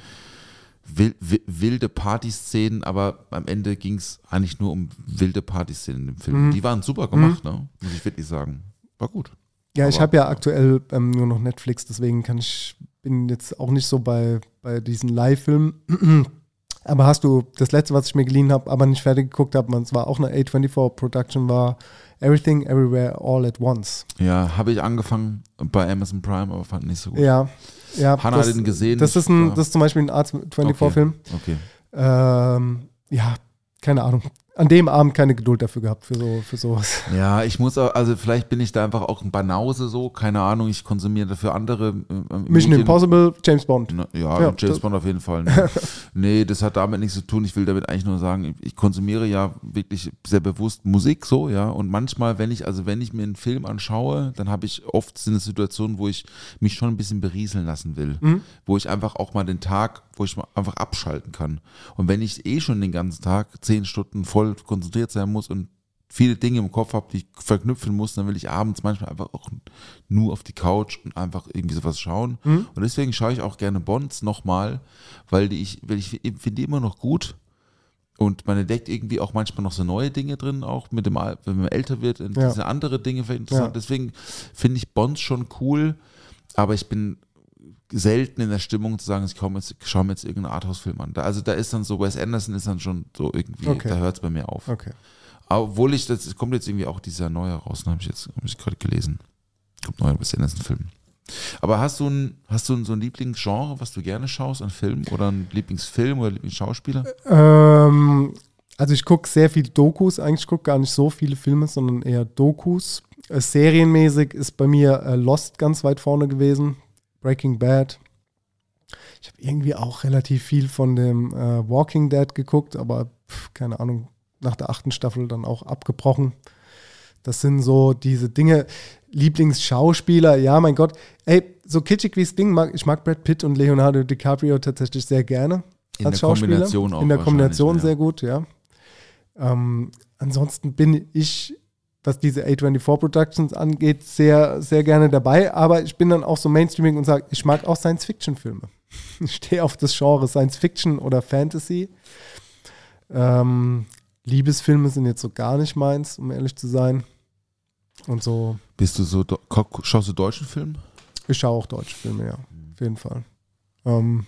[0.86, 6.16] wil, wi- wilde Partyszenen, aber am Ende ging es eigentlich nur um wilde Partyszenen im
[6.16, 6.46] Film.
[6.46, 6.50] Mhm.
[6.52, 7.68] Die waren super gemacht, ne?
[7.82, 8.62] muss ich wirklich sagen.
[8.98, 9.30] War gut.
[9.76, 13.58] Ja, ich Aber- habe ja aktuell ähm, nur noch Netflix, deswegen kann ich, bin jetzt
[13.58, 15.74] auch nicht so bei, bei diesen Live-Filmen.
[16.84, 19.76] aber hast du das letzte, was ich mir geliehen habe, aber nicht fertig geguckt habe,
[19.78, 21.76] es war auch eine A24-Production, war
[22.20, 24.04] Everything, Everywhere, All at Once.
[24.18, 27.20] Ja, habe ich angefangen bei Amazon Prime, aber fand nicht so gut.
[27.20, 27.48] Ja,
[27.96, 28.22] ja.
[28.22, 28.98] Hannah das, hat ihn gesehen.
[28.98, 31.14] Das ist, ein, das ist zum Beispiel ein A24-Film.
[31.34, 31.56] Okay.
[31.94, 33.34] Ähm, ja,
[33.80, 34.22] keine Ahnung.
[34.60, 37.00] An dem Abend keine Geduld dafür gehabt, für, so, für sowas.
[37.16, 40.42] Ja, ich muss auch, also vielleicht bin ich da einfach auch ein Banause so, keine
[40.42, 42.74] Ahnung, ich konsumiere dafür andere äh, Mission.
[42.74, 43.94] Impossible, James Bond.
[43.94, 45.44] Na, Ja, Ja, James Bond auf jeden Fall.
[45.44, 45.70] Ne?
[46.12, 47.42] nee, das hat damit nichts zu tun.
[47.46, 51.70] Ich will damit eigentlich nur sagen, ich konsumiere ja wirklich sehr bewusst Musik so, ja.
[51.70, 55.16] Und manchmal, wenn ich, also wenn ich mir einen Film anschaue, dann habe ich oft
[55.16, 56.26] so eine Situation, wo ich
[56.60, 58.18] mich schon ein bisschen berieseln lassen will.
[58.20, 58.42] Mhm.
[58.66, 61.60] Wo ich einfach auch mal den Tag, wo ich mal einfach abschalten kann.
[61.96, 65.68] Und wenn ich eh schon den ganzen Tag zehn Stunden voll konzentriert sein muss und
[66.10, 69.32] viele Dinge im Kopf habe, die ich verknüpfen muss, dann will ich abends manchmal einfach
[69.32, 69.48] auch
[70.08, 72.36] nur auf die Couch und einfach irgendwie sowas schauen.
[72.44, 72.66] Mhm.
[72.74, 74.80] Und deswegen schaue ich auch gerne Bonds nochmal,
[75.30, 77.36] weil die ich, weil ich finde die immer noch gut.
[78.18, 81.56] Und man entdeckt irgendwie auch manchmal noch so neue Dinge drin, auch mit dem, wenn
[81.56, 82.48] man älter wird, und Ja.
[82.48, 83.68] diese andere Dinge vielleicht interessant.
[83.68, 83.72] Ja.
[83.80, 84.12] Deswegen
[84.52, 85.96] finde ich Bonds schon cool,
[86.56, 87.16] aber ich bin
[87.92, 91.00] selten in der Stimmung zu sagen, ich komme jetzt, ich schaue mir jetzt irgendeinen Arthouse-Film
[91.00, 91.12] an.
[91.12, 93.88] Da, also da ist dann so, Wes Anderson ist dann schon so irgendwie, Okay.
[93.88, 94.68] da hört es bei mir auf.
[94.68, 94.92] Okay.
[95.48, 98.44] Obwohl ich, das kommt jetzt irgendwie auch dieser neue raus, ne, habe ich jetzt hab
[98.44, 99.18] ich gerade gelesen.
[99.84, 100.80] Kommt neuer Wes Anderson-Film.
[101.60, 104.70] Aber hast du ein, hast du ein, so ein Lieblingsgenre, was du gerne schaust an
[104.70, 107.04] Filmen oder ein Lieblingsfilm oder Lieblingsschauspieler?
[107.26, 108.34] Ähm,
[108.76, 112.24] also ich gucke sehr viel Dokus, eigentlich gucke gar nicht so viele Filme, sondern eher
[112.24, 113.02] Dokus.
[113.28, 116.76] Äh, serienmäßig ist bei mir äh, Lost ganz weit vorne gewesen,
[117.20, 117.98] Breaking Bad.
[119.22, 123.78] Ich habe irgendwie auch relativ viel von dem äh, Walking Dead geguckt, aber pf, keine
[123.80, 124.08] Ahnung,
[124.40, 126.32] nach der achten Staffel dann auch abgebrochen.
[127.22, 128.66] Das sind so diese Dinge.
[129.12, 130.92] Lieblingsschauspieler, ja, mein Gott.
[131.26, 135.04] Ey, so kitschig wie es Ding mag, ich mag Brad Pitt und Leonardo DiCaprio tatsächlich
[135.04, 135.64] sehr gerne.
[135.98, 136.48] In als der Schauspieler.
[136.52, 137.82] Kombination auch In der Kombination ja.
[137.82, 138.46] sehr gut, ja.
[139.36, 141.56] Ähm, ansonsten bin ich,
[142.02, 145.52] was diese A24 Productions angeht, sehr, sehr gerne dabei.
[145.52, 148.62] Aber ich bin dann auch so Mainstreaming und sage, ich mag auch Science-Fiction-Filme.
[149.20, 151.90] Ich stehe auf das Genre Science-Fiction oder Fantasy.
[153.08, 153.86] Ähm,
[154.24, 157.04] Liebesfilme sind jetzt so gar nicht meins, um ehrlich zu sein.
[158.06, 159.24] Und so, Bist du so,
[159.82, 160.76] schaust du deutschen Film?
[161.28, 163.22] ich schaue auch deutsche Filme, ja, auf jeden Fall.
[163.84, 164.26] Ähm,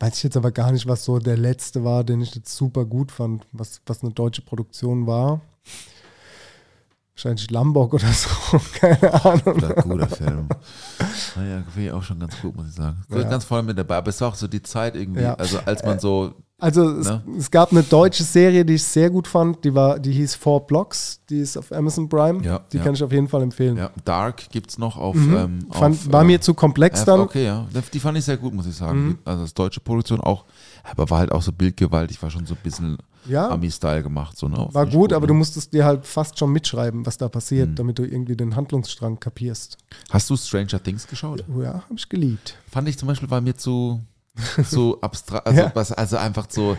[0.00, 2.84] weiß ich jetzt aber gar nicht, was so der letzte war, den ich jetzt super
[2.84, 5.40] gut fand, was, was eine deutsche Produktion war.
[7.14, 8.28] Wahrscheinlich Lambok oder so,
[8.74, 9.42] keine Ahnung.
[9.44, 10.48] Guter, guter Film.
[11.36, 12.96] Naja, finde ich auch schon ganz gut, muss ich sagen.
[13.08, 13.22] Ja.
[13.22, 13.96] Ganz voll mit dabei.
[13.98, 15.34] Aber es war auch so die Zeit irgendwie, Ja.
[15.34, 17.22] also als man so, Also es, Ne?
[17.38, 20.66] es gab eine deutsche Serie, die ich sehr gut fand, die war, die hieß Four
[20.66, 22.42] Blocks, die ist auf Amazon Prime.
[22.44, 23.78] Ja, die kann ich auf jeden Fall empfehlen.
[24.04, 25.36] Dark gibt es noch auf, Mhm.
[25.36, 27.20] ähm, Fand, auf, war äh, mir zu komplex Ja, dann.
[27.20, 27.66] Okay, ja.
[27.92, 29.06] Die fand ich sehr gut, muss ich sagen.
[29.06, 29.18] Mhm.
[29.24, 30.46] Also als deutsche Produktion auch,
[30.82, 33.48] aber war halt auch so bildgewaltig, war schon so ein bisschen Ja.
[33.50, 34.36] Ami-Style gemacht.
[34.36, 34.68] So, ne?
[34.72, 35.28] War ich gut, aber ne?
[35.28, 37.74] du musstest dir halt fast schon mitschreiben, was da passiert, Mhm.
[37.76, 39.78] damit du irgendwie den Handlungsstrang kapierst.
[40.10, 41.44] Hast du Stranger Things geschaut?
[41.60, 42.56] Ja, habe ich geliebt.
[42.70, 44.00] Fand ich zum Beispiel, war mir zu,
[44.68, 45.72] zu abstrakt, also, Ja.
[45.96, 46.76] also einfach so,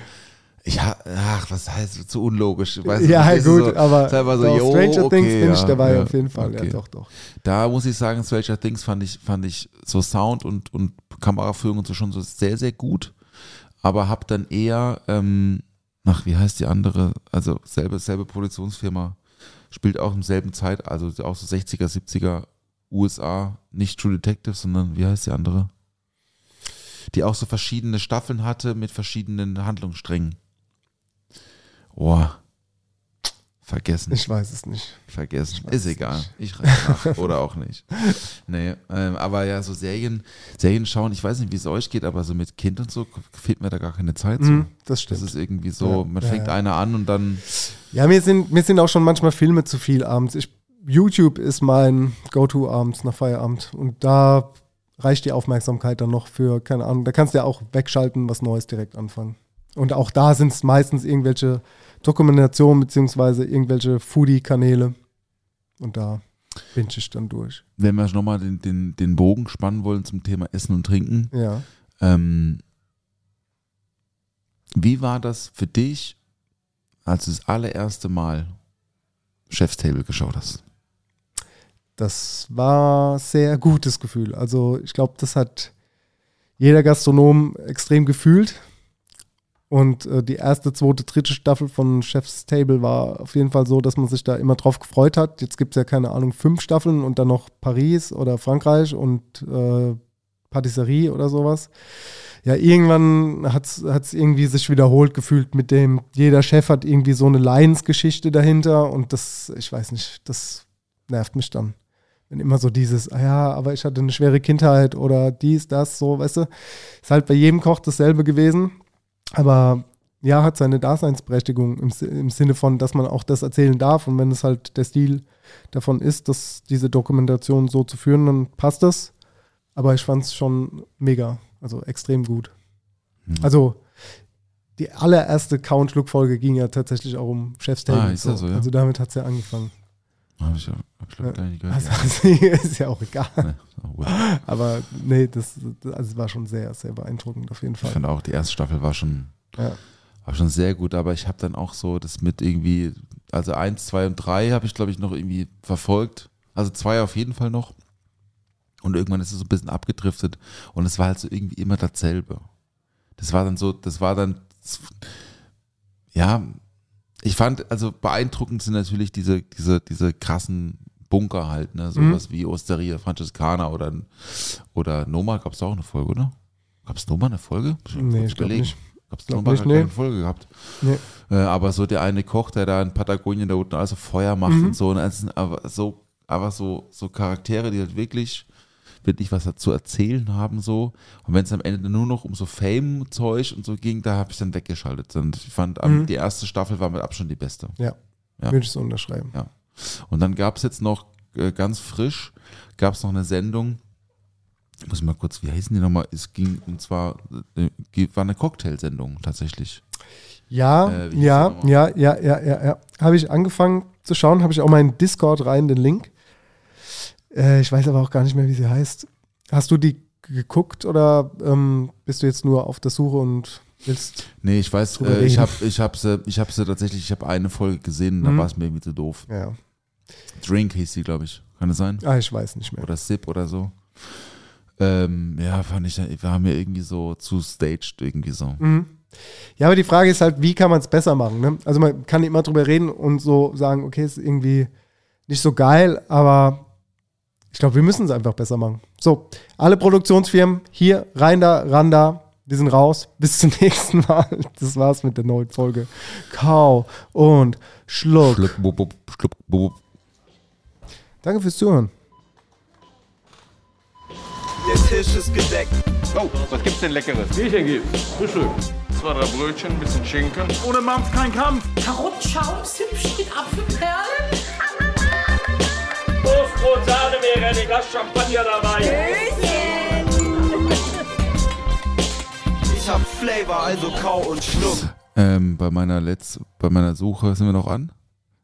[0.68, 2.80] ja, ach, was heißt, zu unlogisch.
[2.84, 5.66] Weißt du, ja, ist gut, so, aber so, jo, Stranger okay, Things bin ich ja,
[5.66, 6.50] dabei ja, auf jeden Fall.
[6.50, 6.66] okay.
[6.66, 7.10] Ja, doch, doch.
[7.44, 11.78] Da muss ich sagen, Stranger Things fand ich, fand ich so Sound und, und Kameraführung
[11.80, 13.14] und so schon so sehr, sehr gut.
[13.84, 15.62] Aber hab dann eher, ähm,
[16.06, 17.14] ach, wie heißt die andere?
[17.32, 19.18] Also selbe, selbe Produktionsfirma,
[19.70, 22.48] spielt auch im selben Zeit, also auch so 60er, 70er
[22.92, 25.70] USA, nicht True Detective, sondern wie heißt die andere?
[27.14, 30.36] Die auch so verschiedene Staffeln hatte mit verschiedenen Handlungssträngen.
[31.96, 32.40] Boah.
[33.68, 34.14] Vergessen.
[34.14, 34.96] Ich weiß es nicht.
[35.08, 35.68] Vergessen.
[35.72, 36.18] Ist egal.
[36.18, 36.34] nicht.
[36.38, 37.18] Ich reiche nach.
[37.18, 37.84] Oder auch nicht.
[38.46, 40.22] Nee, ähm, aber ja, so Serien,
[40.56, 43.08] Serien schauen, ich weiß nicht, wie es euch geht, aber so mit Kind und so
[43.32, 44.52] fehlt mir da gar keine Zeit zu.
[44.52, 45.22] Mhm, das Das stimmt.
[45.24, 46.54] ist irgendwie so, Ja, man ja, fängt ja.
[46.54, 47.40] einer an und dann,
[47.92, 50.36] Ja, mir sind, mir sind auch schon manchmal Filme zu viel abends.
[50.36, 50.54] Ich,
[50.86, 53.72] YouTube ist mein Go-To abends nach Feierabend.
[53.74, 54.52] Und da
[55.00, 58.44] reicht die Aufmerksamkeit dann noch für, keine Ahnung, da kannst du ja auch wegschalten, was
[58.44, 59.38] Neues direkt anfangen.
[59.76, 61.62] Und auch da sind es meistens irgendwelche
[62.08, 64.94] Dokumentationen beziehungsweise irgendwelche Foodie-Kanäle.
[65.80, 66.22] Und da
[66.74, 67.64] bin ich dann durch.
[67.78, 71.62] wenn wir nochmal den, den, den Bogen spannen wollen zum Thema Essen und Trinken, Ja.
[72.00, 72.60] ähm,
[74.76, 76.18] wie war das für dich,
[77.04, 78.48] als du das allererste Mal
[79.50, 80.64] Chef's Table geschaut hast?
[81.96, 84.36] Das war sehr gutes Gefühl.
[84.36, 85.72] Also ich glaube, das hat
[86.58, 88.56] jeder Gastronom extrem gefühlt.
[89.76, 93.82] Und äh, die erste, zweite, dritte Staffel von Chef's Table war auf jeden Fall so,
[93.82, 95.42] dass man sich da immer drauf gefreut hat.
[95.42, 99.22] Jetzt gibt es ja keine Ahnung, fünf Staffeln und dann noch Paris oder Frankreich und
[99.42, 99.94] äh,
[100.50, 101.70] Patisserie oder sowas.
[102.46, 107.26] Ja, irgendwann hat es irgendwie sich wiederholt gefühlt mit dem, jeder Chef hat irgendwie so
[107.26, 110.68] eine Lions-Geschichte dahinter und das, ich weiß nicht, das
[111.10, 111.74] nervt mich dann.
[112.30, 116.00] Wenn immer so dieses, ah ja, aber ich hatte eine schwere Kindheit oder dies, das,
[116.00, 116.42] so, weißt du.
[117.02, 118.72] Ist halt bei jedem Koch dasselbe gewesen.
[119.36, 119.84] Aber
[120.22, 124.08] ja, hat seine Daseinsberechtigung im, im Sinne von, dass man auch das erzählen darf.
[124.08, 125.22] Und wenn es halt der Stil
[125.72, 129.14] davon ist, dass diese Dokumentation so zu führen, dann passt das.
[129.76, 132.52] Aber ich fand es schon mega, also extrem gut.
[133.26, 133.36] Hm.
[133.42, 133.76] Also
[134.80, 138.02] die allererste Count-Look-Folge ging ja tatsächlich auch um Chefstable.
[138.02, 138.56] Ah, ist das so, ja?
[138.56, 139.72] Also damit hat es ja angefangen.
[140.40, 141.76] Hab ich, ja- hab ich gar nicht gehört.
[141.76, 142.28] Also, also,
[142.68, 143.28] ist ja auch egal.
[143.38, 144.48] Nee, ist auch.
[144.48, 147.92] Aber nee, das, das also war schon sehr, sehr beeindruckend auf jeden Ich Fall.
[147.92, 149.78] finde auch, die erste Staffel war schon, Ja.
[150.26, 152.94] war schon sehr gut, aber ich habe dann auch so das mit irgendwie,
[153.32, 156.30] also eins, zwei und drei habe ich, glaube ich, noch irgendwie verfolgt.
[156.54, 157.74] Also zwei auf jeden Fall noch.
[158.82, 160.38] Und irgendwann ist es so ein bisschen abgedriftet
[160.74, 162.40] und es war halt so irgendwie immer dasselbe.
[163.16, 164.42] Das war dann so, das war dann,
[166.14, 166.44] ja,
[167.26, 170.78] ich fand, also beeindruckend sind natürlich diese, diese, diese krassen
[171.10, 173.94] Bunker halt, ne, sowas wie Osteria Francescana oder,
[174.74, 176.32] oder Noma, gab es auch eine Folge, oder?
[176.86, 177.78] Gab es Noma eine Folge?
[178.00, 178.76] Nee, ich glaub nicht.
[179.10, 179.92] Gab es Noma nicht, gar keine nee.
[179.92, 180.48] Folge gehabt.
[180.82, 180.98] Nee.
[181.32, 184.54] Äh, aber so der eine Koch, der da in Patagonien da unten also Feuer macht
[184.54, 184.66] Mhm.
[184.68, 188.46] und so, und es sind aber so, aber so, so Charaktere, die halt wirklich,
[189.06, 190.94] wirklich was zu erzählen haben, so.
[191.24, 194.32] Und wenn es am Ende nur noch um so Fame-Zeug und so ging, da habe
[194.32, 195.16] ich dann weggeschaltet.
[195.16, 196.06] Und ich fand, Mhm.
[196.06, 197.68] die erste Staffel war mit Abstand die beste.
[197.78, 197.94] Ja,
[198.42, 198.52] Ja.
[198.52, 199.32] würde ich so unterschreiben.
[199.34, 199.48] Ja.
[200.10, 201.06] Und dann gab es jetzt noch
[201.38, 202.32] äh, ganz frisch,
[202.78, 203.78] gab es noch eine Sendung,
[204.82, 206.08] ich muss mal kurz, wie heißen die nochmal?
[206.12, 207.18] Es ging, und zwar,
[207.56, 207.70] äh,
[208.14, 209.82] war eine Cocktailsendung tatsächlich.
[210.48, 212.78] Ja, Äh, ja, ja, ja, ja, ja, ja.
[213.02, 216.12] Habe ich angefangen zu schauen, habe ich auch in Discord rein, den Link.
[217.36, 219.08] Äh, ich weiß aber auch gar nicht mehr, wie sie heißt.
[219.52, 224.26] Hast du die geguckt oder ähm, bist du jetzt nur auf der Suche und willst.
[224.42, 227.28] Nee, ich weiß, äh, ich habe ich hab sie, ich hab sie tatsächlich, ich habe
[227.28, 228.38] eine Folge gesehen, da Mhm.
[228.40, 229.28] war es mir irgendwie zu doof.
[229.30, 229.54] Ja.
[230.48, 231.44] Drink hieß sie, glaube ich.
[231.60, 232.00] Kann es sein?
[232.04, 232.84] Ah, ich weiß nicht mehr.
[232.84, 233.72] Oder Sip oder so.
[234.80, 238.56] Ähm, ja, fand ich, war mir irgendwie so zu staged irgendwie so.
[238.60, 238.86] Mhm.
[239.56, 241.40] Ja, aber die Frage ist halt, wie kann man es besser machen?
[241.40, 241.58] Ne?
[241.64, 244.68] Also man kann immer drüber reden und so sagen, okay, ist irgendwie
[245.28, 246.65] nicht so geil, aber
[247.56, 248.82] ich glaube, wir müssen es einfach besser machen.
[249.00, 253.08] So, alle Produktionsfirmen hier, rein da, ran da, wir sind raus.
[253.18, 254.28] Bis zum nächsten Mal.
[254.60, 255.88] Das war's mit der neuen Folge.
[256.34, 257.58] Kau und
[257.88, 258.36] Schluck.
[258.36, 259.72] Schluck, bub, bub, schluck, bub.
[261.22, 261.90] Danke fürs Zuhören.
[264.68, 265.72] Der Tisch ist gedeckt.
[266.14, 267.30] Oh, was gibt's denn Leckeres?
[267.38, 268.02] Bierchen gibt's.
[268.18, 268.50] Frühstück.
[269.00, 270.44] Zwei, drei Brötchen, ein bisschen Schinken.
[270.68, 271.64] Ohne Mampf kein Kampf.
[271.86, 274.35] Karottenschaum, Zimtschnitt, Apfelperlen.
[276.56, 278.82] Toastbrot, Sahne wäre ein Glas Champagner dabei.
[282.76, 284.78] Ich hab Flavor, also kau und schluck.
[285.16, 287.92] Ähm, bei meiner Letz bei meiner Suche sind wir noch an.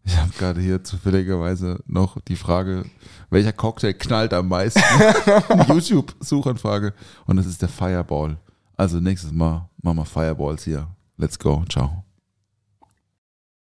[0.04, 2.86] Ich habe gerade hier zufälligerweise noch die Frage,
[3.30, 4.82] welcher Cocktail knallt am meisten?
[5.68, 6.94] YouTube-Suchanfrage.
[7.28, 8.38] Und das ist der Fireball.
[8.76, 10.88] Also nächstes Mal machen wir Fireballs hier.
[11.18, 11.64] Let's go.
[11.70, 12.04] Ciao.